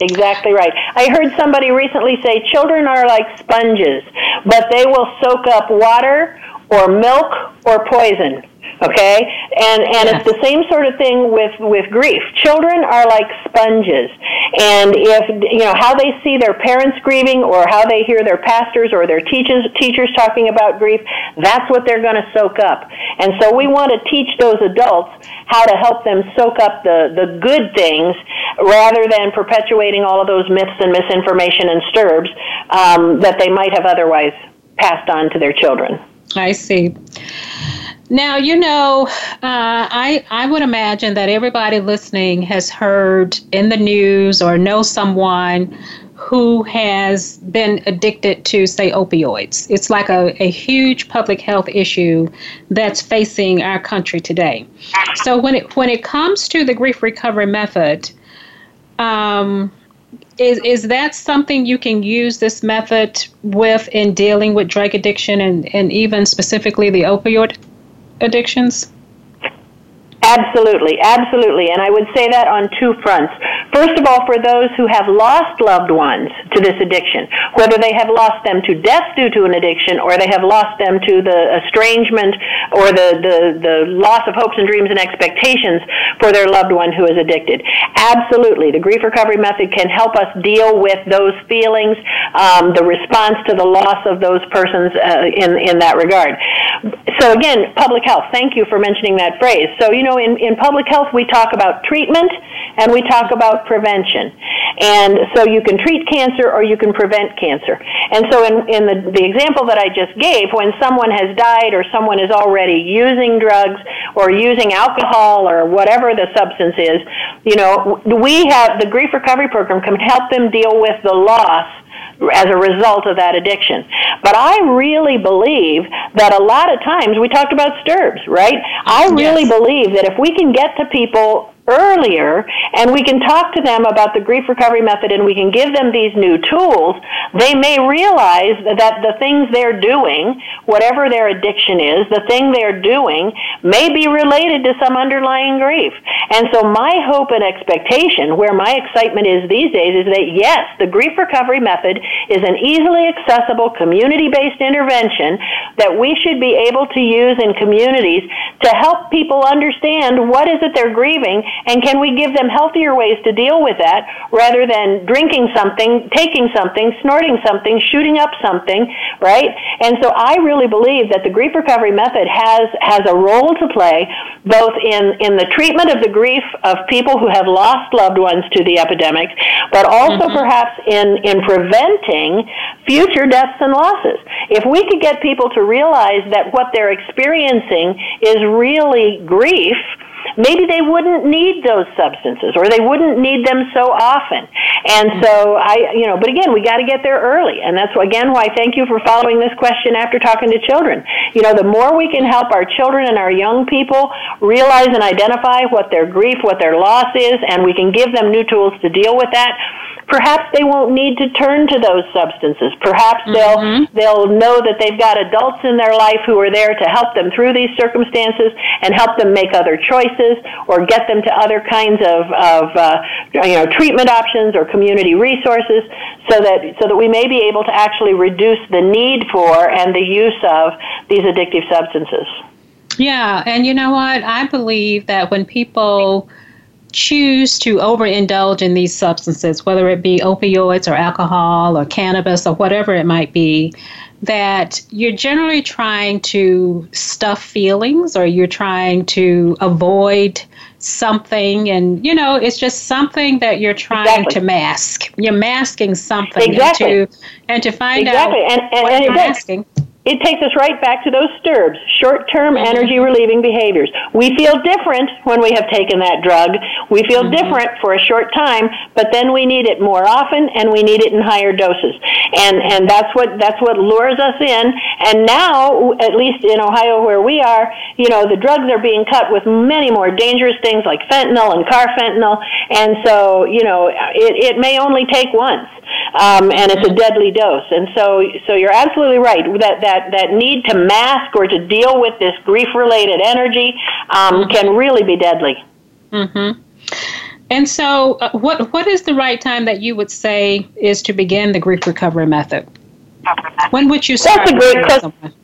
Exactly 0.00 0.52
right. 0.52 0.72
I 0.94 1.08
heard 1.10 1.34
somebody 1.36 1.70
recently 1.70 2.20
say 2.22 2.42
children 2.50 2.86
are 2.86 3.06
like 3.06 3.38
sponges, 3.38 4.02
but 4.44 4.66
they 4.70 4.84
will 4.84 5.16
soak 5.22 5.46
up 5.46 5.70
water 5.70 6.40
or 6.72 6.88
milk 6.88 7.32
or 7.64 7.86
poison 7.86 8.42
Okay, 8.82 9.22
and 9.22 9.82
and 9.82 10.04
it's 10.10 10.26
the 10.26 10.38
same 10.42 10.66
sort 10.66 10.86
of 10.86 10.98
thing 10.98 11.30
with 11.30 11.54
with 11.60 11.86
grief. 11.90 12.22
Children 12.42 12.82
are 12.82 13.06
like 13.06 13.30
sponges, 13.46 14.10
and 14.58 14.90
if 14.98 15.22
you 15.54 15.62
know 15.62 15.74
how 15.78 15.94
they 15.94 16.18
see 16.24 16.34
their 16.36 16.54
parents 16.54 16.98
grieving, 17.04 17.44
or 17.44 17.62
how 17.68 17.86
they 17.86 18.02
hear 18.02 18.24
their 18.24 18.38
pastors 18.38 18.90
or 18.92 19.06
their 19.06 19.20
teachers 19.20 19.70
teachers 19.78 20.10
talking 20.16 20.48
about 20.48 20.80
grief, 20.80 21.00
that's 21.38 21.70
what 21.70 21.86
they're 21.86 22.02
going 22.02 22.18
to 22.18 22.26
soak 22.34 22.58
up. 22.58 22.90
And 23.22 23.34
so 23.40 23.54
we 23.54 23.68
want 23.68 23.92
to 23.94 24.02
teach 24.10 24.30
those 24.40 24.58
adults 24.58 25.14
how 25.46 25.64
to 25.64 25.76
help 25.78 26.02
them 26.02 26.22
soak 26.34 26.58
up 26.58 26.82
the 26.82 27.14
the 27.14 27.38
good 27.38 27.70
things 27.78 28.16
rather 28.66 29.06
than 29.06 29.30
perpetuating 29.30 30.02
all 30.02 30.20
of 30.20 30.26
those 30.26 30.50
myths 30.50 30.74
and 30.82 30.90
misinformation 30.90 31.70
and 31.70 31.82
STERBs 31.94 32.30
um, 32.74 33.20
that 33.20 33.38
they 33.38 33.48
might 33.48 33.70
have 33.70 33.86
otherwise 33.86 34.34
passed 34.76 35.08
on 35.08 35.30
to 35.30 35.38
their 35.38 35.52
children. 35.52 36.02
I 36.36 36.52
see. 36.52 36.94
Now, 38.10 38.36
you 38.36 38.56
know, 38.56 39.06
uh, 39.06 39.38
I, 39.42 40.24
I 40.30 40.46
would 40.46 40.62
imagine 40.62 41.14
that 41.14 41.30
everybody 41.30 41.80
listening 41.80 42.42
has 42.42 42.68
heard 42.68 43.38
in 43.52 43.70
the 43.70 43.76
news 43.76 44.42
or 44.42 44.58
know 44.58 44.82
someone 44.82 45.76
who 46.14 46.62
has 46.64 47.38
been 47.38 47.82
addicted 47.86 48.44
to, 48.44 48.66
say, 48.66 48.90
opioids. 48.90 49.66
It's 49.70 49.90
like 49.90 50.08
a, 50.08 50.40
a 50.42 50.50
huge 50.50 51.08
public 51.08 51.40
health 51.40 51.68
issue 51.68 52.28
that's 52.70 53.02
facing 53.02 53.62
our 53.62 53.80
country 53.80 54.20
today. 54.20 54.66
So 55.16 55.38
when 55.38 55.54
it 55.54 55.74
when 55.74 55.88
it 55.88 56.04
comes 56.04 56.48
to 56.48 56.64
the 56.64 56.74
grief 56.74 57.02
recovery 57.02 57.46
method, 57.46 58.10
um, 58.98 59.72
is 60.38 60.60
is 60.64 60.88
that 60.88 61.14
something 61.14 61.66
you 61.66 61.78
can 61.78 62.02
use 62.02 62.38
this 62.38 62.62
method 62.62 63.24
with 63.42 63.88
in 63.88 64.14
dealing 64.14 64.54
with 64.54 64.68
drug 64.68 64.94
addiction 64.94 65.40
and, 65.40 65.72
and 65.74 65.92
even 65.92 66.26
specifically 66.26 66.90
the 66.90 67.02
opioid 67.02 67.56
addictions? 68.20 68.92
Absolutely, 70.22 70.98
absolutely. 71.02 71.70
And 71.70 71.82
I 71.82 71.90
would 71.90 72.06
say 72.14 72.28
that 72.30 72.46
on 72.46 72.68
two 72.78 72.94
fronts. 73.02 73.32
First 73.72 73.96
of 73.96 74.04
all, 74.04 74.26
for 74.28 74.36
those 74.36 74.68
who 74.76 74.86
have 74.86 75.08
lost 75.08 75.60
loved 75.60 75.90
ones 75.90 76.28
to 76.52 76.60
this 76.60 76.76
addiction, 76.76 77.24
whether 77.56 77.80
they 77.80 77.96
have 77.96 78.12
lost 78.12 78.44
them 78.44 78.60
to 78.68 78.76
death 78.76 79.16
due 79.16 79.30
to 79.30 79.44
an 79.48 79.54
addiction 79.56 79.96
or 79.98 80.20
they 80.20 80.28
have 80.28 80.44
lost 80.44 80.76
them 80.76 81.00
to 81.00 81.14
the 81.24 81.40
estrangement 81.64 82.36
or 82.76 82.92
the, 82.92 83.08
the, 83.24 83.36
the 83.64 83.76
loss 83.88 84.28
of 84.28 84.36
hopes 84.36 84.60
and 84.60 84.68
dreams 84.68 84.92
and 84.92 85.00
expectations 85.00 85.80
for 86.20 86.32
their 86.36 86.48
loved 86.52 86.70
one 86.70 86.92
who 86.92 87.08
is 87.08 87.16
addicted. 87.16 87.64
Absolutely. 87.96 88.70
The 88.70 88.78
grief 88.78 89.00
recovery 89.00 89.40
method 89.40 89.72
can 89.72 89.88
help 89.88 90.16
us 90.20 90.28
deal 90.44 90.76
with 90.76 91.00
those 91.08 91.32
feelings, 91.48 91.96
um, 92.36 92.76
the 92.76 92.84
response 92.84 93.40
to 93.48 93.56
the 93.56 93.64
loss 93.64 94.04
of 94.04 94.20
those 94.20 94.44
persons 94.52 94.92
uh, 95.00 95.32
in, 95.32 95.56
in 95.56 95.80
that 95.80 95.96
regard. 95.96 96.36
So 97.24 97.32
again, 97.32 97.72
public 97.74 98.04
health. 98.04 98.28
Thank 98.32 98.52
you 98.52 98.66
for 98.68 98.78
mentioning 98.78 99.16
that 99.16 99.40
phrase. 99.40 99.72
So, 99.80 99.92
you 99.92 100.02
know, 100.02 100.18
in, 100.18 100.36
in 100.36 100.56
public 100.56 100.84
health, 100.88 101.08
we 101.14 101.24
talk 101.24 101.56
about 101.56 101.84
treatment 101.84 102.30
and 102.76 102.92
we 102.92 103.00
talk 103.08 103.32
about 103.32 103.61
prevention. 103.66 104.32
And 104.80 105.18
so 105.34 105.44
you 105.44 105.62
can 105.62 105.78
treat 105.78 106.08
cancer 106.08 106.50
or 106.50 106.62
you 106.62 106.76
can 106.76 106.92
prevent 106.92 107.38
cancer. 107.38 107.78
And 108.12 108.26
so 108.30 108.44
in, 108.44 108.68
in 108.68 108.82
the, 108.86 109.12
the 109.12 109.24
example 109.24 109.66
that 109.66 109.78
I 109.78 109.88
just 109.88 110.16
gave, 110.18 110.48
when 110.52 110.72
someone 110.80 111.10
has 111.10 111.36
died 111.36 111.74
or 111.74 111.84
someone 111.92 112.18
is 112.18 112.30
already 112.30 112.80
using 112.80 113.38
drugs 113.38 113.80
or 114.16 114.30
using 114.30 114.72
alcohol 114.72 115.48
or 115.48 115.68
whatever 115.68 116.14
the 116.14 116.26
substance 116.34 116.74
is, 116.78 116.98
you 117.44 117.56
know, 117.56 118.00
we 118.06 118.46
have 118.46 118.80
the 118.80 118.86
grief 118.86 119.12
recovery 119.12 119.48
program 119.48 119.82
can 119.82 119.96
help 119.96 120.30
them 120.30 120.50
deal 120.50 120.80
with 120.80 120.96
the 121.04 121.12
loss 121.12 121.68
as 122.30 122.46
a 122.46 122.56
result 122.56 123.06
of 123.06 123.16
that 123.16 123.34
addiction. 123.34 123.84
But 124.22 124.36
I 124.36 124.60
really 124.74 125.18
believe 125.18 125.82
that 126.14 126.30
a 126.34 126.42
lot 126.42 126.72
of 126.72 126.78
times 126.80 127.18
we 127.18 127.28
talked 127.28 127.52
about 127.52 127.72
STERBs, 127.84 128.28
right? 128.28 128.58
I 128.86 129.10
really 129.10 129.42
yes. 129.42 129.58
believe 129.58 129.94
that 129.96 130.04
if 130.06 130.18
we 130.18 130.34
can 130.36 130.52
get 130.52 130.76
to 130.78 130.86
people 130.86 131.52
earlier 131.68 132.44
and 132.74 132.92
we 132.92 133.02
can 133.02 133.20
talk 133.20 133.54
to 133.54 133.62
them 133.62 133.84
about 133.84 134.14
the 134.14 134.20
grief 134.20 134.48
recovery 134.48 134.82
method 134.82 135.12
and 135.12 135.24
we 135.24 135.34
can 135.34 135.50
give 135.50 135.72
them 135.74 135.92
these 135.92 136.14
new 136.16 136.38
tools, 136.50 136.96
they 137.38 137.54
may 137.54 137.78
realize 137.78 138.58
that 138.64 138.98
the 139.02 139.14
things 139.18 139.46
they're 139.52 139.78
doing, 139.78 140.40
whatever 140.66 141.08
their 141.08 141.28
addiction 141.28 141.78
is, 141.78 142.02
the 142.10 142.26
thing 142.26 142.50
they're 142.50 142.80
doing 142.82 143.32
may 143.62 143.92
be 143.94 144.08
related 144.08 144.64
to 144.64 144.74
some 144.82 144.96
underlying 144.96 145.58
grief. 145.58 145.92
And 146.34 146.48
so 146.52 146.66
my 146.66 146.98
hope 147.06 147.30
and 147.30 147.44
expectation, 147.44 148.36
where 148.36 148.54
my 148.54 148.74
excitement 148.82 149.26
is 149.26 149.48
these 149.48 149.70
days, 149.72 150.02
is 150.02 150.06
that 150.10 150.26
yes, 150.34 150.66
the 150.78 150.90
grief 150.90 151.14
recovery 151.16 151.60
method 151.60 152.00
is 152.28 152.42
an 152.42 152.58
easily 152.58 153.06
accessible 153.06 153.70
community-based 153.70 154.60
intervention 154.60 155.38
that 155.78 155.94
we 155.94 156.18
should 156.22 156.40
be 156.40 156.58
able 156.66 156.86
to 156.90 157.00
use 157.00 157.38
in 157.38 157.54
communities 157.54 158.26
to 158.66 158.70
help 158.70 159.10
people 159.10 159.44
understand 159.44 160.18
what 160.28 160.48
is 160.48 160.58
it 160.62 160.74
they're 160.74 160.94
grieving 160.94 161.42
and 161.66 161.82
can 161.82 162.00
we 162.00 162.16
give 162.16 162.34
them 162.34 162.48
healthier 162.48 162.94
ways 162.94 163.18
to 163.24 163.32
deal 163.32 163.62
with 163.62 163.78
that 163.78 164.06
rather 164.32 164.66
than 164.66 165.06
drinking 165.06 165.48
something, 165.54 166.08
taking 166.14 166.48
something, 166.54 166.92
snorting 167.02 167.38
something, 167.46 167.80
shooting 167.90 168.18
up 168.18 168.30
something, 168.42 168.86
right? 169.20 169.50
And 169.80 169.98
so 170.02 170.10
I 170.14 170.36
really 170.42 170.66
believe 170.66 171.10
that 171.10 171.22
the 171.22 171.30
grief 171.30 171.54
recovery 171.54 171.92
method 171.92 172.26
has, 172.26 172.68
has 172.80 173.02
a 173.08 173.14
role 173.14 173.54
to 173.54 173.66
play 173.72 174.08
both 174.44 174.74
in, 174.82 175.14
in 175.20 175.36
the 175.36 175.46
treatment 175.54 175.90
of 175.94 176.02
the 176.02 176.10
grief 176.10 176.42
of 176.64 176.76
people 176.88 177.18
who 177.18 177.28
have 177.28 177.46
lost 177.46 177.94
loved 177.94 178.18
ones 178.18 178.44
to 178.52 178.64
the 178.64 178.78
epidemic, 178.78 179.30
but 179.70 179.86
also 179.86 180.26
mm-hmm. 180.26 180.36
perhaps 180.36 180.74
in, 180.86 181.18
in 181.22 181.40
preventing 181.46 182.42
future 182.86 183.26
deaths 183.26 183.58
and 183.60 183.72
losses. 183.72 184.18
If 184.50 184.64
we 184.66 184.82
could 184.88 185.00
get 185.00 185.22
people 185.22 185.48
to 185.50 185.62
realize 185.62 186.26
that 186.32 186.52
what 186.52 186.74
they're 186.74 186.92
experiencing 186.92 187.94
is 188.20 188.36
really 188.42 189.22
grief, 189.24 189.78
maybe 190.36 190.66
they 190.66 190.80
wouldn't 190.80 191.26
need 191.26 191.64
those 191.64 191.86
substances 191.96 192.54
or 192.56 192.68
they 192.68 192.80
wouldn't 192.80 193.18
need 193.18 193.46
them 193.46 193.70
so 193.74 193.90
often. 193.92 194.48
And 194.86 195.22
so 195.22 195.56
I, 195.56 195.94
you 195.94 196.06
know, 196.06 196.16
but 196.16 196.28
again, 196.28 196.52
we 196.52 196.62
got 196.62 196.78
to 196.78 196.86
get 196.86 197.02
there 197.02 197.20
early. 197.20 197.60
And 197.62 197.76
that's 197.76 197.92
again 197.96 198.32
why 198.32 198.48
thank 198.54 198.76
you 198.76 198.86
for 198.86 199.00
following 199.04 199.38
this 199.38 199.52
question 199.58 199.94
after 199.96 200.18
talking 200.18 200.50
to 200.50 200.58
children. 200.66 201.04
You 201.34 201.42
know, 201.42 201.54
the 201.54 201.66
more 201.66 201.96
we 201.96 202.10
can 202.10 202.24
help 202.24 202.50
our 202.52 202.64
children 202.64 203.08
and 203.08 203.18
our 203.18 203.30
young 203.30 203.66
people 203.66 204.10
realize 204.40 204.88
and 204.88 205.02
identify 205.02 205.64
what 205.70 205.90
their 205.90 206.06
grief, 206.06 206.38
what 206.42 206.58
their 206.58 206.76
loss 206.78 207.10
is, 207.14 207.38
and 207.48 207.64
we 207.64 207.74
can 207.74 207.92
give 207.92 208.12
them 208.14 208.30
new 208.30 208.44
tools 208.44 208.72
to 208.82 208.88
deal 208.88 209.16
with 209.16 209.28
that, 209.32 209.56
perhaps 210.08 210.44
they 210.52 210.64
won't 210.64 210.92
need 210.92 211.16
to 211.18 211.30
turn 211.40 211.66
to 211.68 211.78
those 211.78 212.04
substances. 212.12 212.72
Perhaps 212.80 213.24
they'll 213.32 213.58
mm-hmm. 213.58 213.96
they'll 213.96 214.28
know 214.28 214.60
that 214.60 214.76
they've 214.80 214.98
got 214.98 215.16
adults 215.16 215.64
in 215.64 215.76
their 215.76 215.96
life 215.96 216.20
who 216.26 216.38
are 216.38 216.50
there 216.50 216.74
to 216.74 216.86
help 216.92 217.14
them 217.14 217.30
through 217.34 217.52
these 217.52 217.70
circumstances 217.78 218.52
and 218.82 218.92
help 218.94 219.16
them 219.16 219.32
make 219.32 219.54
other 219.54 219.76
choices 219.76 220.11
or 220.68 220.86
get 220.86 221.06
them 221.08 221.22
to 221.22 221.32
other 221.34 221.64
kinds 221.68 222.00
of 222.00 222.26
of 222.32 222.76
uh, 222.76 223.02
you 223.34 223.54
know 223.54 223.66
treatment 223.66 224.08
options 224.08 224.54
or 224.54 224.64
community 224.64 225.14
resources 225.14 225.82
so 226.28 226.40
that 226.40 226.76
so 226.80 226.88
that 226.88 226.96
we 226.96 227.08
may 227.08 227.26
be 227.28 227.38
able 227.48 227.64
to 227.64 227.74
actually 227.74 228.14
reduce 228.14 228.58
the 228.70 228.80
need 228.80 229.26
for 229.30 229.70
and 229.70 229.94
the 229.94 230.00
use 230.00 230.38
of 230.44 230.72
these 231.08 231.20
addictive 231.20 231.68
substances. 231.68 232.26
Yeah, 232.98 233.42
and 233.46 233.66
you 233.66 233.74
know 233.74 233.90
what? 233.90 234.22
I 234.22 234.46
believe 234.48 235.06
that 235.06 235.30
when 235.30 235.44
people 235.44 236.28
choose 236.92 237.58
to 237.60 237.76
overindulge 237.76 238.62
in 238.62 238.74
these 238.74 238.94
substances, 238.94 239.64
whether 239.64 239.88
it 239.88 240.02
be 240.02 240.18
opioids 240.18 240.90
or 240.90 240.94
alcohol 240.94 241.76
or 241.76 241.86
cannabis 241.86 242.46
or 242.46 242.54
whatever 242.54 242.94
it 242.94 243.06
might 243.06 243.32
be, 243.32 243.72
that 244.22 244.80
you're 244.90 245.12
generally 245.12 245.60
trying 245.60 246.20
to 246.20 246.88
stuff 246.92 247.42
feelings 247.42 248.16
or 248.16 248.24
you're 248.24 248.46
trying 248.46 249.04
to 249.06 249.56
avoid 249.60 250.40
something 250.78 251.70
and 251.70 252.04
you 252.04 252.14
know 252.14 252.34
it's 252.34 252.58
just 252.58 252.84
something 252.84 253.38
that 253.38 253.60
you're 253.60 253.74
trying 253.74 254.06
exactly. 254.06 254.34
to 254.34 254.40
mask 254.40 255.12
you're 255.16 255.32
masking 255.32 255.94
something 255.94 256.52
exactly. 256.52 257.00
and 257.00 257.10
to 257.10 257.18
and 257.48 257.62
to 257.62 257.70
find 257.70 258.08
exactly. 258.08 258.44
out 258.44 258.52
and, 258.52 258.60
and, 258.60 258.82
what 258.82 258.92
and 258.92 259.04
you're 259.04 259.14
masking 259.14 259.64
it 260.04 260.18
takes 260.26 260.42
us 260.42 260.50
right 260.58 260.80
back 260.82 261.04
to 261.04 261.10
those 261.10 261.30
STERBs, 261.42 261.78
short-term 262.02 262.54
mm-hmm. 262.58 262.66
energy 262.66 262.98
relieving 262.98 263.40
behaviors. 263.40 263.90
We 264.12 264.34
feel 264.34 264.58
different 264.62 265.08
when 265.22 265.40
we 265.40 265.52
have 265.54 265.70
taken 265.70 266.00
that 266.00 266.26
drug. 266.26 266.58
We 266.90 267.06
feel 267.06 267.22
mm-hmm. 267.22 267.38
different 267.38 267.78
for 267.80 267.94
a 267.94 268.02
short 268.02 268.34
time, 268.34 268.66
but 268.96 269.08
then 269.12 269.32
we 269.32 269.46
need 269.46 269.66
it 269.66 269.80
more 269.80 270.02
often 270.02 270.50
and 270.58 270.72
we 270.72 270.82
need 270.82 271.02
it 271.06 271.12
in 271.12 271.22
higher 271.22 271.54
doses. 271.54 271.94
And 272.34 272.58
and 272.58 272.90
that's 272.90 273.14
what 273.14 273.38
that's 273.38 273.60
what 273.62 273.78
lures 273.78 274.18
us 274.18 274.34
in. 274.42 274.74
And 275.06 275.26
now, 275.26 275.92
at 276.02 276.18
least 276.18 276.42
in 276.42 276.58
Ohio 276.58 277.04
where 277.06 277.22
we 277.22 277.40
are, 277.40 277.70
you 277.96 278.08
know, 278.08 278.26
the 278.26 278.36
drugs 278.36 278.66
are 278.74 278.82
being 278.82 279.04
cut 279.06 279.30
with 279.30 279.46
many 279.46 279.90
more 279.90 280.10
dangerous 280.10 280.56
things 280.64 280.82
like 280.84 280.98
fentanyl 281.06 281.54
and 281.54 281.62
carfentanil. 281.66 282.42
And 282.70 282.96
so, 283.06 283.44
you 283.44 283.62
know, 283.62 283.86
it, 283.86 284.34
it 284.50 284.58
may 284.58 284.80
only 284.80 285.06
take 285.06 285.30
once 285.32 285.68
um, 286.18 286.50
and 286.50 286.70
it's 286.70 286.86
a 286.88 286.94
deadly 286.94 287.30
dose. 287.30 287.66
And 287.70 287.88
so, 287.94 288.22
so 288.46 288.54
you're 288.54 288.72
absolutely 288.72 289.18
right 289.18 289.44
that 289.60 289.80
that 289.80 289.91
that 290.12 290.32
need 290.32 290.64
to 290.66 290.74
mask 290.74 291.34
or 291.36 291.46
to 291.46 291.66
deal 291.66 292.00
with 292.00 292.18
this 292.18 292.34
grief-related 292.44 293.20
energy 293.22 293.74
um, 294.10 294.34
mm-hmm. 294.34 294.50
can 294.50 294.76
really 294.76 295.02
be 295.02 295.16
deadly. 295.16 295.62
Mm-hmm. 296.12 296.60
And 297.50 297.68
so, 297.68 298.14
uh, 298.14 298.30
what 298.32 298.72
what 298.72 298.86
is 298.86 299.02
the 299.02 299.14
right 299.14 299.40
time 299.40 299.66
that 299.66 299.82
you 299.82 299.94
would 299.94 300.10
say 300.10 300.66
is 300.76 301.02
to 301.02 301.12
begin 301.12 301.52
the 301.52 301.60
grief 301.60 301.86
recovery 301.86 302.26
method? 302.26 302.66
When 303.70 303.88
would 303.88 304.08
you 304.08 304.16
start? 304.16 304.40
That's 304.46 304.52
a 304.52 304.56
great 304.56 304.84
question. 304.86 305.34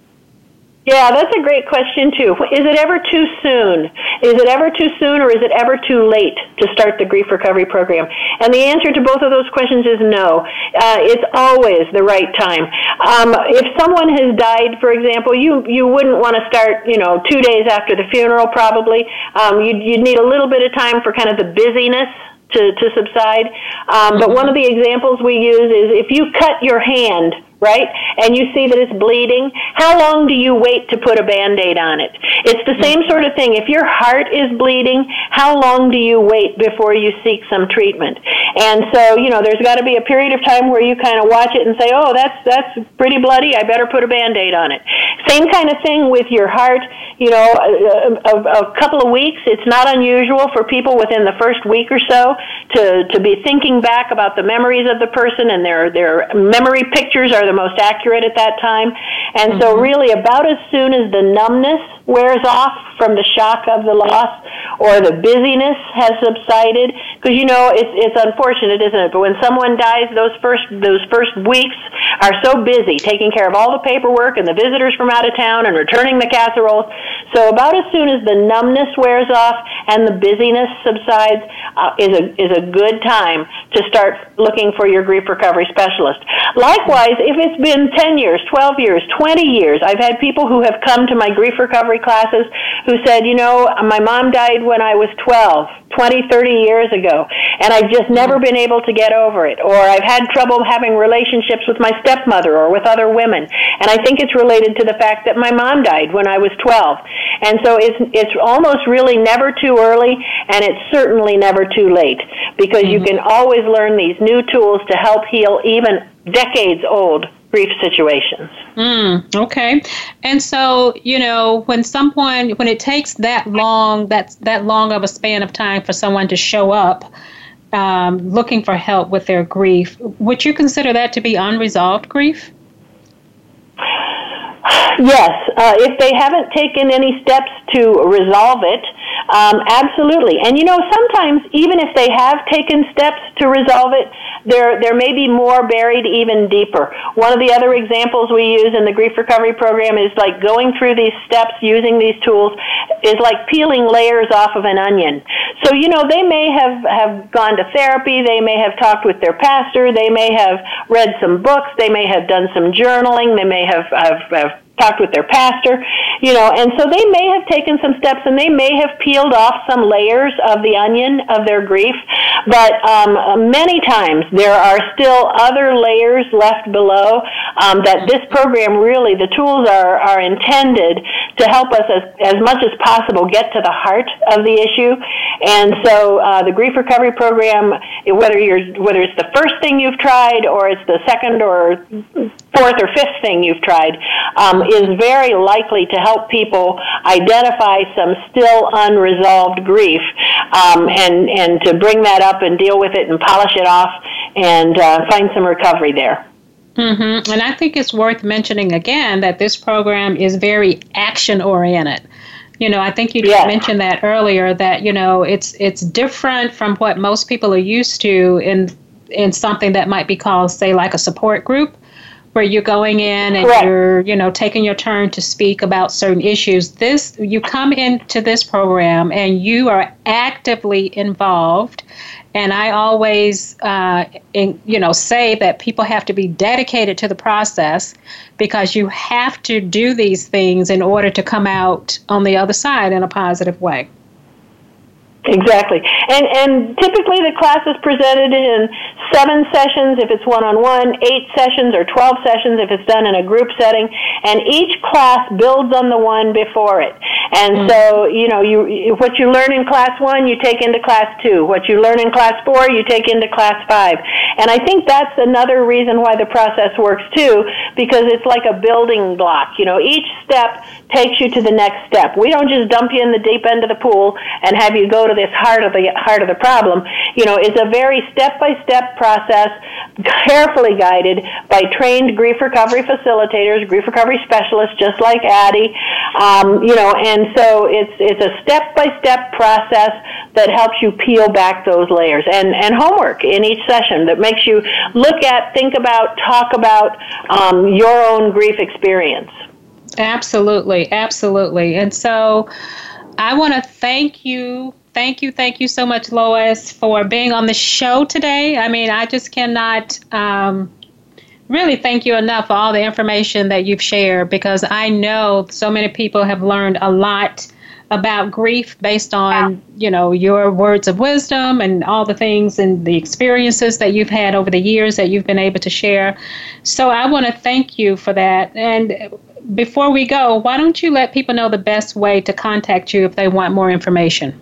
Yeah, 0.88 1.12
that's 1.12 1.28
a 1.36 1.42
great 1.44 1.68
question 1.68 2.08
too. 2.16 2.32
Is 2.48 2.64
it 2.64 2.80
ever 2.80 2.96
too 2.96 3.28
soon? 3.44 3.92
Is 4.24 4.40
it 4.40 4.48
ever 4.48 4.72
too 4.72 4.88
soon 4.96 5.20
or 5.20 5.28
is 5.28 5.44
it 5.44 5.52
ever 5.52 5.76
too 5.76 6.08
late 6.08 6.32
to 6.64 6.64
start 6.72 6.96
the 6.96 7.04
grief 7.04 7.28
recovery 7.28 7.66
program? 7.68 8.08
And 8.40 8.48
the 8.48 8.64
answer 8.64 8.88
to 8.96 9.02
both 9.04 9.20
of 9.20 9.28
those 9.28 9.44
questions 9.52 9.84
is 9.84 10.00
no. 10.00 10.48
Uh, 10.72 10.96
it's 11.04 11.28
always 11.36 11.84
the 11.92 12.00
right 12.00 12.32
time. 12.40 12.64
Um, 13.04 13.36
if 13.52 13.68
someone 13.76 14.08
has 14.16 14.32
died, 14.40 14.80
for 14.80 14.96
example, 14.96 15.36
you 15.36 15.60
you 15.68 15.84
wouldn't 15.86 16.16
want 16.24 16.40
to 16.40 16.42
start, 16.48 16.88
you 16.88 16.96
know, 16.96 17.20
two 17.28 17.44
days 17.44 17.68
after 17.68 17.92
the 17.92 18.08
funeral. 18.08 18.48
Probably, 18.48 19.04
um, 19.36 19.60
you'd, 19.60 19.84
you'd 19.84 20.00
need 20.00 20.16
a 20.16 20.24
little 20.26 20.48
bit 20.48 20.64
of 20.64 20.72
time 20.72 21.04
for 21.04 21.12
kind 21.12 21.28
of 21.28 21.36
the 21.36 21.52
busyness 21.52 22.08
to, 22.56 22.72
to 22.72 22.86
subside. 22.96 23.52
Um, 23.92 24.16
but 24.16 24.32
one 24.32 24.48
of 24.48 24.56
the 24.56 24.64
examples 24.64 25.20
we 25.20 25.36
use 25.36 25.68
is 25.68 26.00
if 26.00 26.08
you 26.08 26.32
cut 26.32 26.64
your 26.64 26.80
hand 26.80 27.34
right? 27.60 27.88
And 28.22 28.36
you 28.36 28.52
see 28.54 28.68
that 28.68 28.78
it's 28.78 28.94
bleeding. 28.98 29.50
How 29.74 29.98
long 29.98 30.26
do 30.26 30.34
you 30.34 30.54
wait 30.54 30.88
to 30.90 30.96
put 30.98 31.18
a 31.18 31.26
band 31.26 31.58
aid 31.58 31.78
on 31.78 31.98
it? 31.98 32.14
It's 32.46 32.62
the 32.66 32.78
same 32.82 33.02
sort 33.10 33.24
of 33.24 33.34
thing. 33.34 33.54
If 33.54 33.68
your 33.68 33.84
heart 33.84 34.30
is 34.30 34.54
bleeding, 34.58 35.06
how 35.30 35.58
long 35.58 35.90
do 35.90 35.98
you 35.98 36.20
wait 36.20 36.58
before 36.58 36.94
you 36.94 37.10
seek 37.26 37.42
some 37.50 37.66
treatment? 37.68 38.18
And 38.56 38.86
so, 38.94 39.18
you 39.18 39.30
know, 39.30 39.42
there's 39.42 39.60
got 39.62 39.76
to 39.76 39.84
be 39.84 39.96
a 39.96 40.06
period 40.06 40.32
of 40.32 40.44
time 40.44 40.70
where 40.70 40.82
you 40.82 40.94
kind 40.94 41.18
of 41.18 41.26
watch 41.26 41.50
it 41.54 41.66
and 41.66 41.74
say, 41.78 41.90
oh, 41.90 42.14
that's, 42.14 42.38
that's 42.46 42.78
pretty 42.96 43.18
bloody. 43.18 43.56
I 43.56 43.66
better 43.66 43.86
put 43.90 44.04
a 44.04 44.08
band 44.08 44.36
aid 44.36 44.54
on 44.54 44.70
it. 44.70 44.82
Same 45.26 45.50
kind 45.50 45.68
of 45.70 45.82
thing 45.82 46.10
with 46.10 46.30
your 46.30 46.46
heart. 46.46 46.82
You 47.18 47.30
know, 47.30 47.42
a, 47.42 48.14
a, 48.22 48.70
a 48.70 48.78
couple 48.78 49.02
of 49.02 49.10
weeks, 49.10 49.42
it's 49.46 49.66
not 49.66 49.90
unusual 49.90 50.46
for 50.54 50.62
people 50.62 50.94
within 50.96 51.24
the 51.26 51.34
first 51.42 51.66
week 51.66 51.90
or 51.90 51.98
so 51.98 52.36
to, 52.78 53.08
to 53.10 53.18
be 53.18 53.42
thinking 53.42 53.80
back 53.80 54.12
about 54.12 54.36
the 54.36 54.46
memories 54.46 54.86
of 54.86 55.00
the 55.02 55.08
person 55.10 55.50
and 55.50 55.64
their, 55.64 55.90
their 55.90 56.30
memory 56.34 56.86
pictures 56.94 57.32
are 57.32 57.47
the 57.48 57.56
most 57.56 57.80
accurate 57.80 58.24
at 58.24 58.36
that 58.36 58.60
time. 58.60 58.92
And 59.34 59.56
mm-hmm. 59.56 59.64
so, 59.64 59.80
really, 59.80 60.12
about 60.12 60.44
as 60.44 60.60
soon 60.68 60.92
as 60.92 61.08
the 61.08 61.24
numbness 61.24 61.80
wears 62.08 62.44
off 62.48 62.72
from 62.96 63.14
the 63.16 63.24
shock 63.36 63.68
of 63.68 63.84
the 63.84 63.92
loss 63.92 64.32
or 64.80 64.96
the 65.04 65.12
busyness 65.20 65.76
has 65.92 66.16
subsided 66.24 66.88
because 67.20 67.36
you 67.36 67.44
know 67.44 67.68
it's 67.68 67.92
it's 68.00 68.16
unfortunate 68.16 68.80
isn't 68.80 68.96
it 68.96 69.12
but 69.12 69.20
when 69.20 69.36
someone 69.44 69.76
dies 69.76 70.08
those 70.16 70.32
first 70.40 70.64
those 70.80 71.04
first 71.12 71.36
weeks 71.44 71.76
are 72.24 72.32
so 72.40 72.64
busy 72.64 72.96
taking 72.96 73.28
care 73.30 73.44
of 73.44 73.52
all 73.52 73.76
the 73.76 73.84
paperwork 73.84 74.40
and 74.40 74.48
the 74.48 74.56
visitors 74.56 74.96
from 74.96 75.12
out 75.12 75.28
of 75.28 75.36
town 75.36 75.68
and 75.68 75.76
returning 75.76 76.16
the 76.16 76.26
casseroles 76.32 76.88
so 77.34 77.48
about 77.48 77.76
as 77.76 77.84
soon 77.92 78.08
as 78.08 78.24
the 78.24 78.34
numbness 78.34 78.88
wears 78.96 79.28
off 79.34 79.56
and 79.88 80.06
the 80.06 80.16
busyness 80.16 80.70
subsides 80.84 81.44
uh, 81.76 81.94
is 81.98 82.12
a 82.12 82.24
is 82.36 82.52
a 82.56 82.62
good 82.70 83.00
time 83.02 83.44
to 83.74 83.82
start 83.88 84.16
looking 84.38 84.72
for 84.76 84.86
your 84.86 85.02
grief 85.02 85.28
recovery 85.28 85.66
specialist. 85.70 86.20
Likewise 86.56 87.16
if 87.18 87.36
it's 87.36 87.60
been 87.62 87.90
10 87.96 88.18
years 88.18 88.40
12 88.50 88.74
years 88.78 89.02
20 89.18 89.42
years 89.42 89.80
i've 89.84 89.98
had 89.98 90.18
people 90.20 90.46
who 90.46 90.62
have 90.62 90.80
come 90.84 91.06
to 91.06 91.14
my 91.14 91.30
grief 91.30 91.54
recovery 91.58 91.98
classes 91.98 92.46
who 92.88 92.96
said, 93.04 93.26
you 93.26 93.34
know, 93.34 93.68
my 93.84 94.00
mom 94.00 94.30
died 94.30 94.62
when 94.62 94.80
I 94.80 94.94
was 94.94 95.08
12, 95.24 95.87
20, 95.96 96.28
30 96.30 96.50
years 96.50 96.92
ago, 96.92 97.26
and 97.60 97.72
I've 97.72 97.90
just 97.90 98.10
never 98.10 98.38
been 98.38 98.56
able 98.56 98.82
to 98.82 98.92
get 98.92 99.12
over 99.12 99.46
it. 99.46 99.58
Or 99.62 99.74
I've 99.74 100.04
had 100.04 100.28
trouble 100.32 100.62
having 100.64 100.96
relationships 100.96 101.62
with 101.66 101.78
my 101.80 101.92
stepmother 102.04 102.56
or 102.56 102.70
with 102.70 102.86
other 102.86 103.08
women. 103.08 103.42
And 103.44 103.88
I 103.88 103.96
think 104.04 104.20
it's 104.20 104.34
related 104.34 104.76
to 104.76 104.84
the 104.84 104.94
fact 105.00 105.24
that 105.26 105.36
my 105.36 105.50
mom 105.50 105.82
died 105.82 106.12
when 106.12 106.28
I 106.28 106.38
was 106.38 106.50
12. 106.60 106.98
And 107.42 107.58
so 107.64 107.78
it's, 107.80 107.96
it's 108.12 108.34
almost 108.40 108.86
really 108.86 109.16
never 109.16 109.52
too 109.52 109.76
early, 109.78 110.16
and 110.48 110.64
it's 110.64 110.80
certainly 110.92 111.36
never 111.36 111.64
too 111.64 111.88
late, 111.92 112.20
because 112.58 112.82
mm-hmm. 112.82 113.00
you 113.00 113.04
can 113.04 113.18
always 113.18 113.64
learn 113.64 113.96
these 113.96 114.16
new 114.20 114.42
tools 114.52 114.80
to 114.90 114.96
help 114.96 115.24
heal 115.30 115.60
even 115.64 116.08
decades 116.32 116.82
old 116.88 117.26
grief 117.50 117.70
situations. 117.80 118.50
Mm, 118.76 119.34
okay. 119.34 119.82
And 120.22 120.42
so, 120.42 120.94
you 121.02 121.18
know, 121.18 121.62
when 121.66 121.82
someone 121.82 122.50
when 122.50 122.68
it 122.68 122.78
takes 122.78 123.14
that 123.14 123.46
long 123.46 124.06
that's 124.06 124.36
that 124.36 124.64
long 124.64 124.92
of 124.92 125.02
a 125.02 125.08
span 125.08 125.42
of 125.42 125.52
time 125.52 125.82
for 125.82 125.92
someone 125.92 126.28
to 126.28 126.36
show 126.36 126.72
up 126.72 127.10
um, 127.72 128.18
looking 128.30 128.62
for 128.62 128.76
help 128.76 129.08
with 129.08 129.26
their 129.26 129.42
grief, 129.42 129.98
would 130.00 130.44
you 130.44 130.54
consider 130.54 130.92
that 130.92 131.12
to 131.14 131.20
be 131.20 131.34
unresolved 131.34 132.08
grief? 132.08 132.50
Yes, 134.98 135.30
uh, 135.56 135.74
if 135.78 135.98
they 136.00 136.10
haven't 136.12 136.50
taken 136.52 136.90
any 136.90 137.22
steps 137.22 137.50
to 137.74 138.02
resolve 138.02 138.66
it, 138.66 138.82
um, 139.30 139.62
absolutely. 139.68 140.40
And 140.42 140.58
you 140.58 140.64
know, 140.64 140.78
sometimes 140.90 141.42
even 141.52 141.78
if 141.78 141.94
they 141.94 142.10
have 142.10 142.42
taken 142.50 142.84
steps 142.92 143.20
to 143.38 143.46
resolve 143.46 143.92
it, 143.94 144.10
there 144.44 144.80
there 144.80 144.94
may 144.94 145.12
be 145.12 145.28
more 145.28 145.68
buried 145.68 146.06
even 146.06 146.48
deeper. 146.48 146.90
One 147.14 147.32
of 147.32 147.38
the 147.38 147.52
other 147.52 147.74
examples 147.74 148.30
we 148.32 148.58
use 148.58 148.74
in 148.74 148.84
the 148.84 148.92
grief 148.92 149.12
recovery 149.16 149.52
program 149.52 149.98
is 149.98 150.10
like 150.16 150.42
going 150.42 150.72
through 150.78 150.96
these 150.96 151.14
steps 151.26 151.54
using 151.62 151.98
these 151.98 152.18
tools 152.24 152.58
is 153.04 153.16
like 153.20 153.46
peeling 153.48 153.86
layers 153.86 154.28
off 154.34 154.56
of 154.56 154.64
an 154.64 154.78
onion. 154.78 155.22
So 155.64 155.74
you 155.74 155.88
know, 155.88 156.08
they 156.08 156.22
may 156.22 156.50
have 156.50 156.82
have 156.82 157.30
gone 157.30 157.56
to 157.56 157.70
therapy, 157.74 158.22
they 158.26 158.40
may 158.40 158.58
have 158.58 158.78
talked 158.78 159.06
with 159.06 159.20
their 159.20 159.34
pastor, 159.38 159.92
they 159.92 160.10
may 160.10 160.32
have 160.34 160.58
read 160.88 161.14
some 161.20 161.42
books, 161.42 161.68
they 161.78 161.88
may 161.88 162.06
have 162.06 162.26
done 162.26 162.48
some 162.54 162.72
journaling, 162.72 163.36
they 163.36 163.44
may 163.44 163.66
have 163.66 163.86
have, 163.92 164.22
have 164.30 164.57
talked 164.78 165.00
with 165.00 165.12
their 165.12 165.26
pastor, 165.26 165.82
you 166.20 166.32
know, 166.32 166.50
and 166.54 166.72
so 166.78 166.88
they 166.88 167.04
may 167.10 167.26
have 167.34 167.46
taken 167.46 167.78
some 167.82 167.94
steps 167.98 168.20
and 168.24 168.38
they 168.38 168.48
may 168.48 168.76
have 168.76 168.98
peeled 169.00 169.32
off 169.32 169.54
some 169.68 169.82
layers 169.82 170.32
of 170.46 170.62
the 170.62 170.76
onion 170.76 171.20
of 171.28 171.46
their 171.46 171.64
grief, 171.64 171.94
but 172.46 172.72
um, 172.86 173.50
many 173.50 173.80
times 173.80 174.24
there 174.32 174.54
are 174.54 174.78
still 174.94 175.30
other 175.34 175.76
layers 175.76 176.26
left 176.32 176.70
below 176.72 177.20
um, 177.60 177.82
that 177.84 178.06
this 178.08 178.22
program 178.30 178.76
really, 178.78 179.14
the 179.14 179.30
tools 179.36 179.68
are, 179.68 179.98
are 179.98 180.20
intended 180.20 180.98
to 181.38 181.46
help 181.48 181.72
us 181.72 181.86
as, 181.88 182.34
as 182.34 182.36
much 182.42 182.62
as 182.62 182.72
possible 182.80 183.26
get 183.26 183.52
to 183.52 183.60
the 183.62 183.70
heart 183.70 184.08
of 184.32 184.44
the 184.44 184.54
issue. 184.54 184.94
And 185.42 185.74
so 185.84 186.18
uh, 186.18 186.42
the 186.42 186.52
grief 186.52 186.76
recovery 186.76 187.12
program, 187.12 187.72
whether 188.06 188.38
you're 188.38 188.78
whether 188.82 189.00
it's 189.00 189.16
the 189.16 189.30
first 189.34 189.54
thing 189.62 189.78
you've 189.78 189.98
tried 189.98 190.46
or 190.46 190.68
it's 190.68 190.84
the 190.86 190.98
second 191.06 191.42
or 191.42 191.86
fourth 192.54 192.78
or 192.82 192.88
fifth 192.94 193.18
thing 193.22 193.42
you've 193.42 193.62
tried, 193.62 193.94
um, 194.36 194.62
is 194.62 194.98
very 194.98 195.34
likely 195.34 195.86
to 195.86 195.96
help 195.96 196.30
people 196.30 196.78
identify 197.04 197.82
some 197.94 198.14
still 198.30 198.70
unresolved 198.72 199.64
grief 199.64 200.02
um, 200.52 200.88
and, 200.88 201.30
and 201.30 201.60
to 201.62 201.74
bring 201.78 202.02
that 202.02 202.22
up 202.22 202.42
and 202.42 202.58
deal 202.58 202.78
with 202.78 202.94
it 202.94 203.08
and 203.08 203.20
polish 203.20 203.54
it 203.56 203.66
off 203.66 203.90
and 204.36 204.78
uh, 204.78 205.08
find 205.10 205.30
some 205.34 205.44
recovery 205.44 205.92
there. 205.92 206.26
Mm-hmm. 206.78 207.30
And 207.32 207.42
I 207.42 207.52
think 207.52 207.76
it's 207.76 207.92
worth 207.92 208.22
mentioning 208.22 208.72
again 208.72 209.20
that 209.20 209.38
this 209.40 209.56
program 209.56 210.16
is 210.16 210.36
very 210.36 210.80
action 210.94 211.42
oriented. 211.42 212.08
You 212.60 212.68
know, 212.68 212.80
I 212.80 212.90
think 212.92 213.14
you 213.14 213.22
yes. 213.24 213.46
mentioned 213.46 213.80
that 213.80 214.02
earlier 214.02 214.54
that 214.54 214.82
you 214.82 214.92
know 214.92 215.22
it's 215.22 215.54
it's 215.60 215.80
different 215.80 216.52
from 216.52 216.76
what 216.76 216.98
most 216.98 217.28
people 217.28 217.52
are 217.52 217.58
used 217.58 218.00
to 218.02 218.38
in 218.38 218.70
in 219.10 219.32
something 219.32 219.72
that 219.72 219.88
might 219.88 220.06
be 220.06 220.16
called, 220.16 220.50
say, 220.50 220.74
like 220.74 220.94
a 220.94 220.98
support 220.98 221.44
group 221.44 221.76
where 222.38 222.46
you're 222.46 222.62
going 222.62 223.00
in 223.00 223.34
and 223.34 223.46
Correct. 223.46 223.64
you're 223.64 224.00
you 224.02 224.14
know 224.14 224.30
taking 224.30 224.64
your 224.64 224.76
turn 224.76 225.10
to 225.10 225.20
speak 225.20 225.60
about 225.60 225.90
certain 225.90 226.20
issues. 226.20 226.70
This 226.70 227.16
you 227.18 227.40
come 227.40 227.72
into 227.72 228.20
this 228.20 228.44
program 228.44 229.10
and 229.10 229.42
you 229.42 229.68
are 229.68 229.92
actively 230.06 230.96
involved. 230.96 231.82
And 232.34 232.52
i 232.52 232.70
always 232.70 233.56
uh, 233.62 234.04
in, 234.34 234.60
you 234.66 234.78
know 234.78 234.92
say 234.92 235.34
that 235.36 235.58
people 235.58 235.84
have 235.84 236.04
to 236.04 236.12
be 236.12 236.28
dedicated 236.28 236.96
to 236.98 237.08
the 237.08 237.16
process 237.16 237.94
because 238.36 238.76
you 238.76 238.86
have 238.86 239.42
to 239.42 239.60
do 239.60 239.92
these 239.92 240.28
things 240.28 240.70
in 240.70 240.80
order 240.80 241.10
to 241.10 241.22
come 241.24 241.48
out 241.48 241.98
on 242.08 242.22
the 242.22 242.36
other 242.36 242.52
side 242.52 242.92
in 242.92 243.02
a 243.02 243.08
positive 243.08 243.60
way 243.60 243.88
Exactly. 245.24 245.82
And 245.82 246.24
and 246.24 246.78
typically 246.78 247.20
the 247.20 247.34
class 247.36 247.60
is 247.66 247.76
presented 247.82 248.32
in 248.32 248.68
seven 249.12 249.44
sessions 249.52 249.98
if 249.98 250.10
it's 250.10 250.24
one 250.24 250.44
on 250.44 250.62
one, 250.62 250.94
eight 251.04 251.26
sessions 251.36 251.74
or 251.74 251.84
12 251.84 252.16
sessions 252.24 252.60
if 252.60 252.70
it's 252.70 252.86
done 252.86 253.06
in 253.06 253.14
a 253.16 253.22
group 253.22 253.48
setting, 253.58 253.88
and 254.24 254.40
each 254.46 254.80
class 254.82 255.28
builds 255.36 255.74
on 255.74 255.90
the 255.90 255.98
one 255.98 256.32
before 256.32 256.80
it. 256.80 256.94
And 257.32 257.56
mm-hmm. 257.56 257.68
so, 257.68 258.06
you 258.06 258.28
know, 258.28 258.40
you 258.40 258.94
what 258.96 259.18
you 259.18 259.30
learn 259.30 259.52
in 259.52 259.66
class 259.66 260.00
1, 260.00 260.26
you 260.26 260.38
take 260.40 260.62
into 260.62 260.80
class 260.80 261.10
2. 261.22 261.44
What 261.44 261.68
you 261.68 261.82
learn 261.82 262.00
in 262.00 262.10
class 262.10 262.38
4, 262.44 262.70
you 262.70 262.84
take 262.84 263.08
into 263.08 263.28
class 263.28 263.58
5. 263.68 263.98
And 264.38 264.50
I 264.50 264.64
think 264.64 264.86
that's 264.86 265.12
another 265.18 265.66
reason 265.66 266.00
why 266.00 266.16
the 266.16 266.26
process 266.26 266.72
works 266.78 267.02
too 267.16 267.44
because 267.76 268.06
it's 268.06 268.24
like 268.24 268.46
a 268.48 268.58
building 268.60 269.16
block. 269.16 269.58
You 269.58 269.66
know, 269.66 269.80
each 269.80 270.06
step 270.24 270.64
takes 270.94 271.20
you 271.20 271.28
to 271.30 271.42
the 271.42 271.50
next 271.50 271.86
step. 271.88 272.16
We 272.16 272.30
don't 272.30 272.48
just 272.48 272.70
dump 272.70 272.92
you 272.92 273.02
in 273.02 273.12
the 273.12 273.18
deep 273.18 273.44
end 273.44 273.64
of 273.64 273.68
the 273.68 273.80
pool 273.82 274.16
and 274.42 274.56
have 274.56 274.76
you 274.76 274.88
go 274.88 275.07
to 275.08 275.14
this 275.14 275.32
heart 275.32 275.64
of 275.64 275.72
the 275.72 275.90
heart 275.96 276.22
of 276.22 276.28
the 276.28 276.36
problem. 276.36 276.84
You 277.16 277.24
know, 277.24 277.36
it's 277.36 277.58
a 277.60 277.68
very 277.70 278.06
step-by-step 278.12 278.96
process, 278.96 279.50
carefully 280.26 280.76
guided 280.78 281.24
by 281.48 281.62
trained 281.72 282.16
grief 282.16 282.40
recovery 282.40 282.82
facilitators, 282.82 283.66
grief 283.68 283.86
recovery 283.86 284.20
specialists, 284.24 284.76
just 284.78 285.00
like 285.00 285.24
Addie. 285.24 285.74
Um, 286.14 286.62
you 286.62 286.74
know, 286.74 286.92
and 286.94 287.26
so 287.36 287.66
it's 287.66 287.92
it's 287.98 288.22
a 288.24 288.40
step-by-step 288.42 289.32
process 289.32 289.92
that 290.34 290.48
helps 290.50 290.76
you 290.80 290.92
peel 290.92 291.28
back 291.28 291.64
those 291.64 291.90
layers 291.90 292.24
and 292.30 292.54
and 292.54 292.74
homework 292.74 293.24
in 293.24 293.44
each 293.44 293.60
session 293.66 294.06
that 294.06 294.18
makes 294.18 294.46
you 294.46 294.62
look 294.94 295.24
at, 295.24 295.52
think 295.54 295.74
about, 295.74 296.16
talk 296.18 296.52
about 296.54 296.96
um, 297.30 297.68
your 297.68 298.04
own 298.06 298.30
grief 298.30 298.56
experience. 298.58 299.30
Absolutely, 299.98 300.90
absolutely. 300.92 301.76
And 301.76 301.92
so 301.92 302.48
I 303.18 303.36
want 303.36 303.54
to 303.54 303.62
thank 303.62 304.24
you. 304.24 304.74
Thank 304.94 305.22
you, 305.22 305.30
thank 305.30 305.60
you 305.60 305.68
so 305.68 305.86
much, 305.86 306.10
Lois, 306.10 306.72
for 306.72 307.04
being 307.04 307.32
on 307.32 307.46
the 307.46 307.54
show 307.54 308.04
today. 308.04 308.56
I 308.56 308.68
mean, 308.68 308.90
I 308.90 309.06
just 309.06 309.32
cannot 309.32 309.98
um, 310.12 310.72
really 311.48 311.76
thank 311.76 312.04
you 312.04 312.16
enough 312.16 312.48
for 312.48 312.54
all 312.54 312.72
the 312.72 312.82
information 312.82 313.48
that 313.48 313.64
you've 313.64 313.82
shared 313.82 314.30
because 314.30 314.64
I 314.68 314.88
know 314.88 315.46
so 315.50 315.70
many 315.70 315.88
people 315.88 316.24
have 316.24 316.42
learned 316.42 316.78
a 316.80 316.90
lot 316.90 317.46
about 317.90 318.30
grief 318.30 318.78
based 318.82 319.14
on 319.14 319.62
you 319.78 319.90
know 319.90 320.12
your 320.12 320.52
words 320.52 320.86
of 320.86 320.98
wisdom 320.98 321.58
and 321.62 321.82
all 321.84 322.04
the 322.04 322.12
things 322.12 322.58
and 322.58 322.84
the 322.84 322.94
experiences 322.98 323.78
that 323.78 323.94
you've 323.94 324.10
had 324.10 324.34
over 324.34 324.50
the 324.50 324.60
years 324.60 324.96
that 324.96 325.08
you've 325.08 325.24
been 325.24 325.38
able 325.38 325.58
to 325.58 325.70
share 325.70 326.14
so 326.64 326.90
i 326.90 327.06
want 327.06 327.24
to 327.24 327.32
thank 327.32 327.78
you 327.78 327.96
for 327.96 328.12
that 328.12 328.54
and 328.54 329.10
before 329.54 329.90
we 329.90 330.06
go, 330.06 330.36
why 330.36 330.56
don't 330.56 330.82
you 330.82 330.90
let 330.90 331.12
people 331.12 331.34
know 331.34 331.48
the 331.48 331.58
best 331.58 331.96
way 331.96 332.20
to 332.20 332.32
contact 332.32 332.92
you 332.92 333.04
if 333.04 333.16
they 333.16 333.28
want 333.28 333.54
more 333.54 333.70
information? 333.70 334.38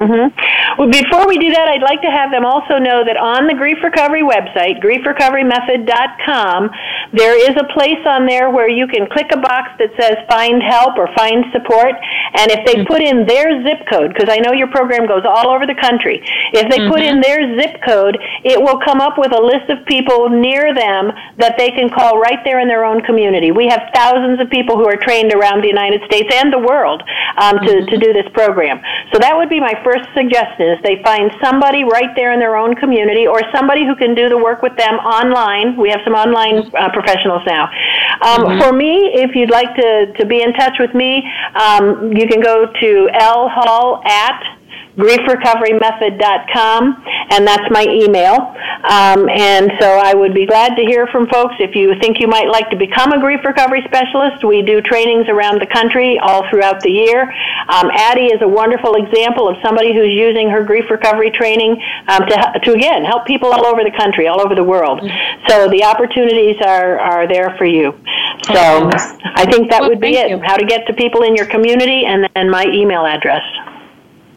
Mm-hmm. 0.00 0.80
Well, 0.80 0.90
before 0.90 1.28
we 1.28 1.38
do 1.38 1.52
that, 1.52 1.68
I'd 1.68 1.82
like 1.82 2.02
to 2.02 2.10
have 2.10 2.30
them 2.32 2.44
also 2.44 2.78
know 2.78 3.04
that 3.04 3.16
on 3.16 3.46
the 3.46 3.54
Grief 3.54 3.78
Recovery 3.84 4.22
website, 4.22 4.82
griefrecoverymethod.com, 4.82 6.70
there 7.12 7.38
is 7.38 7.54
a 7.54 7.68
place 7.70 8.02
on 8.08 8.26
there 8.26 8.50
where 8.50 8.68
you 8.68 8.88
can 8.88 9.06
click 9.06 9.30
a 9.30 9.38
box 9.38 9.70
that 9.78 9.94
says 10.00 10.16
find 10.26 10.62
help 10.62 10.98
or 10.98 11.06
find 11.14 11.44
support. 11.52 11.94
And 12.34 12.50
if 12.50 12.66
they 12.66 12.82
mm-hmm. 12.82 12.90
put 12.90 13.02
in 13.02 13.26
their 13.26 13.62
zip 13.62 13.86
code, 13.86 14.14
because 14.14 14.32
I 14.32 14.40
know 14.40 14.50
your 14.52 14.72
program 14.72 15.06
goes 15.06 15.22
all 15.22 15.52
over 15.52 15.66
the 15.66 15.78
country, 15.78 16.18
if 16.50 16.66
they 16.66 16.82
mm-hmm. 16.82 16.90
put 16.90 17.02
in 17.04 17.20
mm-hmm. 17.20 17.28
their 17.28 17.40
zip 17.60 17.78
code, 17.86 18.18
it 18.42 18.58
will 18.58 18.80
come 18.80 18.98
up 18.98 19.20
with 19.20 19.30
a 19.30 19.42
list 19.42 19.70
of 19.70 19.84
people 19.86 20.30
near 20.30 20.74
them 20.74 21.12
that 21.38 21.54
they 21.58 21.70
can 21.70 21.90
call 21.92 22.18
right 22.18 22.42
there 22.42 22.58
in 22.58 22.66
their 22.66 22.84
own 22.84 23.04
community. 23.04 23.52
We 23.52 23.68
have 23.68 23.92
thousands 23.94 24.40
of 24.40 24.50
people 24.50 24.74
who 24.74 24.88
are 24.88 24.96
trained 24.96 25.30
around 25.36 25.62
the 25.62 25.70
United 25.70 26.02
States 26.08 26.32
and 26.32 26.50
the 26.50 26.58
world 26.58 27.04
um, 27.36 27.60
to, 27.60 27.86
to 27.86 27.86
mm-hmm. 27.86 28.00
do 28.00 28.12
this 28.16 28.26
program. 28.32 28.80
So 29.12 29.20
that 29.20 29.36
would 29.36 29.52
be 29.52 29.60
my 29.60 29.78
first 29.84 29.91
first 29.92 30.08
suggestion 30.14 30.72
is 30.72 30.78
they 30.82 31.02
find 31.02 31.30
somebody 31.42 31.84
right 31.84 32.14
there 32.16 32.32
in 32.32 32.38
their 32.40 32.56
own 32.56 32.74
community 32.74 33.26
or 33.26 33.40
somebody 33.54 33.84
who 33.84 33.94
can 33.94 34.14
do 34.14 34.28
the 34.28 34.38
work 34.38 34.62
with 34.62 34.76
them 34.76 34.94
online. 35.00 35.76
We 35.76 35.90
have 35.90 36.00
some 36.04 36.14
online 36.14 36.70
uh, 36.74 36.90
professionals 36.92 37.42
now. 37.46 37.64
Um, 38.22 38.40
mm-hmm. 38.40 38.60
For 38.60 38.72
me, 38.72 39.12
if 39.14 39.34
you'd 39.34 39.50
like 39.50 39.74
to, 39.76 40.12
to 40.18 40.26
be 40.26 40.42
in 40.42 40.52
touch 40.54 40.76
with 40.78 40.94
me, 40.94 41.22
um, 41.54 42.12
you 42.16 42.26
can 42.26 42.40
go 42.40 42.66
to 42.66 43.08
lhall 43.12 44.04
at 44.06 44.61
griefrecoverymethod.com, 44.96 47.04
and 47.30 47.46
that's 47.46 47.70
my 47.70 47.86
email. 47.88 48.52
Um, 48.82 49.30
and 49.30 49.70
so 49.80 49.98
I 49.98 50.12
would 50.14 50.34
be 50.34 50.46
glad 50.46 50.74
to 50.76 50.82
hear 50.82 51.06
from 51.06 51.28
folks. 51.28 51.54
If 51.60 51.76
you 51.76 51.94
think 52.00 52.20
you 52.20 52.26
might 52.26 52.48
like 52.48 52.68
to 52.70 52.76
become 52.76 53.12
a 53.12 53.20
grief 53.20 53.44
recovery 53.44 53.82
specialist, 53.84 54.42
we 54.44 54.62
do 54.62 54.82
trainings 54.82 55.28
around 55.28 55.60
the 55.60 55.66
country 55.66 56.18
all 56.18 56.42
throughout 56.50 56.82
the 56.82 56.90
year. 56.90 57.32
Um, 57.68 57.90
Addie 57.92 58.32
is 58.32 58.42
a 58.42 58.48
wonderful 58.48 58.96
example 58.96 59.48
of 59.48 59.56
somebody 59.62 59.94
who's 59.94 60.10
using 60.10 60.50
her 60.50 60.64
grief 60.64 60.90
recovery 60.90 61.30
training 61.30 61.80
um, 62.08 62.26
to, 62.26 62.60
to, 62.64 62.72
again, 62.72 63.04
help 63.04 63.24
people 63.24 63.52
all 63.52 63.66
over 63.66 63.84
the 63.84 63.92
country, 63.96 64.26
all 64.26 64.40
over 64.40 64.54
the 64.54 64.64
world. 64.64 65.00
So 65.48 65.68
the 65.68 65.84
opportunities 65.84 66.56
are, 66.60 66.98
are 66.98 67.28
there 67.28 67.54
for 67.56 67.64
you. 67.64 67.92
So 68.44 68.90
I 69.34 69.46
think 69.46 69.70
that 69.70 69.80
well, 69.80 69.90
would 69.90 70.00
be 70.00 70.16
it. 70.16 70.30
You. 70.30 70.40
How 70.40 70.56
to 70.56 70.66
get 70.66 70.86
to 70.88 70.92
people 70.92 71.22
in 71.22 71.36
your 71.36 71.46
community 71.46 72.04
and 72.04 72.28
then 72.34 72.50
my 72.50 72.66
email 72.66 73.06
address. 73.06 73.42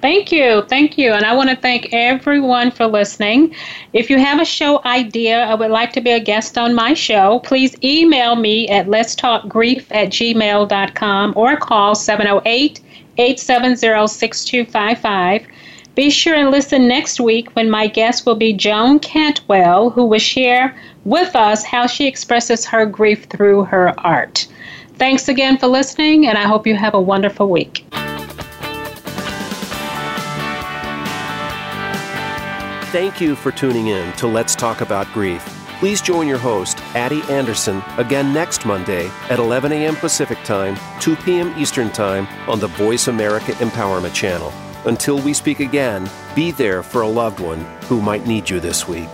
Thank 0.06 0.32
you. 0.32 0.62
Thank 0.70 1.00
you. 1.00 1.14
And 1.14 1.26
I 1.26 1.34
want 1.34 1.50
to 1.50 1.56
thank 1.56 1.92
everyone 1.92 2.70
for 2.70 2.86
listening. 2.86 3.56
If 3.92 4.12
you 4.12 4.20
have 4.20 4.40
a 4.40 4.46
show 4.46 4.80
idea 4.86 5.46
I 5.46 5.56
would 5.56 5.72
like 5.72 5.94
to 5.94 6.00
be 6.00 6.12
a 6.12 6.20
guest 6.20 6.60
on 6.60 6.76
my 6.76 6.94
show, 6.94 7.40
please 7.40 7.76
email 7.84 8.36
me 8.36 8.70
at 8.70 8.86
letstalkgrief 8.86 9.88
at 9.90 10.10
gmail.com 10.10 11.34
or 11.36 11.58
call 11.58 11.96
708 11.96 12.82
870 13.18 14.08
6255. 14.08 15.48
Be 15.96 16.12
sure 16.12 16.36
and 16.36 16.52
listen 16.52 16.88
next 16.88 17.20
week 17.20 17.50
when 17.56 17.72
my 17.72 17.88
guest 17.88 18.28
will 18.28 18.36
be 18.36 18.54
Joan 18.54 19.00
Cantwell, 19.00 19.90
who 19.90 20.06
will 20.06 20.20
share 20.20 20.78
with 21.04 21.36
us 21.36 21.64
how 21.64 21.88
she 21.88 22.06
expresses 22.06 22.64
her 22.64 22.86
grief 22.86 23.24
through 23.24 23.64
her 23.64 24.00
art. 24.02 24.46
Thanks 25.00 25.30
again 25.30 25.58
for 25.58 25.66
listening, 25.66 26.28
and 26.28 26.38
I 26.38 26.44
hope 26.44 26.68
you 26.68 26.76
have 26.76 26.94
a 26.94 27.02
wonderful 27.02 27.50
week. 27.50 27.84
Thank 32.96 33.20
you 33.20 33.36
for 33.36 33.52
tuning 33.52 33.88
in 33.88 34.14
to 34.14 34.26
Let's 34.26 34.56
Talk 34.56 34.80
About 34.80 35.12
Grief. 35.12 35.44
Please 35.80 36.02
join 36.02 36.30
your 36.30 36.38
host, 36.38 36.80
Addie 36.96 37.24
Anderson, 37.24 37.84
again 37.98 38.34
next 38.34 38.66
Monday 38.66 39.08
at 39.30 39.38
11 39.38 39.74
a.m. 39.74 39.98
Pacific 39.98 40.38
Time, 40.46 40.78
2 41.02 41.18
p.m. 41.18 41.54
Eastern 41.60 41.92
Time 41.92 42.26
on 42.50 42.62
the 42.62 42.68
Voice 42.68 43.10
America 43.10 43.52
Empowerment 43.56 44.14
Channel. 44.14 44.54
Until 44.86 45.20
we 45.20 45.34
speak 45.34 45.60
again, 45.60 46.10
be 46.36 46.52
there 46.52 46.82
for 46.82 47.02
a 47.02 47.08
loved 47.10 47.42
one 47.42 47.66
who 47.82 48.00
might 48.00 48.28
need 48.28 48.50
you 48.50 48.62
this 48.62 48.88
week. 48.88 49.10